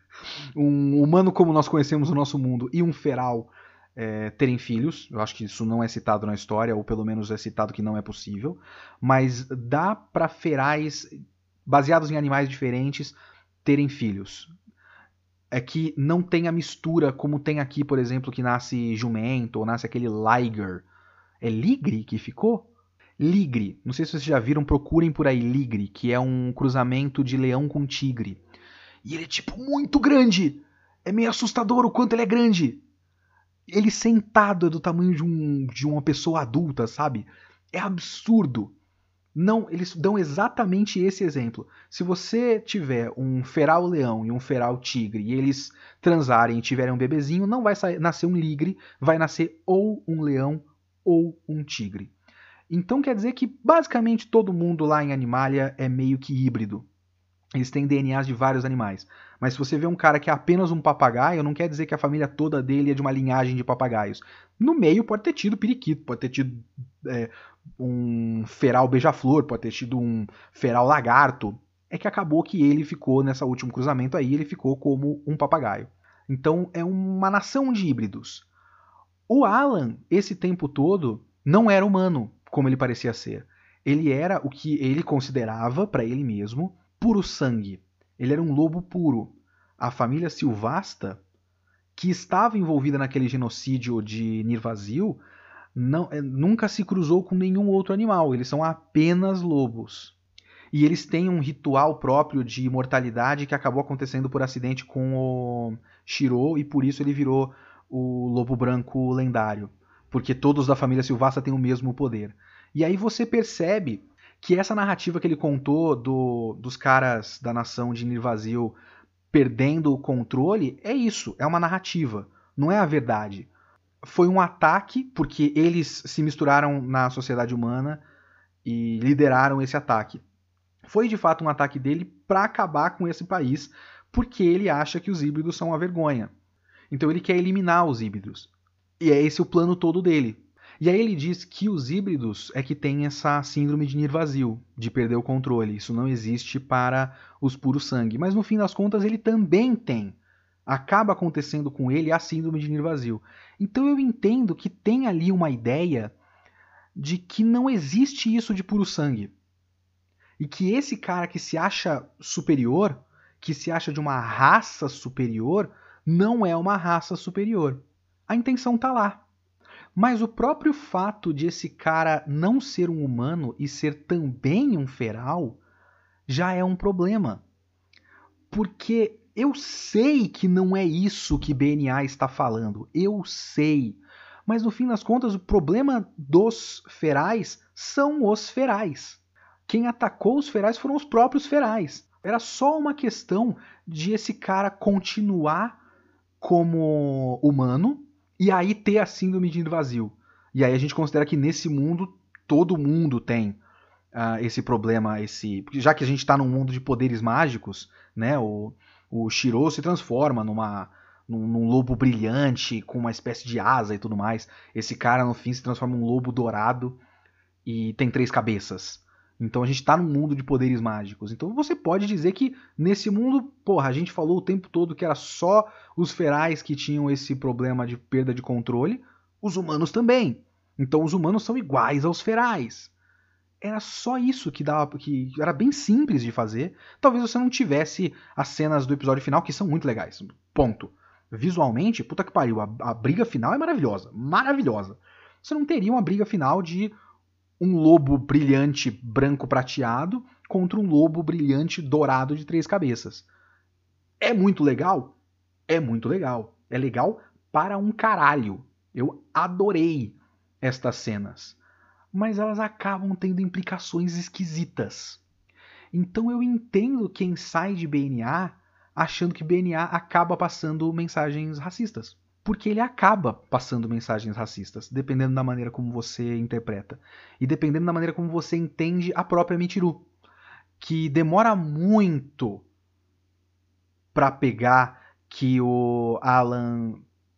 um 0.56 1.02
humano 1.02 1.32
como 1.32 1.54
nós 1.54 1.68
conhecemos 1.68 2.10
o 2.10 2.16
nosso 2.16 2.38
mundo 2.38 2.70
e 2.74 2.82
um 2.82 2.94
feral 2.94 3.50
é, 3.96 4.30
terem 4.32 4.58
filhos. 4.58 5.08
Eu 5.12 5.20
acho 5.22 5.36
que 5.36 5.46
isso 5.46 5.66
não 5.66 5.84
é 5.84 5.88
citado 5.88 6.26
na 6.26 6.34
história, 6.34 6.76
ou 6.76 6.84
pelo 6.84 7.06
menos 7.06 7.32
é 7.32 7.38
citado 7.38 7.74
que 7.74 7.82
não 7.82 7.98
é 7.98 8.02
possível. 8.02 8.58
Mas 9.00 9.46
dá 9.46 9.96
para 9.96 10.28
ferais 10.28 11.08
baseados 11.66 12.10
em 12.12 12.18
animais 12.18 12.50
diferentes 12.50 13.14
terem 13.64 13.88
filhos 13.88 14.48
é 15.52 15.60
que 15.60 15.94
não 15.98 16.22
tem 16.22 16.48
a 16.48 16.52
mistura 16.52 17.12
como 17.12 17.40
tem 17.40 17.60
aqui, 17.60 17.84
por 17.84 17.98
exemplo, 17.98 18.32
que 18.32 18.44
nasce 18.44 18.96
jumento 18.96 19.58
ou 19.58 19.66
nasce 19.66 19.86
aquele 19.86 20.08
liger. 20.08 20.84
É 21.42 21.50
ligre 21.50 22.04
que 22.04 22.18
ficou? 22.18 22.72
Ligre. 23.20 23.80
Não 23.84 23.92
sei 23.92 24.06
se 24.06 24.12
vocês 24.12 24.24
já 24.24 24.40
viram, 24.40 24.64
procurem 24.64 25.12
por 25.12 25.28
aí 25.28 25.40
ligre, 25.40 25.88
que 25.88 26.12
é 26.12 26.20
um 26.20 26.54
cruzamento 26.54 27.24
de 27.24 27.36
leão 27.36 27.68
com 27.68 27.86
tigre. 27.86 28.42
E 29.04 29.16
ele 29.16 29.24
é 29.24 29.28
tipo 29.28 29.58
muito 29.58 30.00
grande. 30.00 30.62
É 31.04 31.12
meio 31.12 31.30
assustador 31.30 31.86
o 31.86 31.92
quanto 31.92 32.14
ele 32.14 32.22
é 32.22 32.26
grande. 32.26 32.82
Ele 33.68 33.92
sentado 33.92 34.68
é 34.68 34.70
do 34.70 34.80
tamanho 34.80 35.16
de, 35.16 35.24
um, 35.24 35.68
de 35.68 35.88
uma 35.88 36.02
pessoa 36.02 36.42
adulta, 36.42 36.88
sabe? 36.88 37.26
É 37.72 37.80
absurdo. 37.80 38.74
Não, 39.34 39.68
eles 39.70 39.96
dão 39.96 40.18
exatamente 40.18 41.00
esse 41.00 41.24
exemplo. 41.24 41.68
Se 41.90 42.04
você 42.04 42.60
tiver 42.60 43.12
um 43.16 43.44
feral 43.44 43.86
leão 43.86 44.26
e 44.26 44.32
um 44.32 44.40
feral 44.40 44.80
tigre 44.80 45.24
e 45.24 45.34
eles 45.34 45.72
transarem 46.02 46.58
e 46.58 46.62
tiverem 46.62 46.94
um 46.94 46.98
bebezinho, 46.98 47.46
não 47.46 47.62
vai 47.64 47.74
nascer 48.00 48.26
um 48.26 48.36
ligre, 48.36 48.78
vai 49.00 49.18
nascer 49.18 49.62
ou 49.66 50.04
um 50.08 50.22
leão 50.22 50.64
ou 51.06 51.40
um 51.48 51.64
tigre. 51.64 52.12
Então 52.70 53.02
quer 53.02 53.16
dizer 53.16 53.34
que 53.34 53.48
basicamente 53.64 54.28
todo 54.28 54.54
mundo 54.54 54.86
lá 54.86 55.04
em 55.04 55.14
Animalia 55.14 55.74
é 55.78 55.88
meio 55.88 56.18
que 56.18 56.34
híbrido. 56.34 56.86
Eles 57.54 57.72
têm 57.72 57.88
DNAs 57.88 58.28
de 58.28 58.34
vários 58.34 58.64
animais. 58.64 59.08
Mas 59.40 59.54
se 59.54 59.60
você 59.60 59.78
vê 59.78 59.88
um 59.88 59.96
cara 59.96 60.20
que 60.20 60.30
é 60.30 60.34
apenas 60.34 60.72
um 60.72 60.82
papagaio, 60.82 61.42
não 61.42 61.54
quer 61.54 61.68
dizer 61.68 61.86
que 61.86 61.96
a 61.96 61.98
família 61.98 62.28
toda 62.28 62.62
dele 62.62 62.92
é 62.92 62.94
de 62.94 63.02
uma 63.02 63.12
linhagem 63.12 63.56
de 63.56 63.64
papagaios. 63.64 64.22
No 64.60 64.74
meio 64.74 65.04
pode 65.04 65.24
ter 65.24 65.34
tido 65.34 65.58
periquito, 65.58 66.04
pode 66.04 66.20
ter 66.20 66.30
tido 66.30 66.64
é, 67.08 67.30
um 67.80 68.44
feral 68.46 68.88
beija-flor, 68.88 69.44
pode 69.44 69.64
ter 69.64 69.72
tido 69.72 69.98
um 69.98 70.28
feral 70.52 70.86
lagarto. 70.86 71.58
É 71.90 71.98
que 71.98 72.08
acabou 72.08 72.44
que 72.44 72.62
ele 72.62 72.84
ficou, 72.84 73.24
nessa 73.24 73.46
último 73.46 73.72
cruzamento 73.72 74.16
aí, 74.16 74.34
ele 74.34 74.46
ficou 74.46 74.78
como 74.78 75.24
um 75.26 75.36
papagaio. 75.36 75.88
Então 76.28 76.70
é 76.72 76.84
uma 76.84 77.32
nação 77.32 77.74
de 77.74 77.88
híbridos. 77.88 78.48
O 79.28 79.44
Alan, 79.44 79.98
esse 80.10 80.36
tempo 80.36 80.68
todo, 80.68 81.26
não 81.44 81.70
era 81.70 81.86
humano, 81.86 82.32
como 82.52 82.70
ele 82.70 82.78
parecia 82.78 83.14
ser. 83.14 83.48
Ele 83.84 84.12
era 84.12 84.40
o 84.46 84.50
que 84.50 84.76
ele 84.76 85.02
considerava, 85.02 85.88
para 85.88 86.04
ele 86.04 86.24
mesmo, 86.24 86.76
puro 87.00 87.24
sangue. 87.24 87.82
Ele 88.18 88.34
era 88.34 88.42
um 88.42 88.54
lobo 88.54 88.82
puro. 88.82 89.34
A 89.78 89.90
família 89.90 90.30
Silvasta, 90.30 91.20
que 91.96 92.10
estava 92.10 92.58
envolvida 92.58 92.98
naquele 92.98 93.28
genocídio 93.28 94.02
de 94.02 94.44
Nirvazil, 94.44 95.18
não, 95.74 96.10
é, 96.12 96.22
nunca 96.22 96.68
se 96.68 96.84
cruzou 96.84 97.24
com 97.24 97.36
nenhum 97.36 97.68
outro 97.68 97.94
animal. 97.94 98.34
Eles 98.34 98.48
são 98.48 98.64
apenas 98.64 99.42
lobos. 99.42 100.18
E 100.72 100.86
eles 100.86 101.06
têm 101.06 101.30
um 101.30 101.40
ritual 101.40 101.98
próprio 101.98 102.44
de 102.44 102.64
imortalidade 102.64 103.46
que 103.46 103.56
acabou 103.56 103.82
acontecendo 103.82 104.30
por 104.30 104.44
acidente 104.44 104.86
com 104.86 105.16
o 105.16 105.78
Shiro 106.06 106.58
e 106.58 106.64
por 106.64 106.84
isso 106.84 107.02
ele 107.02 107.14
virou 107.14 107.54
o 107.90 108.28
lobo 108.28 108.56
branco 108.56 109.12
lendário. 109.12 109.70
Porque 110.12 110.36
todos 110.36 110.68
da 110.68 110.76
família 110.76 111.04
Silvasta 111.04 111.42
têm 111.42 111.54
o 111.54 111.58
mesmo 111.58 111.94
poder. 111.94 112.36
E 112.74 112.84
aí 112.84 112.96
você 112.98 113.26
percebe 113.26 114.04
que 114.42 114.56
essa 114.56 114.74
narrativa 114.74 115.20
que 115.20 115.28
ele 115.28 115.36
contou 115.36 115.96
do, 115.96 116.56
dos 116.60 116.78
caras 116.78 117.40
da 117.42 117.54
nação 117.54 117.94
de 117.94 118.06
Nirvazil 118.06 118.74
perdendo 119.32 119.94
o 119.94 119.98
controle 119.98 120.80
é 120.84 120.94
isso, 120.94 121.36
é 121.38 121.46
uma 121.46 121.60
narrativa, 121.60 122.28
não 122.56 122.72
é 122.72 122.80
a 122.80 122.86
verdade. 122.86 123.48
Foi 124.04 124.28
um 124.28 124.40
ataque 124.40 125.04
porque 125.04 125.54
eles 125.56 126.04
se 126.06 126.24
misturaram 126.24 126.82
na 126.82 127.10
sociedade 127.10 127.54
humana 127.54 128.02
e 128.66 129.00
lideraram 129.00 129.62
esse 129.62 129.76
ataque. 129.76 130.22
Foi 130.88 131.08
de 131.08 131.18
fato 131.18 131.44
um 131.44 131.50
ataque 131.50 131.78
dele 131.78 132.06
para 132.28 132.44
acabar 132.44 132.92
com 132.92 133.08
esse 133.08 133.24
país, 133.26 133.70
porque 134.12 134.44
ele 134.44 134.70
acha 134.70 135.00
que 135.00 135.12
os 135.12 135.22
híbridos 135.22 135.56
são 135.56 135.70
uma 135.70 135.78
vergonha. 135.78 136.32
Então 136.92 137.12
ele 137.12 137.20
quer 137.20 137.38
eliminar 137.38 137.86
os 137.86 138.02
híbridos. 138.02 138.50
E 139.00 139.12
é 139.12 139.22
esse 139.22 139.42
o 139.42 139.46
plano 139.46 139.76
todo 139.76 140.02
dele. 140.02 140.38
E 140.80 140.90
aí 140.90 141.00
ele 141.00 141.16
diz 141.16 141.44
que 141.44 141.68
os 141.68 141.90
híbridos 141.90 142.52
é 142.56 142.64
que 142.64 142.74
tem 142.74 143.06
essa 143.06 143.44
síndrome 143.44 143.86
de 143.86 143.98
Nirvazil, 143.98 144.62
de 144.78 144.90
perder 144.90 145.16
o 145.16 145.24
controle. 145.24 145.76
Isso 145.76 145.94
não 145.94 146.08
existe 146.08 146.60
para 146.60 147.18
os 147.42 147.56
puros 147.56 147.86
sangue. 147.86 148.18
Mas 148.18 148.34
no 148.34 148.44
fim 148.44 148.58
das 148.58 148.74
contas 148.74 149.04
ele 149.04 149.18
também 149.18 149.76
tem 149.76 150.16
acaba 150.70 151.14
acontecendo 151.14 151.72
com 151.72 151.92
ele 151.92 152.12
a 152.12 152.20
síndrome 152.20 152.60
de 152.60 152.70
Nir 152.70 152.84
vazio. 152.84 153.20
Então 153.60 153.88
eu 153.88 153.98
entendo 154.00 154.56
que 154.56 154.70
tem 154.70 155.08
ali 155.08 155.32
uma 155.32 155.50
ideia 155.50 156.14
de 156.96 157.18
que 157.18 157.44
não 157.44 157.68
existe 157.68 158.34
isso 158.34 158.54
de 158.54 158.64
puro 158.64 158.86
sangue. 158.86 159.34
E 160.40 160.48
que 160.48 160.72
esse 160.72 160.96
cara 160.96 161.28
que 161.28 161.40
se 161.40 161.58
acha 161.58 162.08
superior, 162.20 163.04
que 163.42 163.52
se 163.52 163.72
acha 163.72 163.92
de 163.92 164.00
uma 164.00 164.20
raça 164.20 164.88
superior, 164.88 165.72
não 166.06 166.46
é 166.46 166.56
uma 166.56 166.78
raça 166.78 167.16
superior. 167.16 167.82
A 168.28 168.36
intenção 168.36 168.78
tá 168.78 168.92
lá. 168.92 169.26
Mas 170.00 170.22
o 170.22 170.30
próprio 170.30 170.72
fato 170.72 171.34
de 171.34 171.46
esse 171.46 171.68
cara 171.68 172.24
não 172.26 172.62
ser 172.62 172.90
um 172.90 173.04
humano 173.04 173.54
e 173.60 173.68
ser 173.68 174.06
também 174.06 174.78
um 174.78 174.88
feral 174.88 175.60
já 176.26 176.54
é 176.54 176.64
um 176.64 176.74
problema. 176.74 177.44
Porque 178.50 179.20
eu 179.36 179.54
sei 179.54 180.30
que 180.30 180.48
não 180.48 180.74
é 180.74 180.86
isso 180.86 181.38
que 181.38 181.54
BNA 181.54 182.06
está 182.06 182.30
falando. 182.30 182.88
Eu 182.94 183.26
sei. 183.26 184.00
Mas 184.46 184.64
no 184.64 184.72
fim 184.72 184.88
das 184.88 185.04
contas, 185.04 185.36
o 185.36 185.40
problema 185.40 186.10
dos 186.18 186.82
ferais 186.88 187.62
são 187.76 188.26
os 188.26 188.50
ferais. 188.50 189.20
Quem 189.68 189.86
atacou 189.86 190.40
os 190.40 190.48
ferais 190.48 190.78
foram 190.78 190.96
os 190.96 191.04
próprios 191.04 191.46
ferais. 191.46 192.08
Era 192.24 192.40
só 192.40 192.80
uma 192.80 192.94
questão 192.94 193.58
de 193.86 194.14
esse 194.14 194.34
cara 194.34 194.70
continuar 194.70 195.78
como 196.40 197.38
humano 197.44 198.08
e 198.40 198.52
aí 198.52 198.74
ter 198.74 199.00
a 199.00 199.06
síndrome 199.06 199.50
de 199.50 199.62
vazio. 199.64 200.12
E 200.54 200.64
aí 200.64 200.74
a 200.74 200.78
gente 200.78 200.96
considera 200.96 201.26
que 201.26 201.36
nesse 201.36 201.68
mundo 201.68 202.18
todo 202.48 202.78
mundo 202.78 203.20
tem 203.20 203.52
uh, 204.14 204.40
esse 204.42 204.62
problema, 204.62 205.22
esse, 205.22 205.64
já 205.74 205.94
que 205.94 206.04
a 206.04 206.08
gente 206.08 206.20
está 206.20 206.38
num 206.38 206.48
mundo 206.48 206.72
de 206.72 206.80
poderes 206.80 207.22
mágicos, 207.22 207.90
né? 208.16 208.38
O, 208.40 208.74
o 209.10 209.30
Shiro 209.30 209.70
se 209.70 209.82
transforma 209.82 210.44
numa 210.44 210.90
num, 211.28 211.48
num, 211.48 211.68
lobo 211.68 211.96
brilhante 211.96 212.82
com 212.82 212.98
uma 212.98 213.12
espécie 213.12 213.48
de 213.48 213.60
asa 213.60 213.94
e 213.94 214.00
tudo 214.00 214.18
mais. 214.18 214.48
Esse 214.74 214.96
cara 214.96 215.24
no 215.24 215.34
fim 215.34 215.54
se 215.54 215.62
transforma 215.62 215.96
num 215.96 216.06
lobo 216.06 216.32
dourado 216.32 216.98
e 217.66 217.94
tem 217.94 218.10
três 218.10 218.32
cabeças. 218.32 219.04
Então 219.40 219.64
a 219.64 219.66
gente 219.66 219.78
está 219.78 219.96
num 219.96 220.04
mundo 220.04 220.36
de 220.36 220.44
poderes 220.44 220.82
mágicos. 220.82 221.32
Então 221.32 221.54
você 221.56 221.74
pode 221.74 222.06
dizer 222.06 222.34
que 222.34 222.56
nesse 222.78 223.10
mundo, 223.10 223.44
porra, 223.64 223.88
a 223.88 223.92
gente 223.94 224.12
falou 224.12 224.38
o 224.38 224.42
tempo 224.42 224.68
todo 224.68 224.94
que 224.94 225.06
era 225.06 225.16
só 225.16 225.66
os 225.96 226.12
ferais 226.12 226.62
que 226.62 226.76
tinham 226.76 227.10
esse 227.10 227.36
problema 227.36 227.88
de 227.88 227.98
perda 227.98 228.34
de 228.34 228.42
controle, 228.42 229.02
os 229.42 229.56
humanos 229.56 229.92
também. 229.92 230.44
Então 230.78 231.04
os 231.04 231.14
humanos 231.14 231.44
são 231.44 231.58
iguais 231.58 232.04
aos 232.04 232.20
ferais. 232.20 232.92
Era 233.62 233.80
só 233.80 234.18
isso 234.18 234.52
que 234.52 234.64
dava, 234.64 234.98
que 234.98 235.32
era 235.40 235.54
bem 235.54 235.72
simples 235.72 236.22
de 236.22 236.32
fazer. 236.32 236.74
Talvez 237.00 237.22
você 237.22 237.38
não 237.38 237.50
tivesse 237.50 238.14
as 238.36 238.50
cenas 238.50 238.86
do 238.86 238.94
episódio 238.94 239.24
final 239.24 239.42
que 239.42 239.54
são 239.54 239.68
muito 239.68 239.86
legais. 239.86 240.22
Ponto. 240.54 240.92
Visualmente, 241.32 242.04
puta 242.04 242.24
que 242.24 242.32
pariu, 242.32 242.60
a, 242.60 242.70
a 242.80 242.94
briga 242.94 243.24
final 243.24 243.54
é 243.54 243.58
maravilhosa, 243.58 244.10
maravilhosa. 244.14 244.98
Você 245.42 245.54
não 245.54 245.66
teria 245.66 245.92
uma 245.92 246.02
briga 246.02 246.26
final 246.26 246.62
de 246.62 246.92
um 247.60 247.76
lobo 247.76 248.18
brilhante 248.18 248.90
branco 248.90 249.48
prateado 249.48 250.26
contra 250.48 250.80
um 250.80 250.88
lobo 250.88 251.22
brilhante 251.22 251.82
dourado 251.82 252.36
de 252.36 252.46
três 252.46 252.66
cabeças. 252.66 253.26
É 254.20 254.34
muito 254.34 254.64
legal? 254.64 255.18
É 255.68 255.80
muito 255.80 256.08
legal. 256.08 256.58
É 256.70 256.78
legal 256.78 257.20
para 257.52 257.78
um 257.78 257.92
caralho. 257.92 258.64
Eu 258.94 259.24
adorei 259.34 260.16
estas 260.62 260.96
cenas. 260.96 261.58
Mas 262.12 262.40
elas 262.40 262.60
acabam 262.60 263.16
tendo 263.16 263.42
implicações 263.42 264.18
esquisitas. 264.18 265.20
Então 265.94 266.32
eu 266.32 266.42
entendo 266.42 267.10
quem 267.10 267.36
sai 267.36 267.76
de 267.76 267.88
BNA 267.88 268.54
achando 268.96 269.34
que 269.34 269.44
BNA 269.44 269.84
acaba 269.84 270.36
passando 270.36 270.92
mensagens 270.92 271.60
racistas 271.60 272.18
porque 272.50 272.68
ele 272.68 272.80
acaba 272.80 273.32
passando 273.32 273.88
mensagens 273.88 274.36
racistas, 274.36 274.90
dependendo 274.90 275.36
da 275.36 275.44
maneira 275.44 275.70
como 275.70 275.94
você 275.94 276.36
interpreta. 276.36 277.00
E 277.40 277.46
dependendo 277.46 277.86
da 277.86 277.94
maneira 277.94 278.12
como 278.12 278.28
você 278.28 278.58
entende 278.58 279.14
a 279.14 279.24
própria 279.24 279.56
Michiru. 279.56 280.04
Que 280.80 281.08
demora 281.10 281.56
muito 281.56 282.60
para 284.12 284.32
pegar 284.32 285.00
que 285.30 285.62
o 285.62 286.20
Alan 286.24 286.96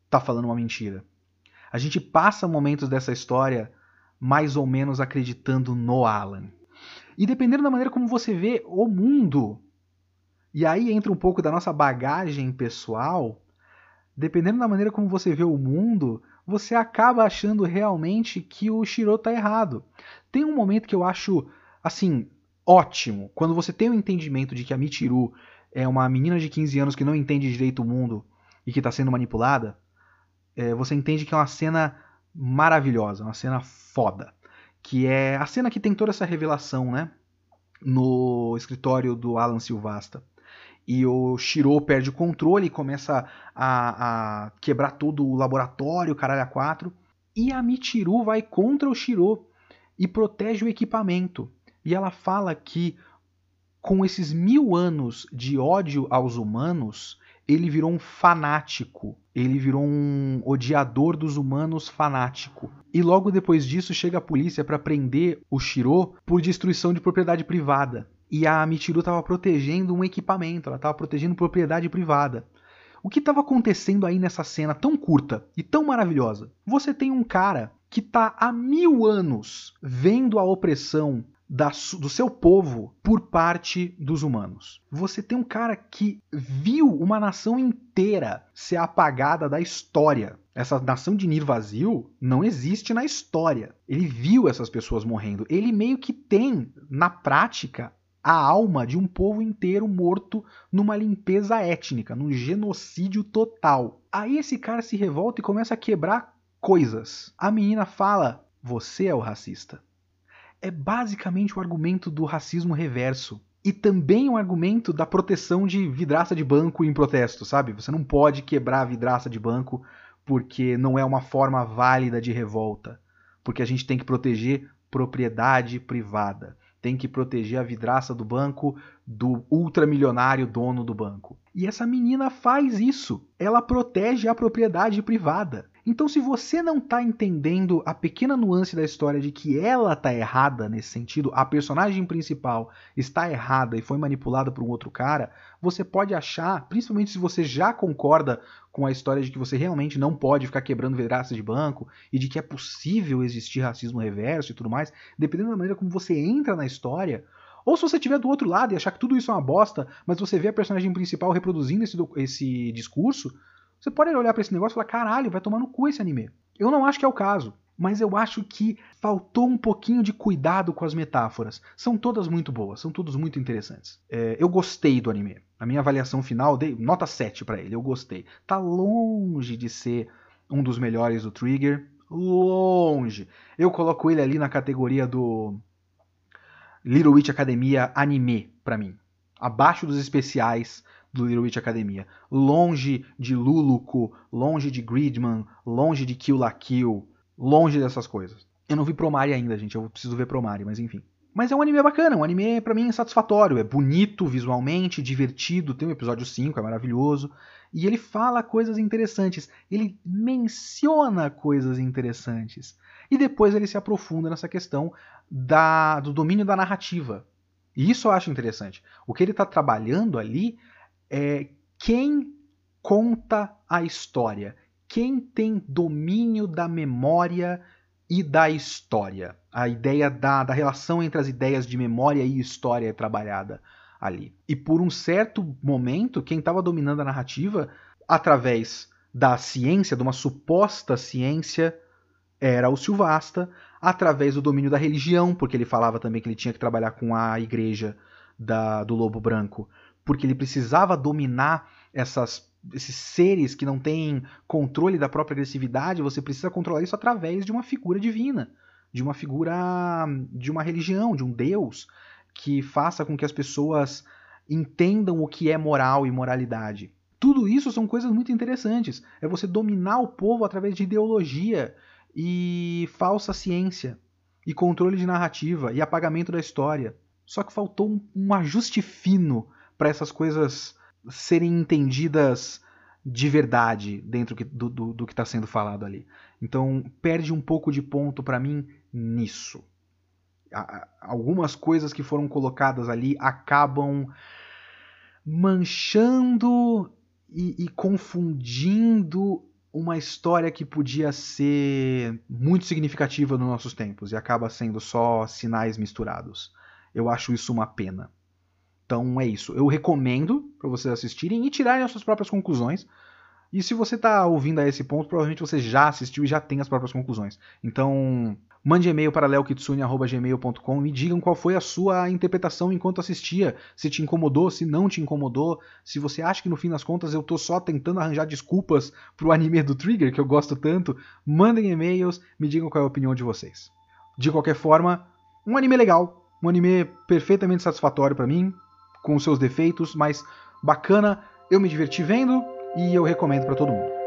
tá 0.10 0.22
falando 0.22 0.46
uma 0.46 0.56
mentira. 0.56 1.04
A 1.74 1.78
gente 1.78 2.00
passa 2.00 2.48
momentos 2.48 2.88
dessa 2.88 3.12
história 3.12 3.70
mais 4.18 4.56
ou 4.56 4.66
menos 4.66 5.02
acreditando 5.02 5.76
no 5.76 6.06
Alan. 6.06 6.46
E 7.18 7.26
dependendo 7.26 7.64
da 7.64 7.70
maneira 7.70 7.92
como 7.92 8.08
você 8.08 8.34
vê 8.34 8.64
o 8.66 8.88
mundo, 8.88 9.62
e 10.54 10.66
aí 10.66 10.90
entra 10.90 11.12
um 11.12 11.18
pouco 11.18 11.42
da 11.42 11.52
nossa 11.52 11.74
bagagem 11.74 12.50
pessoal, 12.54 13.42
dependendo 14.16 14.60
da 14.60 14.68
maneira 14.68 14.92
como 14.92 15.08
você 15.08 15.34
vê 15.34 15.44
o 15.44 15.58
mundo, 15.58 16.22
você 16.46 16.76
acaba 16.76 17.24
achando 17.24 17.64
realmente 17.64 18.42
que 18.42 18.70
o 18.70 18.84
Shiro 18.84 19.18
tá 19.18 19.32
errado. 19.32 19.84
Tem 20.32 20.44
um 20.44 20.56
momento 20.56 20.88
que 20.88 20.96
eu 20.96 21.04
acho, 21.04 21.48
assim, 21.84 22.30
ótimo, 22.66 23.32
quando 23.34 23.54
você 23.54 23.72
tem 23.72 23.90
o 23.90 23.94
entendimento 23.94 24.54
de 24.54 24.64
que 24.64 24.74
a 24.74 24.78
Michiru 24.78 25.34
é 25.74 25.88
uma 25.88 26.08
menina 26.10 26.40
de 26.40 26.50
15 26.50 26.80
anos 26.80 26.96
que 26.96 27.04
não 27.04 27.16
entende 27.16 27.52
direito 27.52 27.82
o 27.82 27.86
mundo 27.86 28.26
e 28.66 28.74
que 28.74 28.80
está 28.80 28.92
sendo 28.92 29.12
manipulada, 29.12 29.78
é, 30.56 30.74
você 30.74 30.94
entende 30.94 31.26
que 31.26 31.34
é 31.34 31.38
uma 31.38 31.48
cena 31.48 31.98
maravilhosa, 32.34 33.24
uma 33.24 33.34
cena 33.34 33.62
foda. 33.62 34.34
Que 34.84 35.06
é 35.06 35.38
a 35.38 35.46
cena 35.46 35.70
que 35.70 35.80
tem 35.80 35.94
toda 35.94 36.12
essa 36.12 36.26
revelação, 36.26 36.92
né? 36.92 37.12
No 37.82 38.56
escritório 38.58 39.16
do 39.16 39.38
Alan 39.38 39.60
Silvasta 39.60 40.24
e 40.88 41.06
o 41.06 41.38
Shiro 41.38 41.80
perde 41.82 42.10
o 42.10 42.14
controle 42.14 42.68
e 42.68 42.70
começa 42.70 43.26
a, 43.56 44.46
a 44.46 44.52
quebrar 44.60 44.92
todo 44.92 45.26
o 45.26 45.36
laboratório, 45.36 46.16
caralho 46.16 46.42
a 46.42 46.46
quatro. 46.46 46.92
E 47.36 47.52
a 47.52 47.62
Michiru 47.62 48.24
vai 48.24 48.42
contra 48.42 48.90
o 48.90 48.96
Shiro 48.96 49.46
e 49.98 50.08
protege 50.08 50.66
o 50.66 50.68
equipamento. 50.68 51.50
E 51.86 51.96
ela 51.96 52.12
fala 52.12 52.54
que 52.54 52.98
com 53.82 54.06
esses 54.06 54.32
mil 54.32 54.76
anos 54.76 55.26
de 55.32 55.58
ódio 55.58 56.08
aos 56.10 56.36
humanos, 56.36 57.18
ele 57.48 57.70
virou 57.70 57.92
um 57.92 58.00
fanático. 58.00 59.18
Ele 59.34 59.58
virou 59.58 59.84
um 59.84 60.42
odiador 60.46 61.16
dos 61.16 61.38
humanos 61.38 61.88
fanático. 61.88 62.70
E 62.94 63.02
logo 63.02 63.32
depois 63.32 63.66
disso 63.66 63.94
chega 63.94 64.18
a 64.18 64.22
polícia 64.22 64.64
para 64.64 64.78
prender 64.78 65.42
o 65.50 65.60
Shiro 65.60 66.16
por 66.26 66.42
destruição 66.42 66.94
de 66.94 67.00
propriedade 67.00 67.44
privada 67.44 68.08
e 68.32 68.48
a 68.48 68.66
Michiru 68.66 69.00
estava 69.00 69.22
protegendo 69.22 69.94
um 69.94 70.04
equipamento, 70.04 70.70
ela 70.70 70.78
estava 70.78 70.94
protegendo 70.94 71.36
propriedade 71.36 71.90
privada. 71.90 72.48
O 73.04 73.10
que 73.10 73.20
estava 73.20 73.42
acontecendo 73.42 74.06
aí 74.06 74.18
nessa 74.18 74.44
cena 74.44 74.74
tão 74.74 74.96
curta 74.96 75.46
e 75.58 75.62
tão 75.62 75.84
maravilhosa? 75.86 76.52
Você 76.66 76.94
tem 76.94 77.12
um 77.12 77.24
cara 77.24 77.72
que 77.90 78.00
está 78.00 78.34
há 78.38 78.54
mil 78.54 79.06
anos 79.06 79.74
vendo 79.82 80.40
a 80.40 80.44
opressão 80.44 81.26
da, 81.50 81.70
do 82.00 82.08
seu 82.08 82.30
povo 82.30 82.96
por 83.04 83.20
parte 83.22 83.94
dos 84.00 84.24
humanos. 84.24 84.82
Você 84.90 85.22
tem 85.22 85.38
um 85.38 85.44
cara 85.44 85.76
que 85.76 86.20
viu 86.32 86.88
uma 86.88 87.20
nação 87.20 87.60
inteira 87.60 88.46
ser 88.54 88.78
apagada 88.78 89.50
da 89.50 89.60
história. 89.60 90.40
Essa 90.56 90.80
nação 90.80 91.14
de 91.14 91.28
Nir 91.28 91.44
vazio 91.44 92.10
não 92.22 92.42
existe 92.42 92.94
na 92.94 93.04
história. 93.04 93.76
Ele 93.86 94.08
viu 94.08 94.48
essas 94.48 94.70
pessoas 94.70 95.04
morrendo. 95.04 95.46
Ele 95.50 95.74
meio 95.74 95.98
que 95.98 96.14
tem, 96.14 96.72
na 96.90 97.10
prática, 97.10 97.92
a 98.24 98.34
alma 98.34 98.86
de 98.86 98.98
um 98.98 99.08
povo 99.08 99.42
inteiro 99.42 99.88
morto 99.88 100.46
numa 100.72 100.96
limpeza 100.96 101.60
étnica, 101.60 102.16
num 102.16 102.32
genocídio 102.32 103.24
total. 103.24 104.02
Aí 104.12 104.38
esse 104.38 104.58
cara 104.58 104.82
se 104.82 104.96
revolta 104.96 105.42
e 105.42 105.44
começa 105.44 105.74
a 105.74 105.78
quebrar 105.78 106.36
coisas. 106.60 107.34
A 107.38 107.50
menina 107.50 107.86
fala: 107.86 108.46
Você 108.62 109.08
é 109.08 109.16
o 109.16 109.20
racista. 109.20 109.82
É 110.62 110.70
basicamente 110.70 111.58
o 111.58 111.62
argumento 111.62 112.12
do 112.12 112.24
racismo 112.24 112.74
reverso. 112.74 113.42
E 113.64 113.72
também 113.72 114.28
o 114.28 114.38
argumento 114.38 114.92
da 114.92 115.06
proteção 115.06 115.68
de 115.68 115.88
vidraça 115.88 116.36
de 116.36 116.44
banco 116.44 116.84
em 116.84 116.92
protesto, 116.92 117.46
sabe? 117.46 117.74
Você 117.74 117.92
não 117.92 118.04
pode 118.04 118.42
quebrar 118.42 118.82
a 118.82 118.86
vidraça 118.86 119.30
de 119.30 119.40
banco 119.40 119.84
porque 120.26 120.78
não 120.78 120.98
é 120.98 121.06
uma 121.06 121.22
forma 121.22 121.64
válida 121.64 122.20
de 122.20 122.32
revolta. 122.32 123.00
Porque 123.44 123.62
a 123.62 123.66
gente 123.66 123.86
tem 123.86 124.00
que 124.00 124.04
proteger 124.04 124.68
propriedade 124.90 125.80
privada 125.80 126.58
tem 126.82 126.98
que 126.98 127.08
proteger 127.08 127.60
a 127.60 127.64
vidraça 127.64 128.14
do 128.14 128.26
banco 128.26 128.76
do 129.06 129.46
ultramilionário 129.50 130.48
dono 130.48 130.84
do 130.84 130.94
banco. 130.94 131.38
E 131.54 131.68
essa 131.68 131.86
menina 131.86 132.30
faz 132.30 132.80
isso. 132.80 133.28
Ela 133.38 133.62
protege 133.62 134.28
a 134.28 134.36
propriedade 134.36 135.02
privada. 135.02 135.70
Então, 135.84 136.08
se 136.08 136.20
você 136.20 136.62
não 136.62 136.78
está 136.78 137.02
entendendo 137.02 137.82
a 137.88 137.94
pequena 137.94 138.38
nuance 138.38 138.76
da 138.76 138.84
história 138.84 139.20
de 139.20 139.32
que 139.32 139.58
ela 139.60 139.94
está 139.94 140.14
errada 140.14 140.70
nesse 140.70 140.90
sentido, 140.90 141.32
a 141.34 141.44
personagem 141.44 142.06
principal 142.06 142.72
está 142.96 143.32
errada 143.32 143.76
e 143.76 143.82
foi 143.82 143.98
manipulada 143.98 144.52
por 144.52 144.64
um 144.64 144.68
outro 144.70 144.92
cara, 144.92 145.32
você 145.60 145.84
pode 145.84 146.14
achar, 146.14 146.68
principalmente 146.70 147.10
se 147.10 147.18
você 147.18 147.44
já 147.44 147.74
concorda 147.74 148.40
com 148.72 148.86
a 148.86 148.92
história 148.92 149.24
de 149.24 149.32
que 149.32 149.40
você 149.40 149.58
realmente 149.58 149.98
não 149.98 150.16
pode 150.16 150.46
ficar 150.46 150.62
quebrando 150.62 150.96
vidraças 150.96 151.36
de 151.36 151.42
banco 151.42 151.88
e 152.14 152.20
de 152.20 152.28
que 152.28 152.38
é 152.38 152.44
possível 152.44 153.24
existir 153.24 153.62
racismo 153.62 154.00
reverso 154.00 154.52
e 154.52 154.56
tudo 154.56 154.70
mais, 154.70 154.94
dependendo 155.18 155.50
da 155.50 155.58
maneira 155.58 155.76
como 155.76 155.90
você 155.90 156.14
entra 156.14 156.56
na 156.56 156.66
história, 156.66 157.26
Ou 157.66 157.76
se 157.76 157.84
você 157.84 157.98
estiver 157.98 158.20
do 158.20 158.28
outro 158.28 158.48
lado 158.48 158.74
e 158.74 158.76
achar 158.76 158.92
que 158.92 159.00
tudo 159.00 159.16
isso 159.16 159.32
é 159.32 159.34
uma 159.34 159.42
bosta, 159.42 159.88
mas 160.06 160.20
você 160.20 160.40
vê 160.40 160.48
a 160.48 160.54
personagem 160.54 160.92
principal 160.94 161.32
reproduzindo 161.32 161.84
esse, 161.84 161.98
esse 162.18 162.72
discurso, 162.72 163.32
você 163.82 163.90
pode 163.90 164.16
olhar 164.16 164.32
para 164.32 164.42
esse 164.42 164.54
negócio 164.54 164.74
e 164.74 164.76
falar: 164.76 164.86
caralho, 164.86 165.32
vai 165.32 165.42
tomar 165.42 165.58
no 165.58 165.68
cu 165.68 165.88
esse 165.88 166.00
anime. 166.00 166.30
Eu 166.58 166.70
não 166.70 166.86
acho 166.86 167.00
que 167.00 167.06
é 167.06 167.08
o 167.08 167.14
caso, 167.14 167.54
mas 167.76 168.00
eu 168.00 168.16
acho 168.16 168.44
que 168.44 168.78
faltou 169.02 169.48
um 169.48 169.58
pouquinho 169.58 170.04
de 170.04 170.14
cuidado 170.14 170.72
com 170.72 170.86
as 170.86 170.94
metáforas. 170.94 171.62
São 171.76 171.98
todas 171.98 172.28
muito 172.28 172.52
boas, 172.52 172.80
são 172.80 172.92
todas 172.92 173.16
muito 173.16 173.40
interessantes. 173.40 174.00
É, 174.08 174.38
eu 174.40 174.48
gostei 174.48 175.02
do 175.02 175.10
anime. 175.10 175.40
A 175.60 175.66
minha 175.66 175.80
avaliação 175.80 176.22
final, 176.22 176.56
dei 176.56 176.76
nota 176.76 177.08
7 177.08 177.44
para 177.44 177.60
ele, 177.60 177.74
eu 177.74 177.82
gostei. 177.82 178.26
Tá 178.46 178.58
longe 178.60 179.58
de 179.58 179.68
ser 179.68 180.10
um 180.48 180.62
dos 180.62 180.78
melhores 180.78 181.24
do 181.24 181.32
Trigger, 181.32 181.90
longe. 182.10 183.28
Eu 183.58 183.72
coloco 183.72 184.12
ele 184.12 184.22
ali 184.22 184.38
na 184.38 184.50
categoria 184.50 185.08
do 185.08 185.60
Little 186.86 187.14
Witch 187.14 187.30
Academia 187.30 187.92
anime 187.96 188.54
para 188.64 188.78
mim. 188.78 188.96
Abaixo 189.40 189.88
dos 189.88 189.98
especiais 189.98 190.84
do 191.14 191.26
Little 191.26 191.44
Witch 191.44 191.58
Academia. 191.58 192.08
Longe 192.30 193.06
de 193.18 193.36
Luluco, 193.36 194.14
longe 194.32 194.72
de 194.72 194.82
Gridman, 194.82 195.46
longe 195.66 196.06
de 196.06 196.16
Kill 196.16 196.38
la 196.38 196.52
Kill, 196.52 197.08
longe 197.38 197.80
dessas 197.80 198.08
coisas. 198.08 198.48
Eu 198.68 198.76
não 198.76 198.86
vi 198.86 198.94
Promare 198.94 199.34
ainda, 199.34 199.58
gente, 199.58 199.76
eu 199.76 199.90
preciso 199.90 200.16
ver 200.16 200.26
Promare, 200.26 200.64
mas 200.64 200.80
enfim. 200.80 201.02
Mas 201.34 201.52
é 201.52 201.56
um 201.56 201.62
anime 201.62 201.82
bacana, 201.82 202.16
um 202.16 202.24
anime 202.24 202.60
para 202.60 202.74
mim 202.74 202.92
satisfatório, 202.92 203.58
é 203.58 203.64
bonito 203.64 204.26
visualmente, 204.26 205.02
divertido, 205.02 205.74
tem 205.74 205.88
o 205.88 205.92
episódio 205.92 206.26
5, 206.26 206.60
é 206.60 206.62
maravilhoso, 206.62 207.32
e 207.74 207.88
ele 207.88 207.98
fala 207.98 208.44
coisas 208.44 208.78
interessantes, 208.78 209.50
ele 209.70 209.98
menciona 210.06 211.30
coisas 211.30 211.80
interessantes. 211.80 212.78
E 213.10 213.18
depois 213.18 213.56
ele 213.56 213.68
se 213.68 213.78
aprofunda 213.78 214.30
nessa 214.30 214.48
questão 214.48 214.94
da, 215.30 216.02
do 216.02 216.12
domínio 216.12 216.46
da 216.46 216.56
narrativa. 216.56 217.26
E 217.76 217.90
isso 217.90 218.10
eu 218.10 218.12
acho 218.12 218.30
interessante. 218.30 218.84
O 219.08 219.14
que 219.14 219.24
ele 219.24 219.32
está 219.32 219.46
trabalhando 219.46 220.20
ali 220.20 220.58
é 221.12 221.50
quem 221.78 222.34
conta 222.82 223.54
a 223.70 223.84
história, 223.84 224.56
quem 224.88 225.20
tem 225.20 225.62
domínio 225.68 226.48
da 226.48 226.70
memória 226.70 227.62
e 228.10 228.24
da 228.24 228.50
história. 228.50 229.36
A 229.52 229.68
ideia 229.68 230.10
da, 230.10 230.46
da 230.46 230.54
relação 230.54 231.04
entre 231.04 231.20
as 231.20 231.28
ideias 231.28 231.68
de 231.68 231.78
memória 231.78 232.24
e 232.24 232.40
história 232.40 232.88
é 232.88 232.94
trabalhada 232.94 233.62
ali. 234.00 234.34
E 234.48 234.56
por 234.56 234.82
um 234.82 234.90
certo 234.90 235.56
momento, 235.62 236.22
quem 236.22 236.40
estava 236.40 236.62
dominando 236.62 237.02
a 237.02 237.06
narrativa, 237.06 237.68
através 238.08 238.90
da 239.14 239.38
ciência, 239.38 239.98
de 239.98 240.04
uma 240.04 240.14
suposta 240.14 240.96
ciência, 240.96 241.78
era 242.40 242.70
o 242.70 242.78
Silvasta, 242.78 243.50
através 243.82 244.36
do 244.36 244.42
domínio 244.42 244.72
da 244.72 244.78
religião, 244.78 245.36
porque 245.36 245.58
ele 245.58 245.66
falava 245.66 246.00
também 246.00 246.22
que 246.22 246.30
ele 246.30 246.36
tinha 246.36 246.54
que 246.54 246.60
trabalhar 246.60 246.92
com 246.92 247.14
a 247.14 247.40
igreja 247.40 247.98
da, 248.40 248.84
do 248.84 248.96
Lobo 248.96 249.20
Branco, 249.20 249.70
porque 250.04 250.26
ele 250.26 250.36
precisava 250.36 250.98
dominar 250.98 251.70
essas 251.94 252.50
esses 252.74 252.96
seres 252.96 253.56
que 253.56 253.66
não 253.66 253.80
têm 253.80 254.22
controle 254.48 254.96
da 255.00 255.10
própria 255.10 255.34
agressividade, 255.34 256.04
você 256.04 256.22
precisa 256.22 256.52
controlar 256.52 256.84
isso 256.84 256.94
através 256.94 257.44
de 257.44 257.52
uma 257.52 257.64
figura 257.64 258.00
divina, 258.00 258.52
de 258.94 259.02
uma 259.02 259.16
figura 259.16 260.06
de 260.32 260.52
uma 260.52 260.62
religião, 260.62 261.16
de 261.16 261.24
um 261.24 261.32
deus 261.32 261.88
que 262.36 262.62
faça 262.62 263.04
com 263.04 263.18
que 263.18 263.26
as 263.26 263.32
pessoas 263.32 264.06
entendam 264.48 265.24
o 265.24 265.28
que 265.28 265.50
é 265.50 265.58
moral 265.58 266.06
e 266.06 266.12
moralidade. 266.12 266.94
Tudo 267.20 267.48
isso 267.48 267.72
são 267.72 267.88
coisas 267.88 268.12
muito 268.12 268.32
interessantes. 268.32 269.02
É 269.20 269.28
você 269.28 269.48
dominar 269.48 270.00
o 270.00 270.08
povo 270.08 270.46
através 270.46 270.76
de 270.76 270.84
ideologia 270.84 271.76
e 272.16 272.88
falsa 272.94 273.34
ciência, 273.34 273.98
e 274.46 274.54
controle 274.54 274.98
de 274.98 275.06
narrativa 275.06 275.72
e 275.72 275.82
apagamento 275.82 276.32
da 276.32 276.40
história. 276.40 276.96
Só 277.26 277.44
que 277.44 277.54
faltou 277.54 277.90
um, 277.90 278.02
um 278.16 278.34
ajuste 278.34 278.82
fino 278.82 279.48
para 279.82 279.90
essas 279.90 280.12
coisas 280.12 280.76
serem 281.10 281.60
entendidas 281.60 282.62
de 283.04 283.28
verdade 283.28 284.00
dentro 284.02 284.36
do, 284.36 284.70
do, 284.70 284.94
do 284.94 285.08
que 285.08 285.12
está 285.12 285.26
sendo 285.26 285.48
falado 285.48 285.84
ali. 285.84 286.06
Então 286.40 286.86
perde 287.02 287.34
um 287.34 287.42
pouco 287.42 287.72
de 287.72 287.82
ponto 287.82 288.22
para 288.22 288.40
mim 288.40 288.68
nisso. 288.94 289.64
Algumas 291.02 291.56
coisas 291.56 291.92
que 291.92 292.04
foram 292.04 292.28
colocadas 292.28 292.90
ali 292.90 293.16
acabam 293.20 294.06
manchando 295.26 296.94
e, 297.28 297.64
e 297.64 297.68
confundindo 297.68 299.44
uma 299.74 299.98
história 299.98 300.52
que 300.52 300.64
podia 300.64 301.12
ser 301.12 302.22
muito 302.30 302.66
significativa 302.66 303.36
nos 303.36 303.48
nossos 303.48 303.74
tempos 303.74 304.12
e 304.12 304.16
acaba 304.16 304.48
sendo 304.48 304.80
só 304.80 305.26
sinais 305.26 305.76
misturados. 305.76 306.54
Eu 306.94 307.10
acho 307.10 307.34
isso 307.34 307.52
uma 307.52 307.66
pena. 307.66 308.12
Então 308.92 309.22
é 309.22 309.26
isso. 309.26 309.54
Eu 309.54 309.68
recomendo 309.68 310.44
para 310.60 310.70
vocês 310.70 310.92
assistirem 310.92 311.48
e 311.48 311.50
tirarem 311.50 311.82
as 311.82 311.92
suas 311.92 312.04
próprias 312.04 312.30
conclusões. 312.30 312.86
E 313.54 313.64
se 313.64 313.74
você 313.74 313.96
está 313.96 314.26
ouvindo 314.26 314.60
a 314.60 314.68
esse 314.68 314.84
ponto, 314.84 315.08
provavelmente 315.08 315.40
você 315.40 315.60
já 315.60 315.88
assistiu 315.88 316.26
e 316.26 316.28
já 316.28 316.42
tem 316.42 316.60
as 316.60 316.68
próprias 316.68 316.92
conclusões. 316.92 317.40
Então, 317.64 318.38
mande 318.62 318.90
e-mail 318.90 319.10
para 319.10 319.28
leokitsune.gmail.com 319.28 320.86
e 320.86 320.92
digam 320.92 321.22
qual 321.22 321.36
foi 321.36 321.56
a 321.56 321.62
sua 321.62 322.10
interpretação 322.10 322.70
enquanto 322.70 323.00
assistia. 323.00 323.56
Se 323.78 323.90
te 323.90 324.02
incomodou, 324.02 324.52
se 324.52 324.66
não 324.66 324.90
te 324.90 325.00
incomodou, 325.00 325.62
se 325.86 325.98
você 325.98 326.22
acha 326.22 326.44
que 326.44 326.50
no 326.50 326.58
fim 326.58 326.70
das 326.70 326.84
contas 326.84 327.14
eu 327.14 327.22
estou 327.22 327.38
só 327.38 327.62
tentando 327.62 328.02
arranjar 328.02 328.26
desculpas 328.26 328.92
para 329.16 329.28
o 329.28 329.32
anime 329.32 329.64
do 329.64 329.74
Trigger, 329.74 330.14
que 330.14 330.20
eu 330.20 330.26
gosto 330.26 330.54
tanto. 330.54 330.98
Mandem 331.26 331.72
e-mails, 331.72 332.22
me 332.38 332.50
digam 332.50 332.70
qual 332.70 332.82
é 332.82 332.84
a 332.84 332.90
opinião 332.90 333.16
de 333.16 333.24
vocês. 333.24 333.72
De 334.18 334.30
qualquer 334.30 334.56
forma, 334.56 335.08
um 335.48 335.56
anime 335.56 335.78
legal, 335.78 336.28
um 336.44 336.50
anime 336.50 336.86
perfeitamente 337.08 337.64
satisfatório 337.64 338.16
para 338.16 338.28
mim, 338.28 338.54
com 339.02 339.18
seus 339.20 339.40
defeitos, 339.40 339.96
mas 339.96 340.24
bacana, 340.62 341.24
eu 341.50 341.60
me 341.60 341.68
diverti 341.68 342.04
vendo 342.04 342.44
e 342.76 342.94
eu 342.94 343.04
recomendo 343.04 343.46
para 343.46 343.56
todo 343.56 343.72
mundo. 343.72 344.02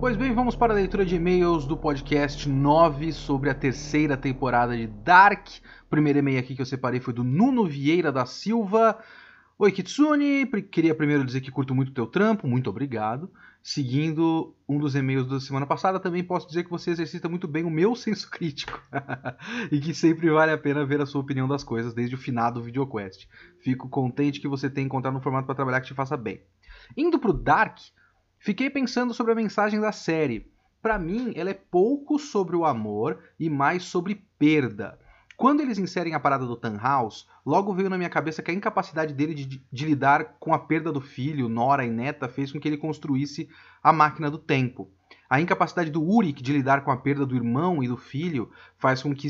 Pois 0.00 0.16
bem, 0.16 0.32
vamos 0.32 0.56
para 0.56 0.72
a 0.72 0.76
leitura 0.76 1.04
de 1.04 1.16
e-mails 1.16 1.66
do 1.66 1.76
podcast 1.76 2.48
9 2.48 3.12
sobre 3.12 3.50
a 3.50 3.54
terceira 3.54 4.16
temporada 4.16 4.74
de 4.74 4.86
Dark. 4.86 5.46
O 5.84 5.90
primeiro 5.90 6.18
e-mail 6.18 6.40
aqui 6.40 6.56
que 6.56 6.62
eu 6.62 6.66
separei 6.66 7.00
foi 7.00 7.12
do 7.12 7.22
Nuno 7.22 7.66
Vieira 7.66 8.10
da 8.10 8.24
Silva. 8.24 8.98
Oi, 9.62 9.70
Kitsune. 9.70 10.46
Queria 10.70 10.94
primeiro 10.94 11.22
dizer 11.22 11.42
que 11.42 11.50
curto 11.50 11.74
muito 11.74 11.90
o 11.90 11.92
teu 11.92 12.06
trampo, 12.06 12.48
muito 12.48 12.70
obrigado. 12.70 13.30
Seguindo 13.62 14.56
um 14.66 14.78
dos 14.78 14.94
e-mails 14.94 15.28
da 15.28 15.38
semana 15.38 15.66
passada, 15.66 16.00
também 16.00 16.24
posso 16.24 16.48
dizer 16.48 16.64
que 16.64 16.70
você 16.70 16.92
exercita 16.92 17.28
muito 17.28 17.46
bem 17.46 17.62
o 17.62 17.70
meu 17.70 17.92
senso 17.94 18.30
crítico 18.30 18.80
e 19.70 19.78
que 19.78 19.92
sempre 19.92 20.30
vale 20.30 20.50
a 20.50 20.56
pena 20.56 20.86
ver 20.86 21.02
a 21.02 21.04
sua 21.04 21.20
opinião 21.20 21.46
das 21.46 21.62
coisas 21.62 21.92
desde 21.92 22.14
o 22.14 22.18
final 22.18 22.50
do 22.50 22.62
VideoQuest. 22.62 23.28
Fico 23.62 23.86
contente 23.90 24.40
que 24.40 24.48
você 24.48 24.70
tenha 24.70 24.86
encontrado 24.86 25.18
um 25.18 25.20
formato 25.20 25.44
para 25.44 25.54
trabalhar 25.54 25.82
que 25.82 25.88
te 25.88 25.94
faça 25.94 26.16
bem. 26.16 26.40
Indo 26.96 27.18
pro 27.18 27.34
Dark, 27.34 27.80
fiquei 28.38 28.70
pensando 28.70 29.12
sobre 29.12 29.32
a 29.32 29.36
mensagem 29.36 29.78
da 29.78 29.92
série. 29.92 30.50
Para 30.80 30.98
mim, 30.98 31.34
ela 31.36 31.50
é 31.50 31.54
pouco 31.70 32.18
sobre 32.18 32.56
o 32.56 32.64
amor 32.64 33.22
e 33.38 33.50
mais 33.50 33.82
sobre 33.82 34.24
perda. 34.38 34.98
Quando 35.40 35.62
eles 35.62 35.78
inserem 35.78 36.12
a 36.12 36.20
parada 36.20 36.44
do 36.44 36.54
Tannhaus, 36.54 37.26
logo 37.46 37.72
veio 37.72 37.88
na 37.88 37.96
minha 37.96 38.10
cabeça 38.10 38.42
que 38.42 38.50
a 38.50 38.54
incapacidade 38.54 39.14
dele 39.14 39.32
de, 39.32 39.64
de, 39.72 39.84
lidar 39.86 40.36
com 40.38 40.52
a 40.52 40.58
perda 40.58 40.92
do 40.92 41.00
filho, 41.00 41.48
Nora 41.48 41.82
e 41.82 41.90
Neta 41.90 42.28
fez 42.28 42.52
com 42.52 42.60
que 42.60 42.68
ele 42.68 42.76
construísse 42.76 43.48
a 43.82 43.90
máquina 43.90 44.30
do 44.30 44.36
tempo. 44.36 44.90
A 45.30 45.40
incapacidade 45.40 45.90
do 45.90 46.02
Urik 46.02 46.42
de 46.42 46.52
lidar 46.52 46.84
com 46.84 46.90
a 46.90 46.96
perda 46.98 47.24
do 47.24 47.34
irmão 47.34 47.82
e 47.82 47.88
do 47.88 47.96
filho 47.96 48.50
faz 48.76 49.02
com 49.02 49.14
que, 49.14 49.28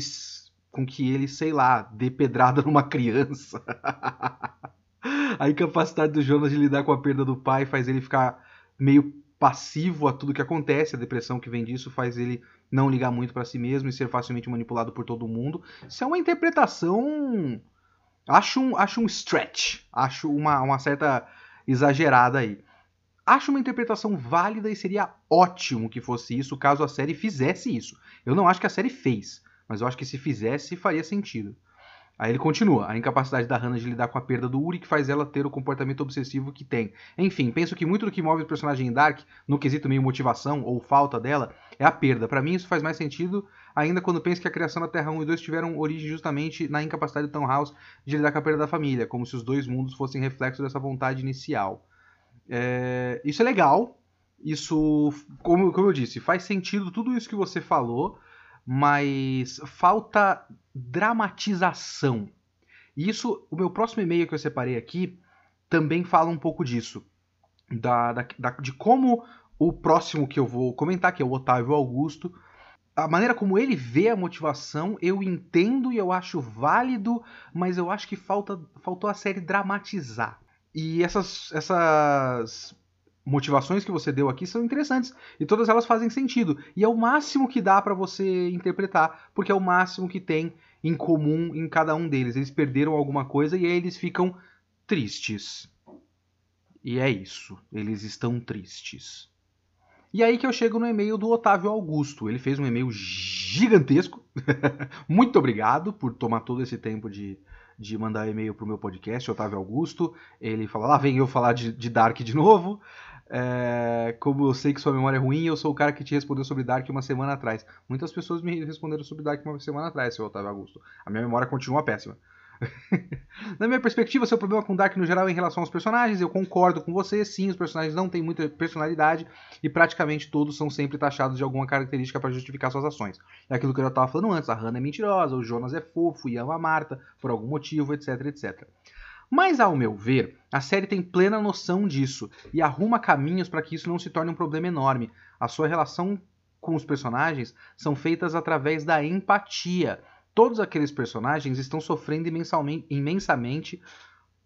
com 0.69 0.85
que 0.85 1.09
ele, 1.09 1.29
sei 1.29 1.53
lá, 1.53 1.83
dê 1.93 2.11
pedrada 2.11 2.61
numa 2.67 2.83
criança. 2.83 3.63
a 5.39 5.49
incapacidade 5.49 6.11
do 6.11 6.21
Jonas 6.21 6.51
de 6.51 6.57
lidar 6.57 6.83
com 6.83 6.91
a 6.91 7.01
perda 7.01 7.23
do 7.23 7.37
pai 7.37 7.65
faz 7.65 7.87
ele 7.87 8.01
ficar 8.01 8.37
meio 8.77 9.13
passivo 9.41 10.07
a 10.07 10.13
tudo 10.13 10.35
que 10.35 10.41
acontece. 10.41 10.95
A 10.95 10.99
depressão 10.99 11.39
que 11.39 11.49
vem 11.49 11.65
disso 11.65 11.89
faz 11.89 12.15
ele 12.15 12.43
não 12.71 12.87
ligar 12.87 13.09
muito 13.09 13.33
para 13.33 13.43
si 13.43 13.57
mesmo 13.57 13.89
e 13.89 13.91
ser 13.91 14.07
facilmente 14.07 14.47
manipulado 14.47 14.91
por 14.91 15.03
todo 15.03 15.27
mundo. 15.27 15.63
Isso 15.89 16.03
é 16.03 16.07
uma 16.07 16.19
interpretação. 16.19 17.59
Acho 18.29 18.61
um, 18.61 18.77
acho 18.77 19.01
um 19.01 19.07
stretch. 19.07 19.79
Acho 19.91 20.31
uma, 20.31 20.61
uma 20.61 20.77
certa 20.77 21.27
exagerada 21.67 22.37
aí. 22.37 22.63
Acho 23.25 23.49
uma 23.49 23.59
interpretação 23.59 24.15
válida 24.15 24.69
e 24.69 24.75
seria 24.75 25.09
ótimo 25.27 25.89
que 25.89 25.99
fosse 25.99 26.37
isso 26.37 26.55
caso 26.55 26.83
a 26.83 26.87
série 26.87 27.15
fizesse 27.15 27.75
isso. 27.75 27.97
Eu 28.23 28.35
não 28.35 28.47
acho 28.47 28.61
que 28.61 28.67
a 28.67 28.69
série 28.69 28.89
fez, 28.89 29.41
mas 29.67 29.81
eu 29.81 29.87
acho 29.87 29.97
que 29.97 30.05
se 30.05 30.19
fizesse 30.19 30.75
faria 30.75 31.03
sentido. 31.03 31.55
Aí 32.21 32.29
ele 32.29 32.37
continua. 32.37 32.87
A 32.87 32.95
incapacidade 32.95 33.47
da 33.47 33.57
Hannah 33.57 33.79
de 33.79 33.89
lidar 33.89 34.07
com 34.07 34.15
a 34.15 34.21
perda 34.21 34.47
do 34.47 34.61
Uri 34.61 34.77
que 34.77 34.85
faz 34.85 35.09
ela 35.09 35.25
ter 35.25 35.43
o 35.43 35.49
comportamento 35.49 36.01
obsessivo 36.01 36.51
que 36.51 36.63
tem. 36.63 36.93
Enfim, 37.17 37.49
penso 37.49 37.75
que 37.75 37.83
muito 37.83 38.05
do 38.05 38.11
que 38.11 38.21
move 38.21 38.43
o 38.43 38.45
personagem 38.45 38.85
em 38.85 38.93
Dark, 38.93 39.21
no 39.47 39.57
quesito 39.57 39.89
meio 39.89 40.03
motivação 40.03 40.61
ou 40.61 40.79
falta 40.79 41.19
dela, 41.19 41.51
é 41.79 41.83
a 41.83 41.91
perda. 41.91 42.27
Para 42.27 42.39
mim 42.39 42.53
isso 42.53 42.67
faz 42.67 42.83
mais 42.83 42.95
sentido 42.95 43.47
ainda 43.75 43.99
quando 43.99 44.21
penso 44.21 44.39
que 44.39 44.47
a 44.47 44.51
criação 44.51 44.83
da 44.83 44.87
Terra 44.87 45.09
1 45.09 45.23
e 45.23 45.25
2 45.25 45.41
tiveram 45.41 45.79
origem 45.79 46.07
justamente 46.07 46.67
na 46.67 46.83
incapacidade 46.83 47.25
do 47.27 47.39
House 47.39 47.73
de 48.05 48.17
lidar 48.17 48.31
com 48.31 48.37
a 48.37 48.41
perda 48.43 48.59
da 48.59 48.67
família, 48.67 49.07
como 49.07 49.25
se 49.25 49.35
os 49.35 49.41
dois 49.41 49.65
mundos 49.65 49.95
fossem 49.95 50.21
reflexo 50.21 50.61
dessa 50.61 50.77
vontade 50.77 51.21
inicial. 51.21 51.87
É, 52.47 53.19
isso 53.25 53.41
é 53.41 53.45
legal. 53.45 53.97
Isso, 54.43 55.11
como, 55.41 55.71
como 55.71 55.87
eu 55.87 55.93
disse, 55.93 56.19
faz 56.19 56.43
sentido 56.43 56.91
tudo 56.91 57.17
isso 57.17 57.27
que 57.27 57.35
você 57.35 57.59
falou, 57.59 58.19
mas 58.63 59.59
falta 59.65 60.45
dramatização. 60.73 62.29
E 62.95 63.09
isso, 63.09 63.47
o 63.49 63.55
meu 63.55 63.69
próximo 63.69 64.01
e-mail 64.01 64.27
que 64.27 64.33
eu 64.33 64.39
separei 64.39 64.77
aqui 64.77 65.19
também 65.69 66.03
fala 66.03 66.29
um 66.29 66.37
pouco 66.37 66.63
disso. 66.63 67.05
Da, 67.71 68.11
da, 68.11 68.27
da, 68.37 68.49
de 68.51 68.73
como 68.73 69.23
o 69.57 69.71
próximo 69.71 70.27
que 70.27 70.39
eu 70.39 70.45
vou 70.45 70.73
comentar, 70.73 71.13
que 71.13 71.21
é 71.21 71.25
o 71.25 71.31
Otávio 71.31 71.73
Augusto, 71.73 72.33
a 72.95 73.07
maneira 73.07 73.33
como 73.33 73.57
ele 73.57 73.75
vê 73.75 74.09
a 74.09 74.15
motivação, 74.15 74.97
eu 75.01 75.23
entendo 75.23 75.91
e 75.91 75.97
eu 75.97 76.11
acho 76.11 76.41
válido, 76.41 77.23
mas 77.53 77.77
eu 77.77 77.89
acho 77.89 78.07
que 78.07 78.15
falta, 78.15 78.59
faltou 78.81 79.09
a 79.09 79.13
série 79.13 79.39
dramatizar. 79.39 80.41
E 80.73 81.03
essas, 81.03 81.51
essas 81.53 82.75
motivações 83.25 83.85
que 83.85 83.91
você 83.91 84.11
deu 84.11 84.29
aqui 84.29 84.47
são 84.47 84.63
interessantes 84.63 85.13
e 85.39 85.45
todas 85.45 85.69
elas 85.69 85.85
fazem 85.85 86.09
sentido. 86.09 86.57
E 86.75 86.83
é 86.83 86.87
o 86.87 86.97
máximo 86.97 87.47
que 87.47 87.61
dá 87.61 87.81
para 87.81 87.93
você 87.93 88.49
interpretar, 88.49 89.29
porque 89.33 89.51
é 89.51 89.55
o 89.55 89.59
máximo 89.59 90.09
que 90.09 90.19
tem 90.19 90.53
em 90.83 90.95
comum 90.95 91.53
em 91.53 91.69
cada 91.69 91.95
um 91.95 92.07
deles. 92.07 92.35
Eles 92.35 92.51
perderam 92.51 92.93
alguma 92.93 93.25
coisa 93.25 93.57
e 93.57 93.65
aí 93.65 93.73
eles 93.73 93.97
ficam 93.97 94.35
tristes. 94.87 95.71
E 96.83 96.99
é 96.99 97.09
isso, 97.09 97.57
eles 97.71 98.03
estão 98.03 98.39
tristes. 98.39 99.29
E 100.13 100.23
aí 100.23 100.37
que 100.37 100.45
eu 100.45 100.51
chego 100.51 100.77
no 100.77 100.85
e-mail 100.85 101.17
do 101.17 101.29
Otávio 101.29 101.69
Augusto. 101.69 102.27
Ele 102.27 102.39
fez 102.39 102.59
um 102.59 102.65
e-mail 102.65 102.91
gigantesco. 102.91 104.25
Muito 105.07 105.39
obrigado 105.39 105.93
por 105.93 106.13
tomar 106.13 106.41
todo 106.41 106.61
esse 106.61 106.77
tempo 106.77 107.09
de, 107.09 107.39
de 107.79 107.97
mandar 107.97 108.27
e-mail 108.27 108.53
pro 108.53 108.67
meu 108.67 108.77
podcast, 108.77 109.31
Otávio 109.31 109.57
Augusto. 109.57 110.13
Ele 110.41 110.67
fala, 110.67 110.87
lá 110.87 110.97
vem 110.97 111.17
eu 111.17 111.27
falar 111.27 111.53
de, 111.53 111.71
de 111.71 111.89
Dark 111.89 112.17
de 112.19 112.35
novo. 112.35 112.81
É, 113.33 114.13
como 114.19 114.45
eu 114.45 114.53
sei 114.53 114.73
que 114.73 114.81
sua 114.81 114.91
memória 114.91 115.15
é 115.15 115.19
ruim, 115.19 115.45
eu 115.45 115.55
sou 115.55 115.71
o 115.71 115.75
cara 115.75 115.93
que 115.93 116.03
te 116.03 116.13
respondeu 116.13 116.43
sobre 116.43 116.65
Dark 116.65 116.87
uma 116.89 117.01
semana 117.01 117.31
atrás. 117.31 117.65
Muitas 117.87 118.11
pessoas 118.11 118.41
me 118.41 118.65
responderam 118.65 119.05
sobre 119.05 119.23
Dark 119.23 119.45
uma 119.45 119.57
semana 119.57 119.87
atrás, 119.87 120.15
seu 120.15 120.25
Otávio 120.25 120.49
Augusto. 120.49 120.81
A 121.05 121.09
minha 121.09 121.23
memória 121.23 121.47
continua 121.47 121.81
péssima. 121.81 122.17
Na 123.57 123.67
minha 123.67 123.79
perspectiva, 123.79 124.25
seu 124.25 124.37
problema 124.37 124.63
com 124.63 124.75
Dark 124.75 124.95
no 124.97 125.05
geral 125.05 125.27
é 125.29 125.31
em 125.31 125.33
relação 125.33 125.63
aos 125.63 125.69
personagens, 125.69 126.19
eu 126.19 126.29
concordo 126.29 126.81
com 126.81 126.93
você, 126.93 127.23
sim, 127.23 127.49
os 127.49 127.55
personagens 127.55 127.95
não 127.95 128.09
têm 128.09 128.21
muita 128.21 128.47
personalidade 128.49 129.25
e 129.63 129.69
praticamente 129.69 130.29
todos 130.29 130.57
são 130.57 130.69
sempre 130.69 130.97
taxados 130.97 131.37
de 131.37 131.43
alguma 131.43 131.65
característica 131.65 132.19
para 132.19 132.31
justificar 132.31 132.69
suas 132.69 132.85
ações. 132.85 133.17
É 133.49 133.55
aquilo 133.55 133.73
que 133.73 133.79
eu 133.79 133.85
já 133.85 133.89
estava 133.89 134.11
falando 134.11 134.31
antes, 134.33 134.49
a 134.49 134.53
Hannah 134.53 134.77
é 134.77 134.81
mentirosa, 134.81 135.35
o 135.35 135.43
Jonas 135.43 135.73
é 135.73 135.81
fofo 135.81 136.29
e 136.29 136.37
ama 136.37 136.55
a 136.55 136.59
Marta 136.59 136.99
por 137.19 137.31
algum 137.31 137.47
motivo, 137.47 137.93
etc, 137.93 138.09
etc. 138.25 138.67
Mas, 139.31 139.59
ao 139.59 139.75
meu 139.75 139.95
ver, 139.95 140.37
a 140.51 140.61
série 140.61 140.85
tem 140.85 141.01
plena 141.01 141.41
noção 141.41 141.87
disso 141.87 142.29
e 142.53 142.61
arruma 142.61 142.99
caminhos 142.99 143.49
para 143.49 143.61
que 143.61 143.73
isso 143.73 143.89
não 143.89 143.97
se 143.97 144.09
torne 144.09 144.29
um 144.29 144.35
problema 144.35 144.67
enorme. 144.67 145.09
A 145.39 145.47
sua 145.47 145.67
relação 145.67 146.21
com 146.59 146.75
os 146.75 146.85
personagens 146.85 147.55
são 147.75 147.95
feitas 147.95 148.35
através 148.35 148.83
da 148.83 149.03
empatia 149.03 150.03
todos 150.33 150.59
aqueles 150.59 150.91
personagens 150.91 151.57
estão 151.59 151.79
sofrendo 151.79 152.29
imensamente 152.89 153.81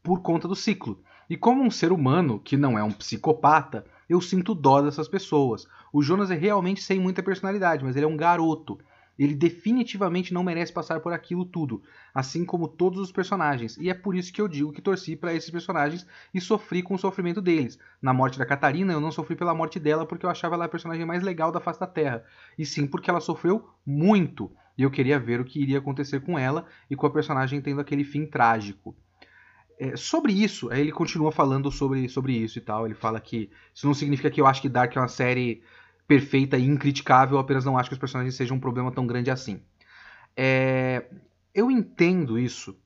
por 0.02 0.22
conta 0.22 0.48
do 0.48 0.56
ciclo. 0.56 1.02
E 1.30 1.36
como 1.36 1.64
um 1.64 1.72
ser 1.72 1.92
humano 1.92 2.40
que 2.40 2.58
não 2.58 2.78
é 2.78 2.84
um 2.84 2.92
psicopata, 2.92 3.86
eu 4.08 4.22
sinto 4.22 4.54
dó 4.54 4.82
dessas 4.82 5.08
pessoas. 5.08 5.68
O 5.92 6.02
Jonas 6.02 6.30
é 6.30 6.36
realmente 6.36 6.82
sem 6.84 7.00
muita 7.00 7.24
personalidade, 7.24 7.84
mas 7.84 7.96
ele 7.96 8.06
é 8.06 8.08
um 8.08 8.18
garoto. 8.18 8.78
Ele 9.18 9.34
definitivamente 9.34 10.34
não 10.34 10.44
merece 10.44 10.74
passar 10.74 11.00
por 11.00 11.14
aquilo 11.14 11.46
tudo, 11.46 11.82
assim 12.14 12.44
como 12.44 12.68
todos 12.68 13.00
os 13.00 13.12
personagens. 13.12 13.78
E 13.78 13.90
é 13.90 13.94
por 13.94 14.16
isso 14.16 14.32
que 14.32 14.42
eu 14.42 14.48
digo 14.48 14.74
que 14.74 14.82
torci 14.82 15.16
para 15.16 15.34
esses 15.34 15.50
personagens 15.50 16.06
e 16.34 16.42
sofri 16.42 16.82
com 16.82 16.96
o 16.96 17.00
sofrimento 17.00 17.42
deles. 17.42 17.80
Na 18.02 18.14
morte 18.14 18.38
da 18.38 18.46
Catarina, 18.46 18.94
eu 18.94 19.00
não 19.00 19.12
sofri 19.12 19.36
pela 19.36 19.56
morte 19.56 19.80
dela 19.80 20.06
porque 20.06 20.26
eu 20.26 20.30
achava 20.30 20.56
ela 20.56 20.66
a 20.66 20.70
personagem 20.70 21.06
mais 21.06 21.24
legal 21.24 21.52
da 21.52 21.62
face 21.62 21.80
da 21.80 21.88
Terra, 21.88 22.24
e 22.58 22.66
sim 22.66 22.86
porque 22.86 23.10
ela 23.10 23.22
sofreu 23.22 23.70
muito. 23.86 24.52
E 24.78 24.84
eu 24.84 24.92
queria 24.92 25.18
ver 25.18 25.40
o 25.40 25.46
que 25.46 25.62
iria 25.62 25.78
acontecer 25.78 26.20
com 26.20 26.38
ela 26.38 26.66
e 26.90 26.96
com 26.96 27.08
a 27.08 27.10
personagem 27.12 27.62
tendo 27.62 27.80
aquele 27.80 28.04
fim 28.04 28.26
trágico. 28.26 28.96
É, 29.78 29.96
sobre 29.98 30.32
isso, 30.32 30.72
ele 30.72 30.92
continua 30.92 31.32
falando 31.32 31.70
sobre, 31.72 32.08
sobre 32.08 32.34
isso 32.34 32.58
e 32.58 32.62
tal. 32.62 32.86
Ele 32.86 32.96
fala 32.96 33.20
que 33.20 33.50
isso 33.74 33.86
não 33.86 33.94
significa 33.94 34.30
que 34.30 34.40
eu 34.40 34.48
acho 34.48 34.62
que 34.62 34.70
Dark 34.70 34.96
é 34.96 35.00
uma 35.00 35.08
série 35.08 35.62
perfeita 36.08 36.58
e 36.58 36.66
incriticável, 36.66 37.38
apenas 37.38 37.66
não 37.66 37.78
acho 37.78 37.90
que 37.90 37.94
os 37.94 38.00
personagens 38.00 38.36
sejam 38.36 38.58
um 38.58 38.60
problema 38.60 38.92
tão 38.92 39.08
grande 39.08 39.32
assim. 39.32 39.62
É, 40.36 41.06
eu 41.54 41.72
entendo 41.72 42.38
isso, 42.38 42.78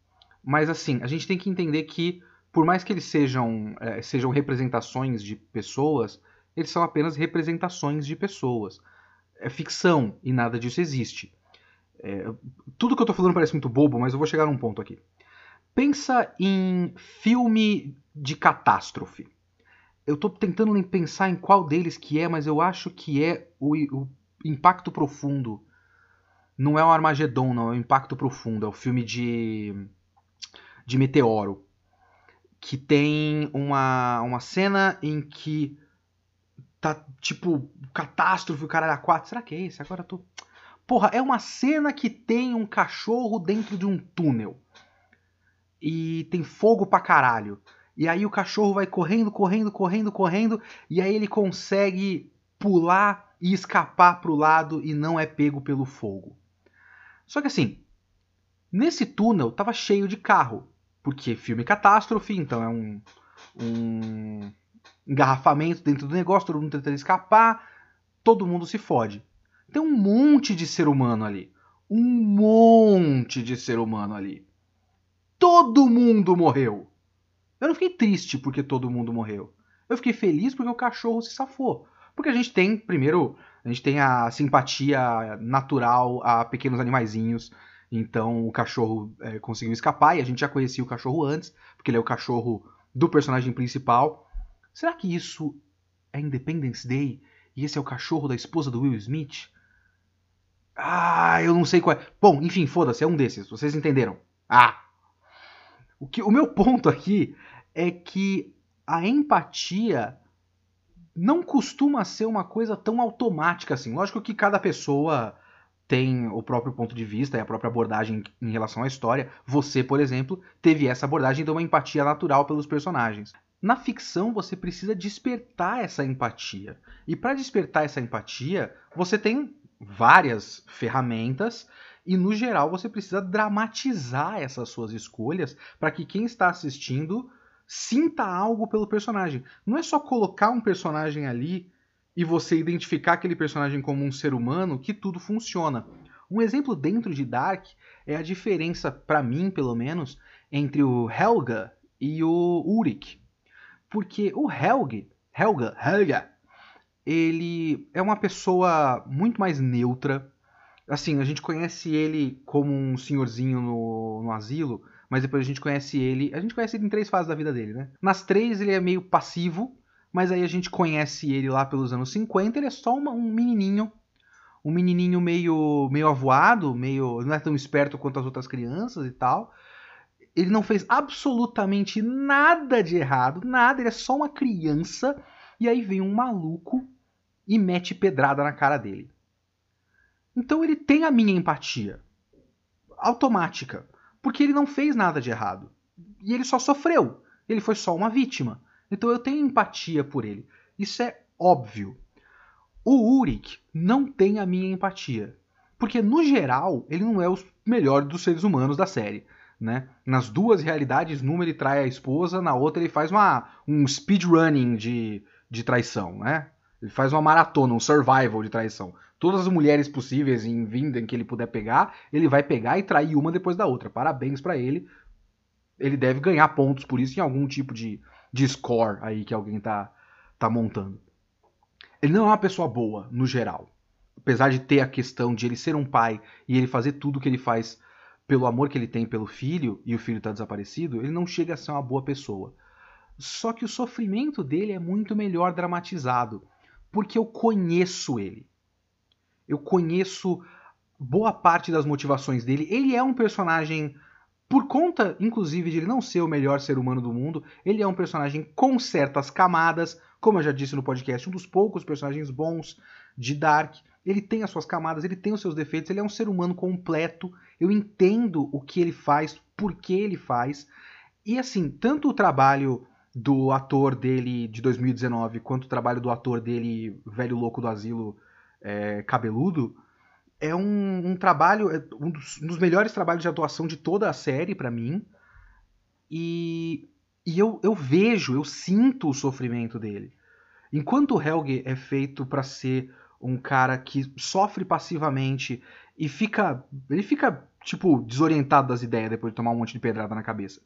mas 0.44 0.70
assim, 0.70 1.00
a 1.02 1.08
gente 1.08 1.28
tem 1.28 1.38
que 1.38 1.50
entender 1.50 1.84
que, 1.84 2.22
por 2.52 2.66
mais 2.66 2.84
que 2.84 2.94
eles 2.94 3.06
sejam, 3.06 3.76
é, 3.80 4.02
sejam 4.02 4.30
representações 4.32 5.24
de 5.24 5.36
pessoas, 5.36 6.22
eles 6.56 6.70
são 6.70 6.84
apenas 6.84 7.16
representações 7.16 8.06
de 8.06 8.16
pessoas. 8.16 8.80
É 9.40 9.50
ficção 9.50 10.18
e 10.22 10.32
nada 10.32 10.60
disso 10.60 10.82
existe. 10.82 11.34
É, 12.02 12.26
tudo 12.78 12.96
que 12.96 13.02
eu 13.02 13.06
tô 13.06 13.14
falando 13.14 13.34
parece 13.34 13.54
muito 13.54 13.70
bobo, 13.70 14.00
mas 14.00 14.14
eu 14.14 14.20
vou 14.20 14.28
chegar 14.28 14.46
num 14.46 14.58
ponto 14.58 14.82
aqui. 14.82 15.00
Pensa 15.74 16.34
em 16.40 16.94
filme 16.96 17.98
de 18.16 18.36
catástrofe. 18.36 19.28
Eu 20.10 20.18
tô 20.18 20.28
tentando 20.28 20.84
pensar 20.86 21.30
em 21.30 21.36
qual 21.36 21.68
deles 21.68 21.96
que 21.96 22.20
é, 22.20 22.28
mas 22.28 22.48
eu 22.48 22.62
acho 22.62 22.90
que 22.90 23.24
é 23.24 23.48
o, 23.60 23.76
o 23.76 24.10
Impacto 24.44 24.92
Profundo. 24.92 25.64
Não 26.58 26.80
é 26.80 26.84
o 26.84 26.90
Armagedon, 26.90 27.54
não, 27.54 27.68
é 27.68 27.72
o 27.74 27.80
Impacto 27.80 28.16
Profundo. 28.16 28.66
É 28.66 28.70
o 28.70 28.72
filme 28.72 29.04
de, 29.04 29.72
de 30.84 30.98
Meteoro. 30.98 31.64
Que 32.60 32.76
tem 32.76 33.52
uma, 33.54 34.22
uma 34.22 34.40
cena 34.40 34.98
em 35.04 35.22
que 35.22 35.78
tá 36.82 37.06
tipo 37.22 37.70
catástrofe, 37.94 38.66
o 38.66 38.68
cara 38.68 38.88
era 38.88 38.98
quatro. 38.98 39.30
Será 39.30 39.44
que 39.44 39.54
é 39.54 39.62
esse? 39.62 39.80
Agora 39.80 40.04
tô. 40.04 40.26
Porra, 40.88 41.12
é 41.14 41.22
uma 41.22 41.38
cena 41.38 41.94
que 41.94 42.10
tem 42.10 42.56
um 42.56 42.66
cachorro 42.66 43.38
dentro 43.38 43.78
de 43.78 43.86
um 43.86 44.00
túnel. 44.00 44.60
E 45.80 46.24
tem 46.32 46.44
fogo 46.44 46.88
pra 46.88 47.00
caralho. 47.00 47.62
E 48.00 48.08
aí 48.08 48.26
o 48.26 48.30
cachorro 48.30 48.74
vai 48.74 48.88
correndo, 48.88 49.30
correndo, 49.30 49.70
correndo, 49.70 50.10
correndo. 50.10 50.62
E 50.90 51.02
aí 51.02 51.14
ele 51.14 51.28
consegue 51.28 52.32
pular 52.58 53.36
e 53.42 53.52
escapar 53.54 54.22
pro 54.22 54.38
lado 54.38 54.82
e 54.82 54.94
não 54.94 55.20
é 55.20 55.26
pego 55.26 55.60
pelo 55.60 55.84
fogo. 55.84 56.34
Só 57.28 57.42
que 57.42 57.48
assim, 57.48 57.84
nesse 58.72 59.06
túnel 59.06 59.52
tava 59.52 59.74
cheio 59.74 60.08
de 60.08 60.16
carro. 60.16 60.72
Porque 61.04 61.36
filme 61.36 61.66
catástrofe, 61.66 62.38
então 62.38 62.64
é 62.64 62.70
um, 62.70 63.02
um 63.62 64.50
engarrafamento 65.06 65.84
dentro 65.84 66.08
do 66.08 66.16
negócio, 66.16 66.48
todo 66.48 66.62
mundo 66.62 66.72
tentando 66.72 66.96
escapar, 66.96 67.70
todo 68.24 68.48
mundo 68.48 68.66
se 68.66 68.78
fode. 68.78 69.22
Tem 69.74 69.82
um 69.82 69.92
monte 69.92 70.56
de 70.56 70.66
ser 70.66 70.88
humano 70.88 71.26
ali. 71.26 71.52
Um 71.90 72.02
monte 72.02 73.44
de 73.44 73.58
ser 73.58 73.78
humano 73.78 74.16
ali. 74.16 74.48
Todo 75.38 75.90
mundo 75.90 76.38
morreu. 76.38 76.89
Eu 77.60 77.68
não 77.68 77.76
fiquei 77.76 77.90
triste 77.90 78.38
porque 78.38 78.64
todo 78.64 78.90
mundo 78.90 79.14
morreu. 79.14 79.54
Eu 79.88 79.98
fiquei 79.98 80.14
feliz 80.14 80.54
porque 80.54 80.70
o 80.72 80.76
cachorro 80.76 81.22
se 81.22 81.34
safou. 81.34 81.88
Porque 82.16 82.30
a 82.30 82.34
gente 82.34 82.54
tem, 82.54 82.78
primeiro, 82.78 83.36
a 83.64 83.68
gente 83.68 83.82
tem 83.82 84.00
a 84.00 84.30
simpatia 84.32 85.38
natural 85.38 86.22
a 86.24 86.46
pequenos 86.46 86.80
animaizinhos. 86.80 87.52
Então 87.92 88.48
o 88.48 88.52
cachorro 88.52 89.14
é, 89.22 89.40
conseguiu 89.40 89.74
escapar 89.74 90.18
e 90.18 90.22
a 90.22 90.26
gente 90.26 90.40
já 90.40 90.48
conhecia 90.48 90.84
o 90.84 90.88
cachorro 90.88 91.24
antes, 91.24 91.54
porque 91.76 91.90
ele 91.90 91.98
é 91.98 92.00
o 92.00 92.04
cachorro 92.04 92.64
do 92.94 93.10
personagem 93.10 93.52
principal. 93.52 94.30
Será 94.74 94.94
que 94.94 95.14
isso 95.14 95.56
é 96.14 96.20
Independence 96.20 96.88
Day 96.88 97.22
e 97.56 97.66
esse 97.66 97.78
é 97.78 97.82
o 97.82 97.86
cachorro 97.86 98.28
da 98.28 98.36
esposa 98.36 98.70
do 98.70 98.82
Will 98.82 98.96
Smith? 98.96 99.50
Ah, 100.76 101.42
eu 101.44 101.54
não 101.54 101.66
sei 101.66 101.82
qual 101.82 101.98
é. 101.98 102.08
Bom, 102.22 102.42
enfim, 102.42 102.66
foda-se, 102.66 103.04
é 103.04 103.08
um 103.08 103.16
desses. 103.16 103.50
Vocês 103.50 103.76
entenderam? 103.76 104.18
Ah! 104.48 104.82
O, 106.00 106.08
que, 106.08 106.22
o 106.22 106.32
meu 106.32 106.48
ponto 106.48 106.88
aqui 106.88 107.36
é 107.80 107.90
que 107.90 108.54
a 108.86 109.08
empatia 109.08 110.18
não 111.16 111.42
costuma 111.42 112.04
ser 112.04 112.26
uma 112.26 112.44
coisa 112.44 112.76
tão 112.76 113.00
automática 113.00 113.74
assim. 113.74 113.94
Lógico 113.94 114.20
que 114.20 114.34
cada 114.34 114.60
pessoa 114.60 115.34
tem 115.88 116.28
o 116.28 116.44
próprio 116.44 116.74
ponto 116.74 116.94
de 116.94 117.06
vista 117.06 117.38
e 117.38 117.40
a 117.40 117.46
própria 117.46 117.70
abordagem 117.70 118.22
em 118.42 118.52
relação 118.52 118.84
à 118.84 118.88
história. 118.88 119.32
Você, 119.46 119.82
por 119.82 120.02
exemplo, 120.02 120.42
teve 120.62 120.88
essa 120.88 121.06
abordagem 121.06 121.46
de 121.46 121.52
uma 121.52 121.62
empatia 121.62 122.04
natural 122.04 122.44
pelos 122.44 122.66
personagens. 122.66 123.32
Na 123.62 123.78
ficção, 123.78 124.34
você 124.34 124.58
precisa 124.58 124.94
despertar 124.94 125.82
essa 125.82 126.04
empatia. 126.04 126.78
E 127.08 127.16
para 127.16 127.34
despertar 127.34 127.86
essa 127.86 128.02
empatia, 128.02 128.76
você 128.94 129.18
tem 129.18 129.56
várias 129.80 130.66
ferramentas 130.68 131.66
e 132.06 132.18
no 132.18 132.36
geral 132.36 132.70
você 132.70 132.90
precisa 132.90 133.22
dramatizar 133.22 134.42
essas 134.42 134.68
suas 134.68 134.92
escolhas 134.92 135.56
para 135.80 135.92
que 135.92 136.04
quem 136.04 136.26
está 136.26 136.50
assistindo 136.50 137.32
sinta 137.72 138.24
algo 138.24 138.68
pelo 138.68 138.88
personagem. 138.88 139.44
Não 139.64 139.78
é 139.78 139.84
só 139.84 140.00
colocar 140.00 140.50
um 140.50 140.60
personagem 140.60 141.28
ali 141.28 141.72
e 142.18 142.26
você 142.26 142.58
identificar 142.58 143.14
aquele 143.14 143.36
personagem 143.36 143.80
como 143.80 144.04
um 144.04 144.12
ser 144.12 144.34
humano 144.34 144.80
que 144.80 144.92
tudo 144.92 145.20
funciona. 145.20 145.86
Um 146.32 146.42
exemplo 146.42 146.76
dentro 146.76 147.14
de 147.14 147.24
Dark 147.24 147.68
é 148.08 148.16
a 148.16 148.24
diferença, 148.24 148.92
para 148.92 149.22
mim 149.22 149.52
pelo 149.52 149.76
menos, 149.76 150.18
entre 150.52 150.82
o 150.82 151.08
Helga 151.12 151.72
e 152.02 152.24
o 152.24 152.64
Ulrich. 152.66 153.22
Porque 153.88 154.32
o 154.36 154.52
Helge, 154.52 155.08
Helga, 155.32 155.78
Helga, 155.80 156.28
ele 157.06 157.88
é 157.94 158.02
uma 158.02 158.16
pessoa 158.16 159.04
muito 159.08 159.40
mais 159.40 159.60
neutra. 159.60 160.32
Assim, 160.88 161.20
a 161.20 161.24
gente 161.24 161.42
conhece 161.42 161.94
ele 161.94 162.42
como 162.48 162.72
um 162.74 162.98
senhorzinho 162.98 163.62
no, 163.62 164.24
no 164.24 164.32
asilo, 164.32 164.82
mas 165.10 165.24
depois 165.24 165.42
a 165.42 165.48
gente 165.48 165.60
conhece 165.60 166.00
ele. 166.00 166.32
A 166.34 166.40
gente 166.40 166.54
conhece 166.54 166.78
ele 166.78 166.86
em 166.86 166.90
três 166.90 167.10
fases 167.10 167.28
da 167.28 167.36
vida 167.36 167.52
dele, 167.52 167.74
né? 167.74 167.90
Nas 168.02 168.22
três 168.22 168.62
ele 168.62 168.72
é 168.72 168.80
meio 168.80 169.02
passivo, 169.02 169.76
mas 170.14 170.32
aí 170.32 170.44
a 170.44 170.48
gente 170.48 170.70
conhece 170.70 171.32
ele 171.32 171.50
lá 171.50 171.66
pelos 171.66 171.92
anos 171.92 172.12
50, 172.12 172.60
ele 172.60 172.68
é 172.68 172.72
só 172.72 172.96
uma, 172.96 173.12
um 173.12 173.22
menininho. 173.22 173.92
Um 174.64 174.72
menininho 174.72 175.20
meio, 175.20 175.90
meio 175.92 176.08
avoado, 176.10 176.76
meio. 176.76 177.22
não 177.22 177.34
é 177.34 177.40
tão 177.40 177.56
esperto 177.56 177.98
quanto 177.98 178.20
as 178.20 178.26
outras 178.26 178.46
crianças 178.46 179.06
e 179.06 179.12
tal. 179.12 179.54
Ele 180.36 180.50
não 180.50 180.62
fez 180.62 180.86
absolutamente 180.88 182.02
nada 182.02 182.84
de 182.84 182.98
errado, 182.98 183.42
nada, 183.46 183.82
ele 183.82 183.88
é 183.88 183.92
só 183.92 184.16
uma 184.16 184.30
criança. 184.30 185.22
E 185.60 185.68
aí 185.68 185.82
vem 185.82 186.02
um 186.02 186.14
maluco 186.14 186.88
e 187.48 187.58
mete 187.58 187.96
pedrada 187.96 188.44
na 188.44 188.54
cara 188.54 188.78
dele. 188.78 189.10
Então 190.36 190.64
ele 190.64 190.76
tem 190.76 191.04
a 191.04 191.12
minha 191.12 191.34
empatia. 191.34 192.00
Automática. 192.98 193.88
Porque 194.22 194.44
ele 194.44 194.54
não 194.54 194.68
fez 194.68 194.96
nada 194.96 195.22
de 195.22 195.30
errado. 195.30 195.70
E 196.22 196.34
ele 196.34 196.44
só 196.44 196.60
sofreu. 196.60 197.24
Ele 197.48 197.62
foi 197.62 197.76
só 197.76 197.96
uma 197.96 198.10
vítima. 198.10 198.62
Então 198.92 199.10
eu 199.10 199.20
tenho 199.20 199.46
empatia 199.46 200.04
por 200.04 200.26
ele. 200.26 200.48
Isso 200.78 201.02
é 201.02 201.20
óbvio. 201.38 201.98
O 202.84 203.20
Urik 203.20 203.60
não 203.74 204.06
tem 204.06 204.40
a 204.40 204.46
minha 204.46 204.72
empatia. 204.72 205.38
Porque, 205.78 206.02
no 206.02 206.24
geral, 206.24 206.86
ele 206.90 207.06
não 207.06 207.22
é 207.22 207.30
o 207.30 207.38
melhor 207.66 208.04
dos 208.04 208.24
seres 208.24 208.44
humanos 208.44 208.76
da 208.76 208.86
série. 208.86 209.26
Né? 209.60 209.88
Nas 210.06 210.30
duas 210.30 210.62
realidades, 210.62 211.22
numa 211.22 211.44
ele 211.44 211.54
trai 211.54 211.80
a 211.80 211.88
esposa, 211.88 212.42
na 212.42 212.54
outra 212.54 212.82
ele 212.82 212.90
faz 212.90 213.12
uma, 213.12 213.50
um 213.68 213.88
speedrunning 213.88 214.76
de, 214.76 215.24
de 215.50 215.64
traição. 215.64 216.20
Né? 216.20 216.48
Ele 216.82 216.92
faz 216.92 217.14
uma 217.14 217.22
maratona, 217.22 217.74
um 217.74 217.80
survival 217.80 218.44
de 218.44 218.50
traição. 218.50 218.94
Todas 219.20 219.42
as 219.42 219.48
mulheres 219.50 219.90
possíveis 219.90 220.46
em 220.46 220.64
vinda 220.64 221.00
em 221.00 221.06
que 221.06 221.16
ele 221.16 221.26
puder 221.26 221.48
pegar, 221.48 221.94
ele 222.12 222.28
vai 222.28 222.42
pegar 222.42 222.80
e 222.80 222.84
trair 222.84 223.16
uma 223.18 223.32
depois 223.32 223.58
da 223.58 223.66
outra. 223.66 223.90
Parabéns 223.90 224.40
para 224.40 224.58
ele. 224.58 224.88
Ele 225.78 225.98
deve 225.98 226.22
ganhar 226.22 226.48
pontos 226.50 226.86
por 226.86 227.00
isso 227.00 227.20
em 227.20 227.22
algum 227.22 227.46
tipo 227.46 227.74
de, 227.74 228.02
de 228.32 228.48
score 228.48 229.00
aí 229.02 229.26
que 229.26 229.34
alguém 229.34 229.60
tá, 229.60 229.92
tá 230.38 230.50
montando. 230.50 231.00
Ele 232.02 232.14
não 232.14 232.24
é 232.24 232.28
uma 232.28 232.38
pessoa 232.38 232.68
boa, 232.68 233.10
no 233.12 233.26
geral. 233.26 233.70
Apesar 234.18 234.50
de 234.50 234.60
ter 234.60 234.80
a 234.80 234.88
questão 234.88 235.36
de 235.36 235.46
ele 235.46 235.56
ser 235.58 235.76
um 235.76 235.86
pai 235.86 236.22
e 236.48 236.58
ele 236.58 236.68
fazer 236.68 236.94
tudo 236.94 237.18
o 237.18 237.22
que 237.22 237.28
ele 237.28 237.38
faz 237.38 237.78
pelo 238.26 238.46
amor 238.46 238.70
que 238.70 238.78
ele 238.78 238.88
tem 238.88 239.06
pelo 239.06 239.26
filho, 239.26 239.82
e 239.84 239.96
o 239.96 240.00
filho 240.00 240.20
está 240.20 240.32
desaparecido, 240.32 240.98
ele 240.98 241.10
não 241.10 241.26
chega 241.26 241.56
a 241.56 241.58
ser 241.58 241.72
uma 241.72 241.82
boa 241.82 242.04
pessoa. 242.04 242.54
Só 243.18 243.52
que 243.52 243.66
o 243.66 243.68
sofrimento 243.68 244.44
dele 244.44 244.72
é 244.72 244.80
muito 244.80 245.16
melhor 245.16 245.52
dramatizado, 245.52 246.48
porque 246.92 247.18
eu 247.18 247.26
conheço 247.26 248.20
ele. 248.20 248.49
Eu 249.50 249.58
conheço 249.58 250.42
boa 250.98 251.34
parte 251.34 251.72
das 251.72 251.86
motivações 251.86 252.46
dele. 252.46 252.68
Ele 252.70 252.96
é 252.96 253.04
um 253.04 253.14
personagem 253.14 253.96
por 254.50 254.68
conta, 254.68 255.16
inclusive, 255.20 255.70
de 255.70 255.78
ele 255.78 255.86
não 255.86 256.02
ser 256.02 256.22
o 256.22 256.28
melhor 256.28 256.60
ser 256.60 256.80
humano 256.80 257.00
do 257.00 257.14
mundo, 257.14 257.44
ele 257.64 257.84
é 257.84 257.88
um 257.88 257.94
personagem 257.94 258.50
com 258.56 258.80
certas 258.80 259.30
camadas, 259.30 260.02
como 260.20 260.40
eu 260.40 260.44
já 260.44 260.52
disse 260.52 260.76
no 260.76 260.82
podcast, 260.82 261.30
um 261.30 261.32
dos 261.32 261.46
poucos 261.46 261.84
personagens 261.84 262.32
bons 262.32 262.80
de 263.16 263.36
Dark. 263.36 263.76
Ele 264.04 264.22
tem 264.22 264.42
as 264.42 264.50
suas 264.50 264.66
camadas, 264.66 265.04
ele 265.04 265.16
tem 265.16 265.34
os 265.34 265.42
seus 265.42 265.54
defeitos, 265.54 265.92
ele 265.92 266.00
é 266.00 266.04
um 266.04 266.10
ser 266.10 266.28
humano 266.28 266.56
completo. 266.56 267.32
Eu 267.60 267.70
entendo 267.70 268.50
o 268.52 268.60
que 268.60 268.82
ele 268.82 268.92
faz, 268.92 269.40
por 269.56 269.76
que 269.76 269.94
ele 269.94 270.18
faz. 270.18 270.68
E 271.24 271.38
assim, 271.38 271.70
tanto 271.70 272.10
o 272.10 272.14
trabalho 272.14 272.88
do 273.14 273.52
ator 273.52 273.94
dele 273.94 274.48
de 274.48 274.62
2019 274.64 275.40
quanto 275.42 275.66
o 275.66 275.70
trabalho 275.70 276.02
do 276.02 276.10
ator 276.10 276.42
dele, 276.42 277.00
velho 277.06 277.38
louco 277.38 277.62
do 277.62 277.68
asilo, 277.68 278.18
é, 278.62 279.02
cabeludo, 279.04 279.76
é 280.40 280.56
um, 280.56 281.12
um 281.12 281.16
trabalho, 281.16 281.70
é 281.70 281.84
um 282.00 282.10
dos, 282.10 282.42
um 282.42 282.48
dos, 282.48 282.58
melhores 282.58 282.94
trabalhos 282.94 283.22
de 283.22 283.28
atuação 283.28 283.68
de 283.68 283.78
toda 283.78 284.10
a 284.10 284.14
série 284.14 284.56
para 284.56 284.72
mim. 284.72 285.06
E, 286.10 286.90
e 287.26 287.38
eu, 287.38 287.60
eu 287.64 287.76
vejo, 287.76 288.34
eu 288.34 288.44
sinto 288.44 289.10
o 289.10 289.14
sofrimento 289.14 289.78
dele. 289.78 290.14
Enquanto 290.72 291.16
o 291.16 291.22
Helge 291.22 291.64
é 291.66 291.76
feito 291.76 292.26
para 292.26 292.44
ser 292.44 292.94
um 293.20 293.38
cara 293.38 293.78
que 293.78 294.12
sofre 294.18 294.64
passivamente 294.64 295.62
e 295.98 296.08
fica. 296.08 296.64
Ele 296.90 297.04
fica, 297.04 297.44
tipo, 297.64 298.02
desorientado 298.02 298.70
das 298.70 298.82
ideias 298.82 299.10
depois 299.10 299.34
de 299.34 299.36
tomar 299.36 299.52
um 299.52 299.58
monte 299.58 299.74
de 299.74 299.80
pedrada 299.80 300.16
na 300.16 300.24
cabeça. 300.24 300.62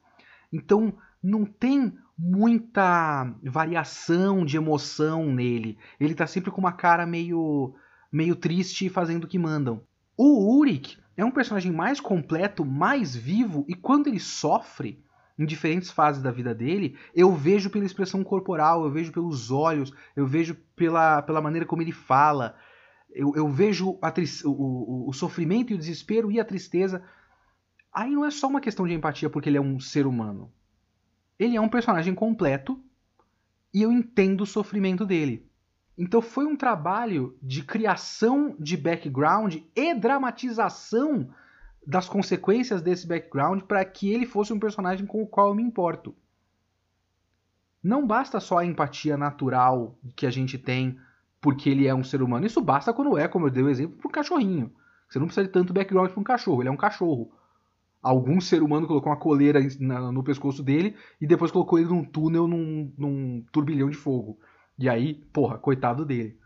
Então, 0.52 0.94
não 1.22 1.46
tem 1.46 1.98
muita 2.18 3.34
variação 3.44 4.46
de 4.46 4.58
emoção 4.58 5.26
nele. 5.26 5.80
Ele 6.00 6.14
tá 6.14 6.28
sempre 6.28 6.52
com 6.52 6.62
uma 6.62 6.74
cara 6.74 7.08
meio 7.08 7.74
meio 8.14 8.36
triste 8.36 8.88
fazendo 8.89 9.24
o 9.24 9.28
que 9.28 9.39
mandam. 9.39 9.82
O 10.16 10.55
Urik 10.59 10.97
é 11.18 11.26
um 11.26 11.32
personagem 11.32 11.72
mais 11.72 11.99
completo, 11.99 12.64
mais 12.64 13.16
vivo, 13.16 13.66
e 13.68 13.74
quando 13.74 14.07
ele 14.07 14.20
sofre 14.20 15.03
em 15.38 15.45
diferentes 15.45 15.89
fases 15.89 16.22
da 16.22 16.30
vida 16.30 16.53
dele, 16.53 16.95
eu 17.16 17.34
vejo 17.34 17.72
pela 17.72 17.86
expressão 17.86 18.24
corporal, 18.24 18.84
eu 18.84 18.91
vejo 18.91 19.11
pelos 19.11 19.49
olhos, 19.49 19.91
eu 20.16 20.28
vejo 20.28 20.55
pela, 20.76 21.24
pela 21.24 21.41
maneira 21.41 21.66
como 21.66 21.82
ele 21.82 21.91
fala, 21.91 22.55
eu, 23.09 23.34
eu 23.36 23.49
vejo 23.49 23.89
o, 23.89 24.49
o, 24.49 25.09
o 25.09 25.14
sofrimento 25.14 25.72
e 25.72 25.76
o 25.76 25.78
desespero 25.78 26.32
e 26.32 26.39
a 26.39 26.45
tristeza. 26.45 27.03
Aí 27.91 28.11
não 28.11 28.26
é 28.26 28.32
só 28.32 28.47
uma 28.47 28.61
questão 28.61 28.88
de 28.88 28.93
empatia 28.93 29.30
porque 29.30 29.49
ele 29.49 29.57
é 29.57 29.61
um 29.61 29.80
ser 29.80 30.05
humano. 30.05 30.51
Ele 31.38 31.55
é 31.55 31.61
um 31.61 31.70
personagem 31.70 32.14
completo 32.14 32.80
e 33.74 33.82
eu 33.82 33.91
entendo 33.91 34.41
o 34.41 34.47
sofrimento 34.47 35.03
dele. 35.05 35.47
Então 35.98 36.22
foi 36.22 36.46
um 36.46 36.56
trabalho 36.56 37.38
de 37.41 37.64
criação 37.64 38.56
de 38.60 38.76
background 38.76 39.58
e 39.76 39.94
dramatização 39.94 41.30
das 41.86 42.08
consequências 42.08 42.82
desse 42.82 43.06
background 43.06 43.62
para 43.64 43.84
que 43.86 44.12
ele 44.12 44.26
fosse 44.26 44.52
um 44.52 44.60
personagem 44.60 45.06
com 45.06 45.22
o 45.22 45.28
qual 45.28 45.50
eu 45.50 45.56
me 45.56 45.62
importo. 45.62 46.16
Não 47.84 48.08
basta 48.08 48.39
só 48.39 48.60
a 48.60 48.66
empatia 48.66 49.18
natural 49.18 49.98
que 50.16 50.26
a 50.26 50.32
gente 50.32 50.58
tem 50.58 50.98
porque 51.41 51.70
ele 51.70 51.86
é 51.86 51.94
um 51.94 52.04
ser 52.04 52.22
humano. 52.22 52.46
Isso 52.46 52.62
basta 52.62 52.94
quando 52.94 53.18
é, 53.18 53.28
como 53.28 53.48
eu 53.48 53.52
dei 53.52 53.62
o 53.62 53.70
exemplo, 53.70 53.98
para 53.98 54.08
um 54.08 54.12
cachorrinho. 54.12 54.72
Você 55.10 55.20
não 55.20 55.28
precisa 55.28 55.46
de 55.46 55.52
tanto 55.52 55.74
background 55.74 56.10
para 56.10 56.20
um 56.20 56.24
cachorro, 56.24 56.62
ele 56.62 56.70
é 56.70 56.72
um 56.72 56.78
cachorro. 56.78 57.32
Algum 58.02 58.39
ser 58.41 58.64
humano 58.64 58.88
colocou 58.88 59.12
uma 59.12 59.20
coleira 59.20 59.60
no 59.80 60.24
pescoço 60.24 60.64
dele 60.64 60.96
e 61.22 61.28
depois 61.28 61.52
colocou 61.52 61.78
ele 61.78 61.89
num 61.89 62.04
túnel 62.04 62.48
num, 62.48 62.91
num 62.98 63.46
turbilhão 63.52 63.89
de 63.89 63.96
fogo. 63.96 64.39
E 64.78 64.89
aí, 64.89 65.15
porra, 65.32 65.57
coitado 65.57 66.05
dele. 66.05 66.38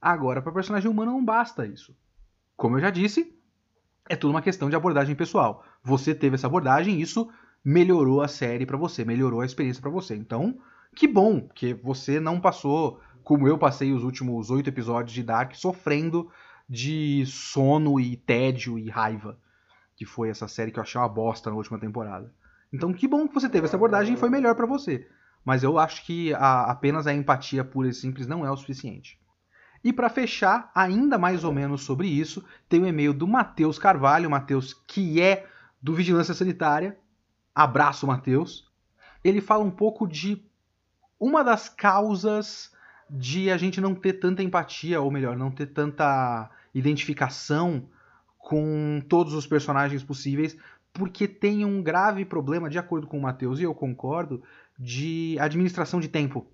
Agora, 0.00 0.40
para 0.40 0.52
personagem 0.52 0.90
humano 0.90 1.12
não 1.12 1.24
basta 1.24 1.66
isso. 1.66 1.96
Como 2.56 2.76
eu 2.76 2.80
já 2.80 2.90
disse, 2.90 3.34
é 4.08 4.16
tudo 4.16 4.30
uma 4.30 4.42
questão 4.42 4.68
de 4.68 4.76
abordagem 4.76 5.14
pessoal. 5.14 5.64
Você 5.82 6.14
teve 6.14 6.34
essa 6.34 6.46
abordagem 6.46 7.00
isso 7.00 7.30
melhorou 7.64 8.22
a 8.22 8.28
série 8.28 8.64
para 8.64 8.76
você, 8.76 9.04
melhorou 9.04 9.42
a 9.42 9.46
experiência 9.46 9.82
para 9.82 9.90
você. 9.90 10.16
Então, 10.16 10.58
que 10.94 11.06
bom 11.06 11.46
que 11.54 11.74
você 11.74 12.18
não 12.18 12.40
passou 12.40 13.00
como 13.22 13.46
eu 13.46 13.58
passei 13.58 13.92
os 13.92 14.02
últimos 14.02 14.50
oito 14.50 14.68
episódios 14.68 15.12
de 15.12 15.22
Dark 15.22 15.54
sofrendo 15.54 16.30
de 16.68 17.24
sono 17.26 18.00
e 18.00 18.16
tédio 18.16 18.78
e 18.78 18.88
raiva, 18.88 19.38
que 19.94 20.06
foi 20.06 20.30
essa 20.30 20.48
série 20.48 20.70
que 20.70 20.78
eu 20.78 20.82
achei 20.82 21.00
uma 21.00 21.08
bosta 21.08 21.50
na 21.50 21.56
última 21.56 21.78
temporada. 21.78 22.32
Então, 22.72 22.92
que 22.92 23.06
bom 23.06 23.28
que 23.28 23.34
você 23.34 23.48
teve 23.48 23.66
essa 23.66 23.76
abordagem 23.76 24.14
e 24.14 24.16
foi 24.16 24.30
melhor 24.30 24.54
para 24.54 24.66
você 24.66 25.06
mas 25.44 25.62
eu 25.62 25.78
acho 25.78 26.04
que 26.04 26.32
a, 26.34 26.64
apenas 26.64 27.06
a 27.06 27.14
empatia 27.14 27.64
pura 27.64 27.88
e 27.88 27.94
simples 27.94 28.26
não 28.26 28.44
é 28.44 28.50
o 28.50 28.56
suficiente. 28.56 29.18
E 29.82 29.92
para 29.92 30.10
fechar, 30.10 30.70
ainda 30.74 31.16
mais 31.16 31.42
ou 31.42 31.52
menos 31.52 31.82
sobre 31.82 32.06
isso, 32.06 32.44
tem 32.68 32.80
o 32.80 32.84
um 32.84 32.86
e-mail 32.86 33.14
do 33.14 33.26
Matheus 33.26 33.78
Carvalho, 33.78 34.30
Matheus 34.30 34.74
que 34.86 35.20
é 35.20 35.46
do 35.80 35.94
Vigilância 35.94 36.34
Sanitária. 36.34 36.98
Abraço, 37.54 38.06
Matheus. 38.06 38.70
Ele 39.24 39.40
fala 39.40 39.64
um 39.64 39.70
pouco 39.70 40.06
de 40.06 40.44
uma 41.18 41.42
das 41.42 41.68
causas 41.68 42.72
de 43.08 43.50
a 43.50 43.56
gente 43.56 43.80
não 43.80 43.94
ter 43.94 44.14
tanta 44.14 44.42
empatia, 44.42 45.00
ou 45.00 45.10
melhor, 45.10 45.36
não 45.36 45.50
ter 45.50 45.66
tanta 45.66 46.50
identificação 46.74 47.88
com 48.38 49.02
todos 49.08 49.34
os 49.34 49.46
personagens 49.46 50.02
possíveis, 50.02 50.56
porque 50.92 51.26
tem 51.26 51.64
um 51.64 51.82
grave 51.82 52.24
problema, 52.24 52.70
de 52.70 52.78
acordo 52.78 53.06
com 53.06 53.18
o 53.18 53.22
Matheus, 53.22 53.58
e 53.58 53.64
eu 53.64 53.74
concordo, 53.74 54.42
de 54.80 55.36
administração 55.38 56.00
de 56.00 56.08
tempo, 56.08 56.46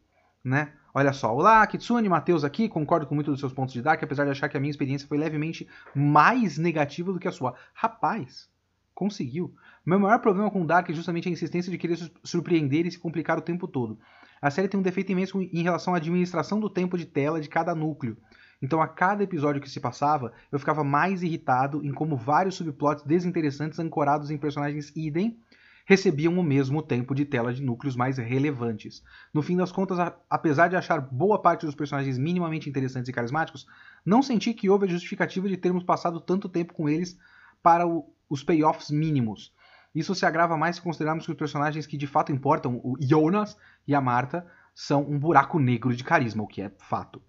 né? 0.44 0.72
Olha 0.92 1.12
só, 1.12 1.32
olá, 1.32 1.64
Kitsune, 1.66 2.08
Matheus 2.08 2.42
aqui, 2.42 2.68
concordo 2.68 3.06
com 3.06 3.14
muito 3.14 3.30
dos 3.30 3.38
seus 3.38 3.52
pontos 3.52 3.72
de 3.72 3.80
Dark, 3.80 4.02
apesar 4.02 4.24
de 4.24 4.30
achar 4.30 4.48
que 4.48 4.56
a 4.56 4.60
minha 4.60 4.70
experiência 4.70 5.06
foi 5.06 5.16
levemente 5.16 5.68
mais 5.94 6.58
negativa 6.58 7.12
do 7.12 7.20
que 7.20 7.28
a 7.28 7.32
sua. 7.32 7.54
Rapaz, 7.72 8.48
conseguiu. 8.92 9.54
Meu 9.84 10.00
maior 10.00 10.18
problema 10.18 10.50
com 10.50 10.66
Dark 10.66 10.90
é 10.90 10.92
justamente 10.92 11.28
a 11.28 11.30
insistência 11.30 11.70
de 11.70 11.78
querer 11.78 11.98
surpreender 12.24 12.84
e 12.86 12.90
se 12.90 12.98
complicar 12.98 13.38
o 13.38 13.42
tempo 13.42 13.68
todo. 13.68 13.98
A 14.42 14.50
série 14.50 14.68
tem 14.68 14.80
um 14.80 14.82
defeito 14.82 15.12
imenso 15.12 15.40
em 15.40 15.62
relação 15.62 15.94
à 15.94 15.98
administração 15.98 16.58
do 16.58 16.68
tempo 16.68 16.98
de 16.98 17.06
tela 17.06 17.40
de 17.40 17.48
cada 17.48 17.74
núcleo. 17.74 18.16
Então, 18.60 18.80
a 18.80 18.88
cada 18.88 19.22
episódio 19.22 19.60
que 19.60 19.70
se 19.70 19.78
passava, 19.78 20.32
eu 20.50 20.58
ficava 20.58 20.82
mais 20.82 21.22
irritado 21.22 21.84
em 21.84 21.92
como 21.92 22.16
vários 22.16 22.56
subplots 22.56 23.04
desinteressantes 23.04 23.78
ancorados 23.78 24.30
em 24.30 24.38
personagens 24.38 24.90
idem 24.96 25.38
recebiam 25.86 26.36
o 26.36 26.42
mesmo 26.42 26.82
tempo 26.82 27.14
de 27.14 27.24
tela 27.24 27.54
de 27.54 27.62
núcleos 27.62 27.94
mais 27.94 28.18
relevantes. 28.18 29.04
No 29.32 29.40
fim 29.40 29.56
das 29.56 29.70
contas, 29.70 29.98
apesar 30.28 30.66
de 30.66 30.74
achar 30.74 31.00
boa 31.00 31.40
parte 31.40 31.64
dos 31.64 31.76
personagens 31.76 32.18
minimamente 32.18 32.68
interessantes 32.68 33.08
e 33.08 33.12
carismáticos, 33.12 33.66
não 34.04 34.20
senti 34.20 34.52
que 34.52 34.68
houve 34.68 34.86
a 34.86 34.90
justificativa 34.90 35.48
de 35.48 35.56
termos 35.56 35.84
passado 35.84 36.20
tanto 36.20 36.48
tempo 36.48 36.74
com 36.74 36.88
eles 36.88 37.16
para 37.62 37.86
o, 37.86 38.12
os 38.28 38.42
payoffs 38.42 38.90
mínimos. 38.90 39.54
Isso 39.94 40.12
se 40.12 40.26
agrava 40.26 40.56
mais 40.56 40.76
se 40.76 40.82
considerarmos 40.82 41.24
que 41.24 41.30
os 41.30 41.38
personagens 41.38 41.86
que 41.86 41.96
de 41.96 42.06
fato 42.06 42.32
importam, 42.32 42.80
o 42.82 42.96
Jonas 43.00 43.56
e 43.86 43.94
a 43.94 44.00
Marta, 44.00 44.44
são 44.74 45.08
um 45.08 45.18
buraco 45.18 45.58
negro 45.60 45.94
de 45.94 46.02
carisma, 46.02 46.42
o 46.42 46.48
que 46.48 46.62
é 46.62 46.70
fato. 46.80 47.22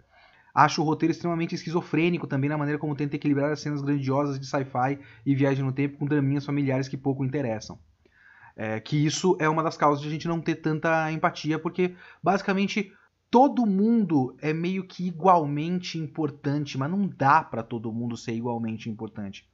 Acho 0.52 0.82
o 0.82 0.84
roteiro 0.84 1.12
extremamente 1.12 1.54
esquizofrênico 1.54 2.26
também 2.26 2.50
na 2.50 2.58
maneira 2.58 2.80
como 2.80 2.96
tenta 2.96 3.14
equilibrar 3.14 3.52
as 3.52 3.60
cenas 3.60 3.80
grandiosas 3.80 4.40
de 4.40 4.46
sci-fi 4.46 4.98
e 5.24 5.34
viagem 5.34 5.64
no 5.64 5.72
tempo 5.72 5.96
com 5.96 6.06
draminhas 6.06 6.44
familiares 6.44 6.88
que 6.88 6.96
pouco 6.96 7.24
interessam. 7.24 7.78
É, 8.60 8.80
que 8.80 8.96
isso 8.96 9.36
é 9.38 9.48
uma 9.48 9.62
das 9.62 9.76
causas 9.76 10.02
de 10.02 10.08
a 10.08 10.10
gente 10.10 10.26
não 10.26 10.40
ter 10.40 10.56
tanta 10.56 11.12
empatia, 11.12 11.60
porque 11.60 11.94
basicamente 12.20 12.92
todo 13.30 13.64
mundo 13.64 14.36
é 14.40 14.52
meio 14.52 14.84
que 14.84 15.06
igualmente 15.06 15.96
importante, 15.96 16.76
mas 16.76 16.90
não 16.90 17.06
dá 17.06 17.40
para 17.42 17.62
todo 17.62 17.92
mundo 17.92 18.16
ser 18.16 18.32
igualmente 18.32 18.90
importante. 18.90 19.48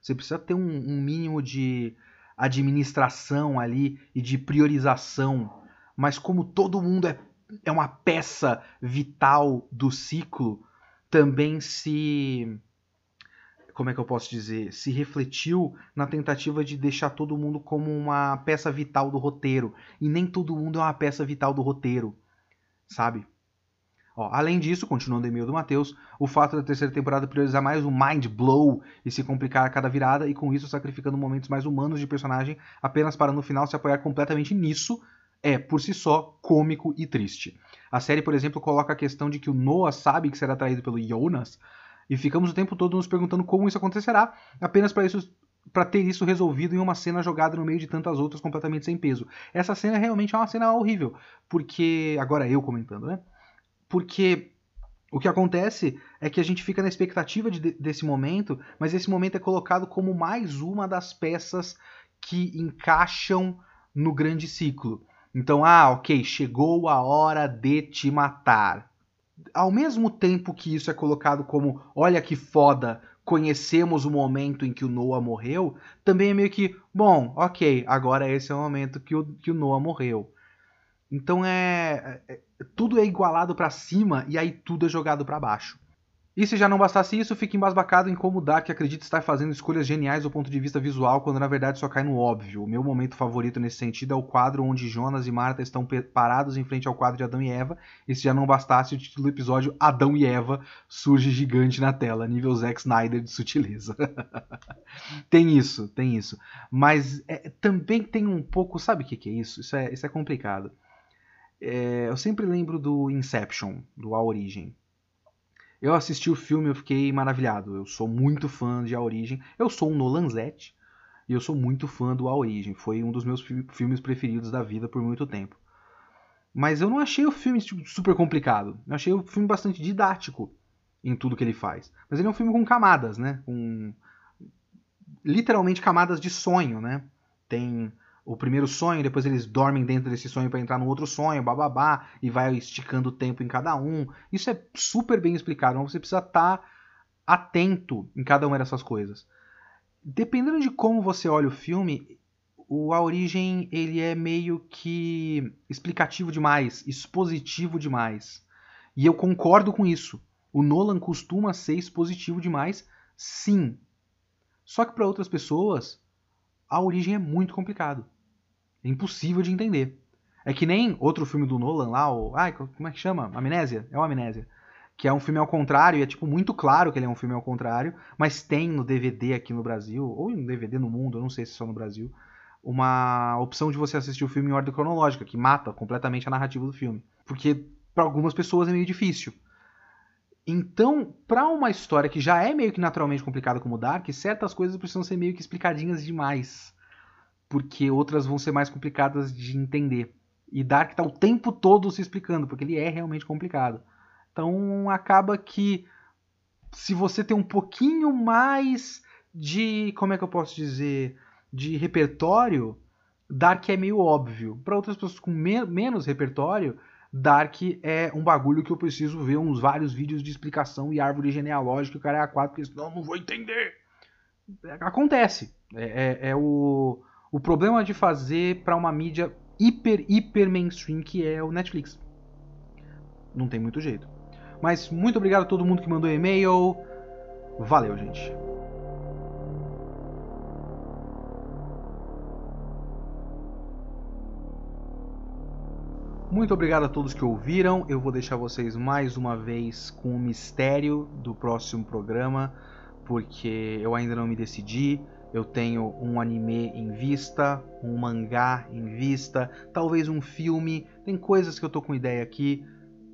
Você 0.00 0.14
precisa 0.14 0.38
ter 0.38 0.54
um, 0.54 0.58
um 0.58 1.02
mínimo 1.02 1.42
de 1.42 1.94
administração 2.34 3.60
ali 3.60 4.00
e 4.14 4.22
de 4.22 4.38
priorização, 4.38 5.62
mas 5.94 6.18
como 6.18 6.42
todo 6.42 6.80
mundo 6.80 7.08
é 7.08 7.18
é 7.64 7.70
uma 7.70 7.88
peça 7.88 8.62
vital 8.80 9.68
do 9.70 9.90
ciclo, 9.90 10.64
também 11.10 11.60
se 11.60 12.58
como 13.76 13.90
é 13.90 13.94
que 13.94 14.00
eu 14.00 14.06
posso 14.06 14.30
dizer, 14.30 14.72
se 14.72 14.90
refletiu 14.90 15.76
na 15.94 16.06
tentativa 16.06 16.64
de 16.64 16.78
deixar 16.78 17.10
todo 17.10 17.36
mundo 17.36 17.60
como 17.60 17.90
uma 17.94 18.38
peça 18.38 18.72
vital 18.72 19.10
do 19.10 19.18
roteiro. 19.18 19.74
E 20.00 20.08
nem 20.08 20.26
todo 20.26 20.56
mundo 20.56 20.78
é 20.78 20.82
uma 20.82 20.94
peça 20.94 21.26
vital 21.26 21.52
do 21.52 21.60
roteiro, 21.60 22.16
sabe? 22.88 23.26
Ó, 24.16 24.30
além 24.32 24.58
disso, 24.58 24.86
continuando 24.86 25.26
o 25.26 25.28
e-mail 25.28 25.44
do 25.44 25.52
Matheus, 25.52 25.94
o 26.18 26.26
fato 26.26 26.56
da 26.56 26.62
terceira 26.62 26.92
temporada 26.92 27.26
priorizar 27.26 27.62
mais 27.62 27.84
o 27.84 27.90
mind 27.90 28.28
blow 28.28 28.82
e 29.04 29.10
se 29.10 29.22
complicar 29.22 29.66
a 29.66 29.68
cada 29.68 29.90
virada, 29.90 30.26
e 30.26 30.32
com 30.32 30.54
isso 30.54 30.66
sacrificando 30.66 31.18
momentos 31.18 31.50
mais 31.50 31.66
humanos 31.66 32.00
de 32.00 32.06
personagem 32.06 32.56
apenas 32.80 33.14
para 33.14 33.30
no 33.30 33.42
final 33.42 33.66
se 33.66 33.76
apoiar 33.76 33.98
completamente 33.98 34.54
nisso, 34.54 35.02
é, 35.42 35.58
por 35.58 35.82
si 35.82 35.92
só, 35.92 36.38
cômico 36.40 36.94
e 36.96 37.06
triste. 37.06 37.60
A 37.92 38.00
série, 38.00 38.22
por 38.22 38.32
exemplo, 38.32 38.58
coloca 38.58 38.94
a 38.94 38.96
questão 38.96 39.28
de 39.28 39.38
que 39.38 39.50
o 39.50 39.54
Noah 39.54 39.92
sabe 39.92 40.30
que 40.30 40.38
será 40.38 40.56
traído 40.56 40.82
pelo 40.82 40.98
Jonas, 40.98 41.58
e 42.08 42.16
ficamos 42.16 42.50
o 42.50 42.54
tempo 42.54 42.76
todo 42.76 42.96
nos 42.96 43.06
perguntando 43.06 43.44
como 43.44 43.68
isso 43.68 43.78
acontecerá, 43.78 44.34
apenas 44.60 44.92
para 44.92 45.06
isso 45.06 45.30
para 45.72 45.84
ter 45.84 46.00
isso 46.00 46.24
resolvido 46.24 46.74
em 46.74 46.78
uma 46.78 46.94
cena 46.94 47.22
jogada 47.22 47.56
no 47.56 47.64
meio 47.64 47.78
de 47.78 47.88
tantas 47.88 48.18
outras 48.18 48.40
completamente 48.40 48.84
sem 48.84 48.96
peso. 48.96 49.26
Essa 49.52 49.74
cena 49.74 49.98
realmente 49.98 50.34
é 50.34 50.38
uma 50.38 50.46
cena 50.46 50.72
horrível, 50.72 51.14
porque 51.48 52.16
agora 52.20 52.48
eu 52.48 52.62
comentando, 52.62 53.06
né? 53.06 53.18
Porque 53.88 54.52
o 55.10 55.18
que 55.18 55.28
acontece 55.28 56.00
é 56.20 56.28
que 56.30 56.40
a 56.40 56.44
gente 56.44 56.62
fica 56.62 56.82
na 56.82 56.88
expectativa 56.88 57.50
de, 57.50 57.72
desse 57.72 58.04
momento, 58.04 58.58
mas 58.78 58.94
esse 58.94 59.10
momento 59.10 59.36
é 59.36 59.40
colocado 59.40 59.86
como 59.86 60.14
mais 60.14 60.60
uma 60.60 60.86
das 60.86 61.12
peças 61.12 61.76
que 62.20 62.52
encaixam 62.58 63.58
no 63.94 64.12
grande 64.12 64.48
ciclo. 64.48 65.04
Então, 65.34 65.64
ah, 65.64 65.90
ok, 65.90 66.24
chegou 66.24 66.88
a 66.88 67.02
hora 67.02 67.46
de 67.46 67.82
te 67.82 68.10
matar. 68.10 68.90
Ao 69.52 69.70
mesmo 69.70 70.10
tempo 70.10 70.54
que 70.54 70.74
isso 70.74 70.90
é 70.90 70.94
colocado 70.94 71.44
como, 71.44 71.82
olha 71.94 72.22
que 72.22 72.34
foda, 72.34 73.02
conhecemos 73.24 74.04
o 74.04 74.10
momento 74.10 74.64
em 74.64 74.72
que 74.72 74.84
o 74.84 74.88
Noah 74.88 75.20
morreu, 75.20 75.76
também 76.04 76.30
é 76.30 76.34
meio 76.34 76.50
que, 76.50 76.76
bom, 76.94 77.32
ok, 77.36 77.84
agora 77.86 78.30
esse 78.30 78.52
é 78.52 78.54
o 78.54 78.58
momento 78.58 79.00
que 79.00 79.14
o, 79.14 79.24
que 79.24 79.50
o 79.50 79.54
Noah 79.54 79.82
morreu. 79.82 80.32
Então 81.10 81.44
é, 81.44 82.20
é 82.28 82.40
tudo 82.74 82.98
é 82.98 83.04
igualado 83.04 83.54
para 83.54 83.70
cima 83.70 84.24
e 84.28 84.38
aí 84.38 84.52
tudo 84.52 84.86
é 84.86 84.88
jogado 84.88 85.24
para 85.24 85.40
baixo. 85.40 85.78
E 86.36 86.46
se 86.46 86.54
já 86.54 86.68
não 86.68 86.76
bastasse 86.76 87.18
isso, 87.18 87.34
fica 87.34 87.56
embasbacado 87.56 88.10
em 88.10 88.14
como 88.14 88.42
Dark 88.42 88.68
acredita 88.68 89.02
estar 89.02 89.22
fazendo 89.22 89.52
escolhas 89.52 89.86
geniais 89.86 90.24
do 90.24 90.30
ponto 90.30 90.50
de 90.50 90.60
vista 90.60 90.78
visual, 90.78 91.22
quando 91.22 91.40
na 91.40 91.46
verdade 91.46 91.78
só 91.78 91.88
cai 91.88 92.02
no 92.02 92.18
óbvio. 92.18 92.62
O 92.62 92.66
meu 92.66 92.84
momento 92.84 93.16
favorito 93.16 93.58
nesse 93.58 93.78
sentido 93.78 94.12
é 94.12 94.14
o 94.14 94.22
quadro 94.22 94.62
onde 94.62 94.86
Jonas 94.86 95.26
e 95.26 95.32
Marta 95.32 95.62
estão 95.62 95.88
parados 96.12 96.58
em 96.58 96.64
frente 96.64 96.86
ao 96.86 96.94
quadro 96.94 97.16
de 97.16 97.24
Adão 97.24 97.40
e 97.40 97.48
Eva, 97.48 97.78
e 98.06 98.14
se 98.14 98.22
já 98.22 98.34
não 98.34 98.44
bastasse, 98.44 98.94
o 98.94 98.98
título 98.98 99.22
do 99.22 99.30
episódio 99.30 99.74
Adão 99.80 100.14
e 100.14 100.26
Eva 100.26 100.60
surge 100.86 101.30
gigante 101.30 101.80
na 101.80 101.90
tela, 101.90 102.28
nível 102.28 102.54
Zack 102.54 102.80
Snyder 102.80 103.22
de 103.22 103.30
sutileza. 103.30 103.96
tem 105.30 105.56
isso, 105.56 105.88
tem 105.88 106.18
isso. 106.18 106.36
Mas 106.70 107.24
é, 107.26 107.48
também 107.48 108.02
tem 108.02 108.26
um 108.26 108.42
pouco. 108.42 108.78
Sabe 108.78 109.04
o 109.04 109.06
que, 109.06 109.16
que 109.16 109.30
é 109.30 109.32
isso? 109.32 109.62
Isso 109.62 109.74
é, 109.74 109.90
isso 109.90 110.04
é 110.04 110.08
complicado. 110.10 110.70
É, 111.58 112.08
eu 112.10 112.16
sempre 112.18 112.44
lembro 112.44 112.78
do 112.78 113.10
Inception, 113.10 113.78
do 113.96 114.14
A 114.14 114.22
Origem 114.22 114.76
eu 115.80 115.94
assisti 115.94 116.30
o 116.30 116.34
filme, 116.34 116.68
eu 116.68 116.74
fiquei 116.74 117.12
maravilhado. 117.12 117.76
Eu 117.76 117.86
sou 117.86 118.08
muito 118.08 118.48
fã 118.48 118.82
de 118.82 118.94
A 118.94 119.00
Origem. 119.00 119.40
Eu 119.58 119.68
sou 119.68 119.90
um 119.90 119.96
Nolanzete 119.96 120.74
e 121.28 121.32
eu 121.32 121.40
sou 121.40 121.54
muito 121.54 121.86
fã 121.86 122.14
do 122.14 122.28
A 122.28 122.34
Origem. 122.34 122.74
Foi 122.74 123.02
um 123.02 123.12
dos 123.12 123.24
meus 123.24 123.40
filmes 123.40 124.00
preferidos 124.00 124.50
da 124.50 124.62
vida 124.62 124.88
por 124.88 125.02
muito 125.02 125.26
tempo. 125.26 125.56
Mas 126.54 126.80
eu 126.80 126.88
não 126.88 126.98
achei 126.98 127.26
o 127.26 127.32
filme 127.32 127.60
super 127.84 128.14
complicado. 128.14 128.78
Eu 128.86 128.94
achei 128.94 129.12
o 129.12 129.22
filme 129.22 129.46
bastante 129.46 129.82
didático 129.82 130.50
em 131.04 131.14
tudo 131.14 131.36
que 131.36 131.44
ele 131.44 131.52
faz. 131.52 131.92
Mas 132.08 132.18
ele 132.18 132.26
é 132.26 132.30
um 132.30 132.34
filme 132.34 132.52
com 132.52 132.64
camadas, 132.64 133.18
né? 133.18 133.42
Com 133.44 133.92
literalmente 135.22 135.82
camadas 135.82 136.18
de 136.18 136.30
sonho, 136.30 136.80
né? 136.80 137.04
Tem 137.48 137.92
o 138.26 138.36
primeiro 138.36 138.66
sonho, 138.66 139.04
depois 139.04 139.24
eles 139.24 139.46
dormem 139.46 139.84
dentro 139.84 140.10
desse 140.10 140.28
sonho 140.28 140.50
para 140.50 140.58
entrar 140.58 140.78
no 140.78 140.86
outro 140.86 141.06
sonho, 141.06 141.44
bababá, 141.44 142.08
e 142.20 142.28
vai 142.28 142.56
esticando 142.56 143.10
o 143.10 143.12
tempo 143.12 143.40
em 143.40 143.46
cada 143.46 143.76
um. 143.76 144.08
Isso 144.32 144.50
é 144.50 144.60
super 144.74 145.20
bem 145.20 145.36
explicado, 145.36 145.78
mas 145.78 145.92
você 145.92 146.00
precisa 146.00 146.18
estar 146.18 146.58
tá 146.58 146.64
atento 147.24 148.10
em 148.16 148.24
cada 148.24 148.48
uma 148.48 148.58
dessas 148.58 148.82
coisas. 148.82 149.28
Dependendo 150.02 150.58
de 150.58 150.70
como 150.70 151.00
você 151.00 151.28
olha 151.28 151.46
o 151.46 151.52
filme, 151.52 152.18
o 152.68 152.92
A 152.92 153.00
Origem 153.00 153.68
ele 153.70 154.00
é 154.00 154.16
meio 154.16 154.58
que 154.58 155.54
explicativo 155.70 156.32
demais, 156.32 156.84
expositivo 156.84 157.78
demais. 157.78 158.44
E 158.96 159.06
eu 159.06 159.14
concordo 159.14 159.72
com 159.72 159.86
isso. 159.86 160.20
O 160.52 160.64
Nolan 160.64 160.98
costuma 160.98 161.52
ser 161.52 161.74
expositivo 161.74 162.40
demais, 162.40 162.88
sim. 163.16 163.78
Só 164.64 164.84
que 164.84 164.94
para 164.94 165.06
outras 165.06 165.28
pessoas, 165.28 166.00
a 166.68 166.80
origem 166.80 167.14
é 167.14 167.18
muito 167.18 167.54
complicado. 167.54 168.04
É 168.86 168.88
impossível 168.88 169.42
de 169.42 169.52
entender. 169.52 170.00
É 170.44 170.54
que 170.54 170.64
nem 170.64 170.96
outro 171.00 171.26
filme 171.26 171.44
do 171.44 171.58
Nolan 171.58 171.88
lá, 171.88 172.08
o. 172.08 172.36
Ai, 172.36 172.52
como 172.52 172.86
é 172.86 172.92
que 172.92 173.00
chama? 173.00 173.32
Amnésia? 173.34 173.84
É 173.90 173.98
o 173.98 174.02
Amnésia. 174.02 174.46
Que 174.96 175.08
é 175.08 175.12
um 175.12 175.18
filme 175.18 175.40
ao 175.40 175.46
contrário, 175.46 175.98
e 175.98 176.02
é 176.02 176.06
tipo 176.06 176.24
muito 176.24 176.54
claro 176.54 176.92
que 176.92 176.98
ele 176.98 177.04
é 177.04 177.08
um 177.08 177.16
filme 177.16 177.34
ao 177.34 177.42
contrário, 177.42 177.92
mas 178.16 178.42
tem 178.42 178.68
no 178.68 178.84
DVD 178.84 179.34
aqui 179.34 179.52
no 179.52 179.62
Brasil, 179.62 180.08
ou 180.08 180.30
no 180.30 180.46
DVD 180.46 180.78
no 180.78 180.88
mundo, 180.88 181.18
eu 181.18 181.22
não 181.22 181.28
sei 181.28 181.44
se 181.44 181.52
só 181.52 181.66
no 181.66 181.72
Brasil, 181.72 182.12
uma 182.62 183.36
opção 183.40 183.72
de 183.72 183.76
você 183.76 183.96
assistir 183.96 184.24
o 184.24 184.28
filme 184.28 184.50
em 184.50 184.52
ordem 184.52 184.72
cronológica, 184.72 185.24
que 185.24 185.36
mata 185.36 185.72
completamente 185.72 186.28
a 186.28 186.30
narrativa 186.30 186.64
do 186.64 186.72
filme. 186.72 187.02
Porque 187.26 187.66
para 187.92 188.04
algumas 188.04 188.32
pessoas 188.32 188.68
é 188.68 188.72
meio 188.72 188.86
difícil. 188.86 189.32
Então, 190.46 191.12
para 191.26 191.48
uma 191.48 191.70
história 191.70 192.08
que 192.08 192.20
já 192.20 192.40
é 192.40 192.54
meio 192.54 192.72
que 192.72 192.80
naturalmente 192.80 193.24
complicada 193.24 193.58
como 193.58 193.76
Dark, 193.76 194.08
certas 194.12 194.54
coisas 194.54 194.76
precisam 194.76 195.02
ser 195.02 195.16
meio 195.16 195.34
que 195.34 195.40
explicadinhas 195.40 196.04
demais 196.04 196.75
porque 197.48 197.90
outras 197.90 198.26
vão 198.26 198.38
ser 198.38 198.52
mais 198.52 198.68
complicadas 198.68 199.34
de 199.34 199.56
entender. 199.56 200.14
E 200.50 200.62
Dark 200.62 200.90
está 200.90 201.02
o 201.02 201.10
tempo 201.10 201.50
todo 201.52 201.90
se 201.90 202.00
explicando, 202.00 202.46
porque 202.46 202.64
ele 202.64 202.76
é 202.76 202.88
realmente 202.88 203.26
complicado. 203.26 203.80
Então 204.32 204.88
acaba 204.90 205.36
que 205.36 205.86
se 206.72 206.94
você 206.94 207.24
tem 207.24 207.36
um 207.36 207.42
pouquinho 207.42 208.12
mais 208.12 209.02
de, 209.34 209.92
como 209.96 210.12
é 210.12 210.18
que 210.18 210.24
eu 210.24 210.28
posso 210.28 210.54
dizer, 210.54 211.16
de 211.52 211.76
repertório, 211.76 212.78
Dark 213.28 213.68
é 213.68 213.76
meio 213.76 213.98
óbvio. 213.98 214.60
Para 214.64 214.76
outras 214.76 214.96
pessoas 214.96 215.18
com 215.18 215.30
me 215.30 215.64
menos 215.64 216.06
repertório, 216.06 216.78
Dark 217.12 217.54
é 217.82 218.10
um 218.14 218.22
bagulho 218.22 218.62
que 218.62 218.70
eu 218.70 218.76
preciso 218.76 219.24
ver 219.24 219.38
uns 219.38 219.60
vários 219.60 219.92
vídeos 219.92 220.22
de 220.22 220.30
explicação 220.30 220.92
e 220.92 221.00
árvore 221.00 221.30
genealógica, 221.30 221.98
o 221.98 222.00
cara 222.00 222.18
é 222.18 222.20
a 222.20 222.28
quatro, 222.28 222.50
porque 222.54 222.70
senão 222.70 222.88
eu 222.88 222.94
não 222.94 223.02
vou 223.02 223.16
entender. 223.16 223.74
Acontece. 224.80 225.54
É, 225.74 226.28
é, 226.28 226.30
é 226.30 226.36
o 226.36 227.02
o 227.36 227.38
problema 227.38 227.84
de 227.84 227.92
fazer 227.92 228.62
para 228.64 228.74
uma 228.74 228.90
mídia 228.90 229.30
hiper, 229.60 230.06
hiper 230.08 230.48
mainstream 230.48 231.02
que 231.02 231.22
é 231.26 231.42
o 231.42 231.52
Netflix. 231.52 232.00
Não 233.34 233.46
tem 233.46 233.60
muito 233.60 233.78
jeito. 233.78 234.08
Mas 234.62 234.88
muito 234.88 235.16
obrigado 235.16 235.42
a 235.42 235.44
todo 235.44 235.62
mundo 235.62 235.82
que 235.82 235.88
mandou 235.88 236.10
e-mail. 236.10 236.74
Valeu, 237.58 237.94
gente. 237.98 238.32
Muito 246.30 246.54
obrigado 246.54 246.84
a 246.84 246.88
todos 246.88 247.12
que 247.12 247.22
ouviram. 247.22 247.84
Eu 247.86 248.00
vou 248.00 248.10
deixar 248.10 248.36
vocês 248.36 248.74
mais 248.74 249.18
uma 249.18 249.36
vez 249.36 249.90
com 249.90 250.16
o 250.16 250.18
mistério 250.18 251.06
do 251.22 251.34
próximo 251.34 251.84
programa, 251.84 252.54
porque 253.04 253.78
eu 253.82 253.94
ainda 253.94 254.16
não 254.16 254.26
me 254.26 254.34
decidi 254.34 255.02
Eu 255.36 255.44
tenho 255.44 255.94
um 256.00 256.18
anime 256.18 256.68
em 256.68 256.92
vista, 256.92 257.62
um 257.82 257.94
mangá 257.98 258.66
em 258.72 258.86
vista, 258.96 259.50
talvez 259.70 260.08
um 260.08 260.18
filme. 260.18 260.86
Tem 261.04 261.14
coisas 261.14 261.58
que 261.58 261.64
eu 261.66 261.68
tô 261.68 261.82
com 261.82 261.94
ideia 261.94 262.22
aqui. 262.22 262.64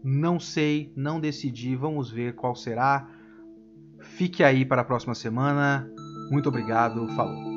Não 0.05 0.39
sei, 0.39 0.93
não 0.94 1.19
decidi. 1.19 1.74
Vamos 1.74 2.12
ver 2.12 2.36
qual 2.36 2.55
será. 2.55 3.09
Fique 3.99 4.44
aí 4.44 4.65
para 4.65 4.82
a 4.82 4.85
próxima 4.85 5.16
semana. 5.16 5.90
Muito 6.31 6.49
obrigado. 6.49 7.09
Falou. 7.16 7.52